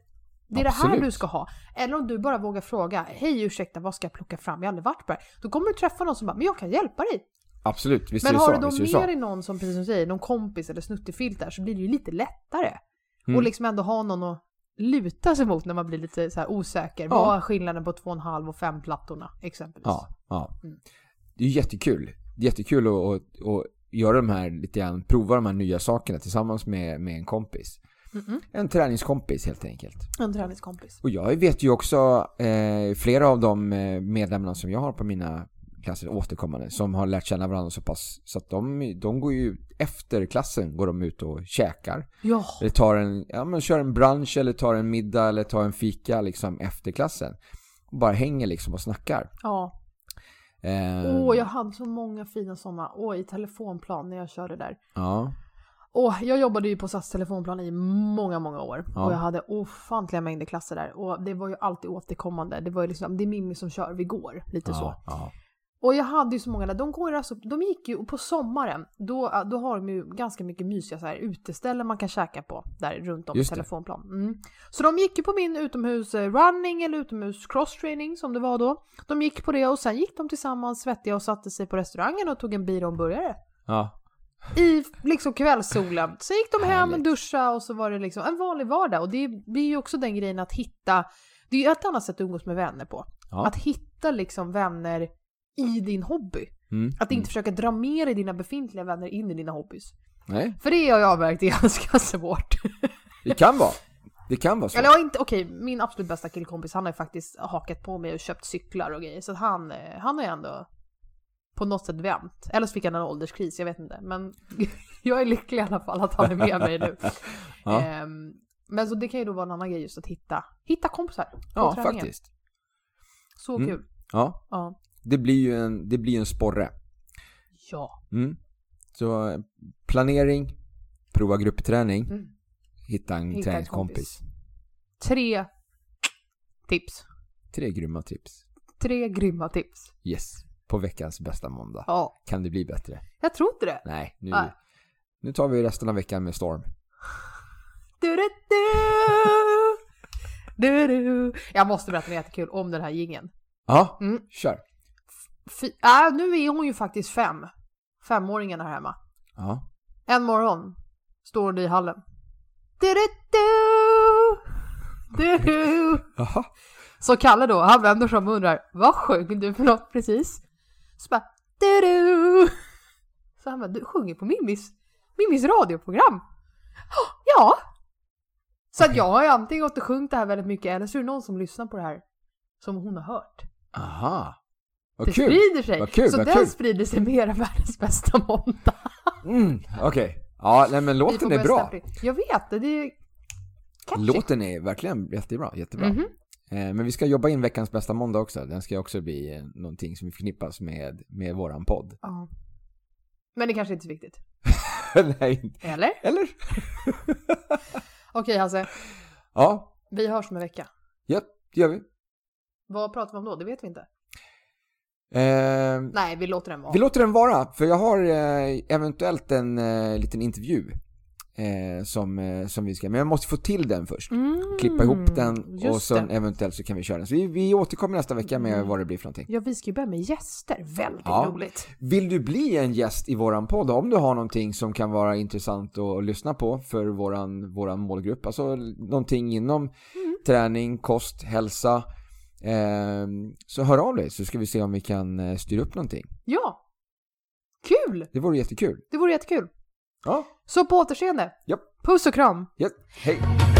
det 0.48 0.60
är 0.60 0.64
det 0.64 0.70
här 0.70 0.86
Absolut. 0.86 1.04
du 1.04 1.12
ska 1.12 1.28
ha. 1.28 1.48
Eller 1.76 1.96
om 1.96 2.08
du 2.08 2.20
bara 2.20 2.38
vågar 2.38 2.62
fråga, 2.62 3.06
hej 3.10 3.44
ursäkta 3.44 3.80
vad 3.80 3.96
ska 3.96 4.06
jag 4.06 4.14
plocka 4.14 4.38
fram? 4.38 4.64
Jag 4.64 4.68
har 4.68 4.72
aldrig 4.72 4.86
varit 4.86 5.06
på 5.08 5.14
det. 5.14 5.20
Då 5.42 5.50
kommer 5.50 5.68
du 5.68 5.74
träffa 5.74 6.04
någon 6.04 6.16
som 6.16 6.28
bara, 6.28 6.38
men 6.38 6.46
jag 6.46 6.58
kan 6.58 6.72
hjälpa 6.72 7.04
dig. 7.04 7.24
absolut. 7.64 8.12
Visst 8.12 8.24
Men 8.24 8.30
är 8.30 8.34
det 8.34 8.40
har 8.40 8.72
så. 8.72 8.78
du 8.78 8.84
då 8.84 8.88
så. 8.88 9.06
dig 9.06 9.16
någon 9.16 9.44
som, 9.44 9.60
precis 9.60 9.74
som 9.76 9.82
du 9.82 9.86
säger, 9.86 10.08
någon 10.08 10.20
kompis 10.20 10.70
eller 10.70 10.82
snuttefilt 10.82 11.40
där 11.40 11.50
så 11.50 11.62
blir 11.62 11.76
det 11.76 11.82
ju 11.82 11.88
lite 11.88 12.12
lättare. 12.12 12.78
Mm. 13.28 13.38
Och 13.38 13.44
liksom 13.44 13.66
ändå 13.66 13.84
ha 13.84 14.04
någon 14.04 14.24
att 14.24 14.46
luta 14.78 15.36
sig 15.36 15.46
mot 15.46 15.66
när 15.66 15.74
man 15.74 15.88
blir 15.88 15.98
lite 15.98 16.32
så 16.32 16.40
här 16.40 16.52
osäker. 16.52 17.04
Ja. 17.04 17.10
Vad 17.10 17.38
är 17.38 17.42
skillnaden 17.42 17.84
på 17.84 17.92
2,5 17.92 18.50
och 18.50 18.56
5 18.56 18.82
plattorna 18.82 19.30
exempelvis? 19.42 19.86
Ja, 19.86 20.08
ja. 20.30 20.60
Mm. 20.64 20.80
Det 21.36 21.44
är 21.44 21.50
jättekul. 21.50 22.12
Jättekul 22.38 22.88
att, 22.88 22.94
att, 22.94 23.48
att 23.48 23.66
göra 23.92 24.18
de 24.18 24.30
här 24.30 24.50
lite 24.50 24.80
grann, 24.80 25.04
prova 25.04 25.36
de 25.36 25.46
här 25.46 25.54
nya 25.54 25.80
sakerna 25.80 26.20
tillsammans 26.20 26.66
med, 26.66 27.02
med 27.02 27.16
en 27.16 27.26
kompis. 27.26 27.80
Mm-mm. 28.14 28.41
En 28.51 28.68
träningskompis 28.70 29.45
helt 29.45 29.66
enkelt. 29.66 29.95
En 30.20 30.34
träningskompis. 30.34 30.99
Och 31.03 31.09
jag 31.09 31.36
vet 31.36 31.64
ju 31.64 31.70
också 31.70 32.28
eh, 32.39 32.95
flera 32.95 33.28
av 33.28 33.39
de 33.39 33.74
eh, 33.74 34.01
medlemmarna 34.01 34.55
som 34.55 34.72
jag 34.72 34.80
har 34.80 34.93
på 34.93 35.03
mina 35.03 35.47
klasser 35.84 36.09
återkommande 36.09 36.72
som 36.72 36.93
har 36.95 37.05
lärt 37.07 37.26
känna 37.26 37.47
varandra 37.47 37.70
så 37.70 37.82
pass 37.82 38.22
så 38.26 38.38
att 38.38 38.49
de, 38.49 38.80
de 38.99 39.20
går 39.20 39.34
ju 39.34 39.55
efter 39.80 40.26
klassen 40.26 40.78
går 40.78 40.88
de 40.88 41.01
ut 41.01 41.22
och 41.22 41.39
käkar. 41.45 42.07
Ja, 42.22 42.45
Eller 42.62 42.70
tar 42.70 42.95
en, 42.95 43.26
ja 43.30 43.45
men 43.45 43.62
kör 43.62 43.80
en 43.80 43.93
brunch 43.93 44.38
eller 44.38 44.53
tar 44.53 44.74
en 44.76 44.89
middag 44.89 45.30
eller 45.30 45.43
tar 45.43 45.64
en 45.64 45.74
fika 45.74 46.22
liksom 46.22 46.59
efter 46.59 46.91
klassen. 46.91 47.34
Och 47.91 47.97
bara 47.99 48.12
hänger 48.14 48.47
liksom 48.47 48.74
och 48.74 48.82
snackar. 48.82 49.30
ja. 49.43 49.78
Eh, 50.64 51.16
Åh, 51.16 51.38
jag 51.38 51.45
hade 51.45 51.72
så 51.72 51.86
många 51.86 52.26
fina 52.26 52.55
sådana. 52.55 52.91
Åh, 52.95 53.16
i 53.20 53.24
telefonplan 53.24 54.09
när 54.09 54.18
jag 54.18 54.30
körde 54.30 54.55
där. 54.55 54.78
Ja, 54.95 55.34
Åh, 55.94 56.18
jag 56.24 56.39
jobbade 56.39 56.70
ju 56.70 56.78
på 56.78 56.88
SAS 56.88 57.10
telefonplan 57.10 57.60
i 57.60 57.72
många, 57.72 58.39
många 58.39 58.62
år. 58.62 58.86
Ja. 58.96 59.06
Och 59.06 59.12
jag 59.12 59.18
hade 59.18 59.39
ofantliga 59.39 60.22
mängder 60.22 60.46
klasser 60.46 60.76
där. 60.76 61.00
Och 61.00 61.24
det 61.24 61.34
var 61.34 61.50
ju 61.50 61.56
alltid 61.62 61.92
återkommande. 61.92 62.60
Det 62.60 62.72
var 62.72 62.82
ju 62.82 62.88
liksom, 62.88 63.18
det 63.18 63.24
är 63.24 63.28
Mimmi 63.28 63.56
som 63.56 63.70
kör, 63.70 63.94
vi 63.94 64.04
går. 64.04 64.44
Lite 64.54 64.74
så. 64.74 64.84
ja, 64.84 65.04
ja. 65.06 65.32
Och 65.82 65.96
jag 65.96 66.04
hade 66.04 66.36
ju 66.36 66.39
så 66.39 66.50
många 66.50 66.66
där, 66.66 66.74
de 66.74 66.92
går 66.92 67.14
alltså, 67.14 67.36
de 67.36 67.62
gick 67.62 67.88
ju, 67.88 67.96
och 67.96 68.08
på 68.08 68.18
sommaren, 68.18 68.86
då, 68.98 69.44
då 69.52 69.58
har 69.58 69.78
de 69.78 69.89
ju 69.89 70.06
ganska 70.06 70.44
mycket 70.44 70.68
mysiga 70.68 71.00
så 71.00 71.06
här 71.06 71.16
uteställen 71.16 71.88
man 71.88 71.98
kan 71.98 72.10
käka 72.10 72.42
på 72.42 72.64
där 72.80 72.94
runt 72.94 73.30
om 73.30 73.38
Just 73.38 73.50
det. 73.50 73.56
telefonplan. 73.56 74.02
Mm. 74.02 74.36
Så 74.70 74.84
de 74.84 74.98
gick 74.98 75.18
ju 75.18 75.24
på 75.24 75.34
min 75.34 75.56
utomhus 75.56 76.14
eh, 76.16 76.32
running 76.32 76.84
eller 76.84 76.98
utomhus 76.98 77.48
crosstraining 77.48 78.18
som 78.18 78.34
det 78.34 78.39
var 78.39 78.58
då. 78.58 78.84
De 79.08 79.22
gick 79.22 79.46
på 79.46 79.52
det 79.52 79.68
och 79.68 79.80
sen 79.80 79.98
gick 79.98 80.18
de 80.18 80.30
tillsammans 80.30 80.82
svettiga 80.82 81.16
och 81.16 81.22
satte 81.22 81.50
sig 81.50 81.68
på 81.68 81.78
restaurangen 81.78 82.30
och 82.30 82.39
tog 82.39 82.54
en 82.54 82.66
bira 82.66 82.88
och 82.88 82.92
en 82.92 82.98
burgare. 82.98 83.36
ja. 83.68 83.98
I 84.56 84.84
liksom 85.04 85.34
kvällssolen. 85.34 86.18
Sen 86.20 86.38
gick 86.38 86.52
de 86.52 86.68
hem, 86.68 86.89
Härligt. 86.89 87.04
duscha 87.06 87.52
och 87.52 87.64
så 87.64 87.74
var 87.74 87.92
det 87.92 88.00
liksom 88.00 88.24
en 88.24 88.38
vanlig 88.38 88.68
vardag. 88.68 89.02
Och 89.02 89.10
det 89.10 89.28
blir 89.28 89.68
ju 89.68 89.78
också 89.78 89.98
den 89.98 90.16
grejen 90.16 90.39
att 90.39 90.52
hitta, 90.52 91.06
det 91.50 91.58
är 91.58 91.62
ju 91.62 91.72
ett 91.72 91.86
annat 91.86 92.04
sätt 92.04 92.16
att 92.16 92.22
umgås 92.22 92.46
med 92.46 92.56
vänner 92.56 92.86
på. 92.86 93.06
Ja. 93.32 93.48
Att 93.48 93.56
hitta 93.56 94.12
liksom 94.12 94.52
vänner 94.52 95.08
i 95.58 95.80
din 95.80 96.04
hobby. 96.04 96.50
Mm. 96.72 96.92
Att 97.00 97.12
inte 97.12 97.28
försöka 97.28 97.52
dra 97.52 97.72
med 97.72 98.08
dig 98.08 98.16
dina 98.16 98.34
befintliga 98.34 98.84
vänner 98.84 99.08
in 99.08 99.32
i 99.32 99.34
dina 99.34 99.52
hobbys. 99.52 99.94
Nej, 100.28 100.54
För 100.64 100.72
det 100.72 100.89
har 100.89 101.00
jag 101.00 101.20
märkt 101.20 101.44
är 101.44 101.50
ganska 101.62 102.00
svårt. 102.00 102.56
det 103.24 103.34
kan 103.34 103.58
vara. 103.58 103.72
Det 104.30 104.36
kan 104.36 104.60
vara 104.60 104.70
så. 104.70 104.78
Eller 104.78 105.00
inte, 105.00 105.20
okej, 105.20 105.46
min 105.46 105.82
absolut 105.82 106.08
bästa 106.08 106.30
killkompis 106.30 106.74
han 106.74 106.86
har 106.86 106.92
ju 106.92 106.96
faktiskt 106.96 107.39
hakat 107.39 107.84
på 107.84 107.98
mig 107.98 108.14
och 108.14 108.20
köpt 108.20 108.46
cyklar 108.46 108.92
och 108.92 109.02
grejer. 109.02 109.22
Så 109.22 109.34
han, 109.34 109.72
eh, 109.72 109.78
han 110.00 110.16
har 110.18 110.24
ju 110.26 110.30
ändå 110.30 110.68
på 111.56 111.66
något 111.66 111.86
sätt 111.86 111.95
vänt. 112.02 112.47
Eller 112.54 112.68
så 112.68 112.74
fick 112.74 112.86
han 112.86 112.95
en 112.95 113.02
ålderskris, 113.02 113.60
jag 113.60 113.66
vet 113.66 113.80
inte. 113.80 113.99
Men 114.02 114.34
jag 115.04 115.22
är 115.22 115.26
lycklig 115.26 115.58
i 115.58 115.62
alla 115.62 115.80
fall 115.80 116.02
att 116.02 116.14
han 116.14 116.32
är 116.32 116.36
med 116.36 116.60
mig 116.60 116.80
nu. 116.80 116.95
Ja. 117.66 117.82
Ehm, 117.82 118.34
men 118.68 118.88
så 118.88 118.95
det 118.95 119.08
kan 119.08 119.20
ju 119.20 119.26
då 119.26 119.34
vara 119.34 119.43
en 119.45 119.52
annan 119.52 119.72
grej 119.72 119.82
just 119.82 119.97
att 119.97 120.06
hitta, 120.08 120.43
hitta 120.64 120.89
kompisar 120.89 121.24
på 121.26 121.39
Ja, 121.56 121.74
träningen. 121.76 121.95
faktiskt. 121.99 122.32
Så 123.38 123.56
Mm. 123.56 123.68
kul. 123.68 123.86
Ja, 124.14 124.47
Ja. 124.49 124.82
det 125.04 125.18
blir 125.18 125.39
ju 125.39 125.58
en, 125.58 125.89
det 125.89 125.97
blir 125.97 126.20
en 126.20 126.26
sporre. 126.26 126.70
Ja. 127.72 128.04
Mm. 128.12 128.38
Så 128.93 129.38
planering, 129.88 130.58
prova 131.14 131.38
gruppträning, 131.38 132.06
Mm. 132.12 132.28
hitta 132.88 133.16
en 133.18 133.32
Hitta 133.32 133.52
träningskompis. 133.52 134.20
Tre 135.08 135.45
tips. 136.68 137.06
Tre 137.56 137.72
grymma 137.72 138.02
tips. 138.02 138.45
Tre 138.82 139.10
grymma 139.10 139.49
tips. 139.49 139.93
Yes. 140.04 140.34
På 140.72 140.78
veckans 140.78 141.20
bästa 141.20 141.50
måndag. 141.50 141.84
Ja, 141.88 142.22
Kan 142.26 142.44
det 142.44 142.50
bli 142.50 142.66
bättre? 142.66 143.00
jag 143.22 143.34
tror 143.34 143.50
inte 143.54 143.66
det. 143.66 143.82
Nej, 143.86 144.16
nu, 144.20 144.30
Nej. 144.30 144.54
nu 145.22 145.34
tar 145.34 145.48
vi 145.48 145.64
resten 145.64 145.90
av 145.90 145.96
veckan 145.96 146.24
med 146.24 146.36
storm. 146.36 146.64
Du, 148.02 148.16
du, 148.16 148.30
du. 150.58 150.88
Du. 150.88 151.34
Jag 151.54 151.68
måste 151.68 151.92
berätta 151.92 152.08
något 152.08 152.16
jättekul 152.16 152.50
om 152.50 152.72
den 152.72 152.82
här 152.82 152.90
gingen. 152.90 153.30
Ja, 153.68 153.98
Mm. 154.02 154.22
kör. 154.30 154.60
Fy, 155.60 155.68
äh, 155.68 156.14
nu 156.14 156.24
är 156.38 156.50
hon 156.50 156.66
ju 156.66 156.74
faktiskt 156.74 157.10
fem. 157.10 157.46
Femåringen 158.08 158.62
här 158.62 158.74
hemma. 158.74 158.96
Ja. 159.36 159.70
En 160.06 160.24
morgon 160.24 160.76
står 161.24 161.44
hon 161.44 161.58
i 161.58 161.68
hallen. 161.68 161.96
Du, 162.80 162.88
du, 162.88 163.08
du. 163.32 163.40
Du. 165.38 166.04
Jaha. 166.18 166.44
Så 167.00 167.18
Kalle 167.18 167.48
då, 167.48 167.62
han 167.62 167.82
vänder 167.82 168.08
sig 168.08 168.18
om 168.18 168.28
och 168.28 168.34
undrar 168.34 168.60
Vad 168.74 168.96
sjöng 168.96 169.40
du 169.40 169.54
för 169.54 169.64
något 169.64 169.92
precis? 169.92 170.42
Så 171.02 171.08
bara 171.10 171.24
du. 171.60 172.49
Så 173.43 173.49
han 173.49 173.60
bara, 173.60 173.68
du 173.68 173.86
sjunger 173.86 174.16
på 174.16 174.26
Mimmis, 174.26 174.72
Mimmis 175.18 175.43
radioprogram? 175.43 176.22
"Ja! 177.38 177.58
Så 178.72 178.86
att 178.86 178.95
jag 178.95 179.04
har 179.04 179.24
ju 179.24 179.30
antingen 179.30 179.62
gått 179.62 179.78
och 179.78 179.84
sjungit 179.84 180.12
det 180.12 180.18
här 180.18 180.26
väldigt 180.26 180.47
mycket 180.47 180.66
eller 180.66 180.88
så 180.88 180.97
är 180.97 181.02
det 181.02 181.06
någon 181.06 181.22
som 181.22 181.38
lyssnar 181.38 181.66
på 181.66 181.78
det 181.78 181.84
här 181.84 182.02
som 182.64 182.76
hon 182.76 182.95
har 182.97 183.04
hört. 183.04 183.41
Aha. 183.78 184.36
Vad 184.95 185.08
det 185.08 185.12
kul. 185.12 185.26
sprider 185.26 185.64
sig. 185.64 185.80
Vad 185.80 185.91
kul, 185.91 186.10
så 186.12 186.18
vad 186.18 186.26
den 186.26 186.36
kul. 186.36 186.47
sprider 186.47 186.86
sig 186.86 186.99
mer 187.02 187.28
än 187.28 187.36
världens 187.39 187.80
bästa 187.80 188.18
måndag. 188.28 188.76
Mm, 189.26 189.60
Okej. 189.82 190.18
Ja, 190.38 190.68
nej 190.72 190.82
men 190.82 190.97
låten 190.97 191.32
är 191.32 191.43
bra. 191.43 191.60
april. 191.60 191.82
Jag 192.02 192.14
vet, 192.14 192.49
det 192.49 192.56
är 192.68 192.91
catchy. 193.86 194.06
Låten 194.06 194.41
är 194.41 194.60
verkligen 194.60 195.10
jättebra. 195.12 195.52
jättebra. 195.56 195.88
Mhm. 195.89 195.99
Eh, 195.99 196.06
Men 196.54 196.84
vi 196.86 196.91
ska 196.91 197.06
jobba 197.06 197.30
in 197.30 197.41
veckans 197.41 197.72
bästa 197.72 197.93
måndag 197.93 198.20
också. 198.20 198.45
Den 198.45 198.62
ska 198.62 198.80
också 198.80 199.02
bli 199.02 199.36
eh, 199.36 199.43
någonting 199.56 199.95
som 199.95 200.12
förknippas 200.12 200.62
med, 200.62 201.04
med 201.08 201.36
våran 201.36 201.66
podd. 201.66 201.97
Ja. 202.02 202.28
Men 203.36 203.47
det 203.47 203.54
kanske 203.54 203.74
inte 203.74 203.84
är 203.84 203.88
så 203.88 203.89
viktigt. 203.89 204.18
Nej, 205.20 205.54
Eller? 205.62 205.91
eller? 206.04 206.28
Okej 208.14 208.38
Hasse, 208.38 208.68
Ja, 209.34 209.74
vi 209.91 210.08
hörs 210.08 210.32
om 210.32 210.38
en 210.38 210.41
vecka. 210.43 210.68
ja, 211.06 211.22
det 211.54 211.62
gör 211.62 211.70
vi. 211.70 211.82
Vad 212.68 212.93
pratar 212.93 213.12
vi 213.12 213.18
om 213.18 213.26
då? 213.26 213.36
Det 213.36 213.45
vet 213.45 213.64
vi 213.64 213.68
inte. 213.68 213.88
Eh, 215.16 215.82
Nej, 215.93 216.16
vi 216.16 216.28
låter 216.28 216.52
den 216.52 216.62
vara. 216.62 216.72
vi 216.74 216.80
låter 216.80 216.99
den 216.99 217.12
vara, 217.12 217.54
för 217.54 217.66
jag 217.66 217.76
har 217.76 218.04
eh, 218.04 218.60
eventuellt 218.70 219.32
en 219.32 219.58
eh, 219.58 219.97
liten 219.97 220.22
intervju 220.22 220.72
eh, 221.36 221.84
som, 221.84 222.20
eh, 222.20 222.48
som 222.48 222.66
vi 222.66 222.76
ska, 222.76 222.90
men 222.90 222.98
jag 222.98 223.08
måste 223.08 223.28
få 223.28 223.38
till 223.38 223.68
den 223.68 223.88
först. 223.88 224.12
Mm, 224.12 224.42
Klippa 224.60 224.84
ihop 224.84 225.16
den 225.16 225.60
och 225.70 225.82
sen 225.82 226.08
det. 226.08 226.14
eventuellt 226.16 226.54
så 226.56 226.64
kan 226.64 226.78
vi 226.78 226.84
köra 226.84 226.98
den. 226.98 227.08
Så 227.08 227.16
vi, 227.16 227.28
vi 227.28 227.54
återkommer 227.54 227.98
nästa 227.98 228.14
vecka 228.16 228.40
med 228.40 228.54
Mm. 228.54 228.68
vad 228.68 228.80
det 228.80 228.86
blir 228.86 228.98
för 228.98 229.06
någonting. 229.06 229.26
Ja, 229.30 229.40
vi 229.40 229.56
ska 229.56 229.70
ju 229.70 229.74
börja 229.74 229.86
med 229.88 230.00
gäster. 230.00 230.58
Väldigt 230.78 231.06
Ja. 231.06 231.32
roligt. 231.34 231.68
Vill 231.80 232.10
du 232.10 232.20
bli 232.20 232.58
en 232.58 232.74
gäst 232.74 233.10
i 233.10 233.16
våran 233.16 233.48
podd? 233.48 233.72
Om 233.72 233.90
du 233.90 233.98
har 233.98 234.16
någonting 234.16 234.54
som 234.54 234.74
kan 234.74 234.92
vara 234.92 235.16
intressant 235.16 235.78
att 235.78 236.04
lyssna 236.06 236.34
på 236.34 236.60
för 236.60 236.86
våran, 236.86 237.54
våran 237.54 237.80
målgrupp, 237.80 238.26
alltså 238.26 238.56
någonting 238.56 239.34
inom 239.34 239.62
Mm. 239.62 240.18
träning, 240.26 240.78
kost, 240.78 241.24
hälsa, 241.24 241.84
eh, 242.44 243.08
så 243.48 243.64
hör 243.64 243.78
av 243.78 243.96
dig 243.96 244.10
så 244.10 244.26
ska 244.26 244.40
vi 244.40 244.46
se 244.48 244.62
om 244.62 244.72
vi 244.72 244.82
kan 244.82 245.20
eh, 245.20 245.36
styra 245.38 245.62
upp 245.62 245.76
någonting. 245.76 246.04
Ja! 246.26 246.68
Kul! 247.68 248.06
Det 248.14 248.20
vore 248.20 248.38
jättekul. 248.38 248.80
Det 248.92 248.98
vore 248.98 249.12
jättekul. 249.12 249.48
Ja, 250.06 250.24
Så 250.45 250.66
på 250.66 250.76
återseende. 250.78 251.32
Japp. 251.47 251.62
Puss 251.84 252.06
och 252.06 252.14
kram. 252.14 252.45
ja. 252.58 252.70
hej! 253.04 253.51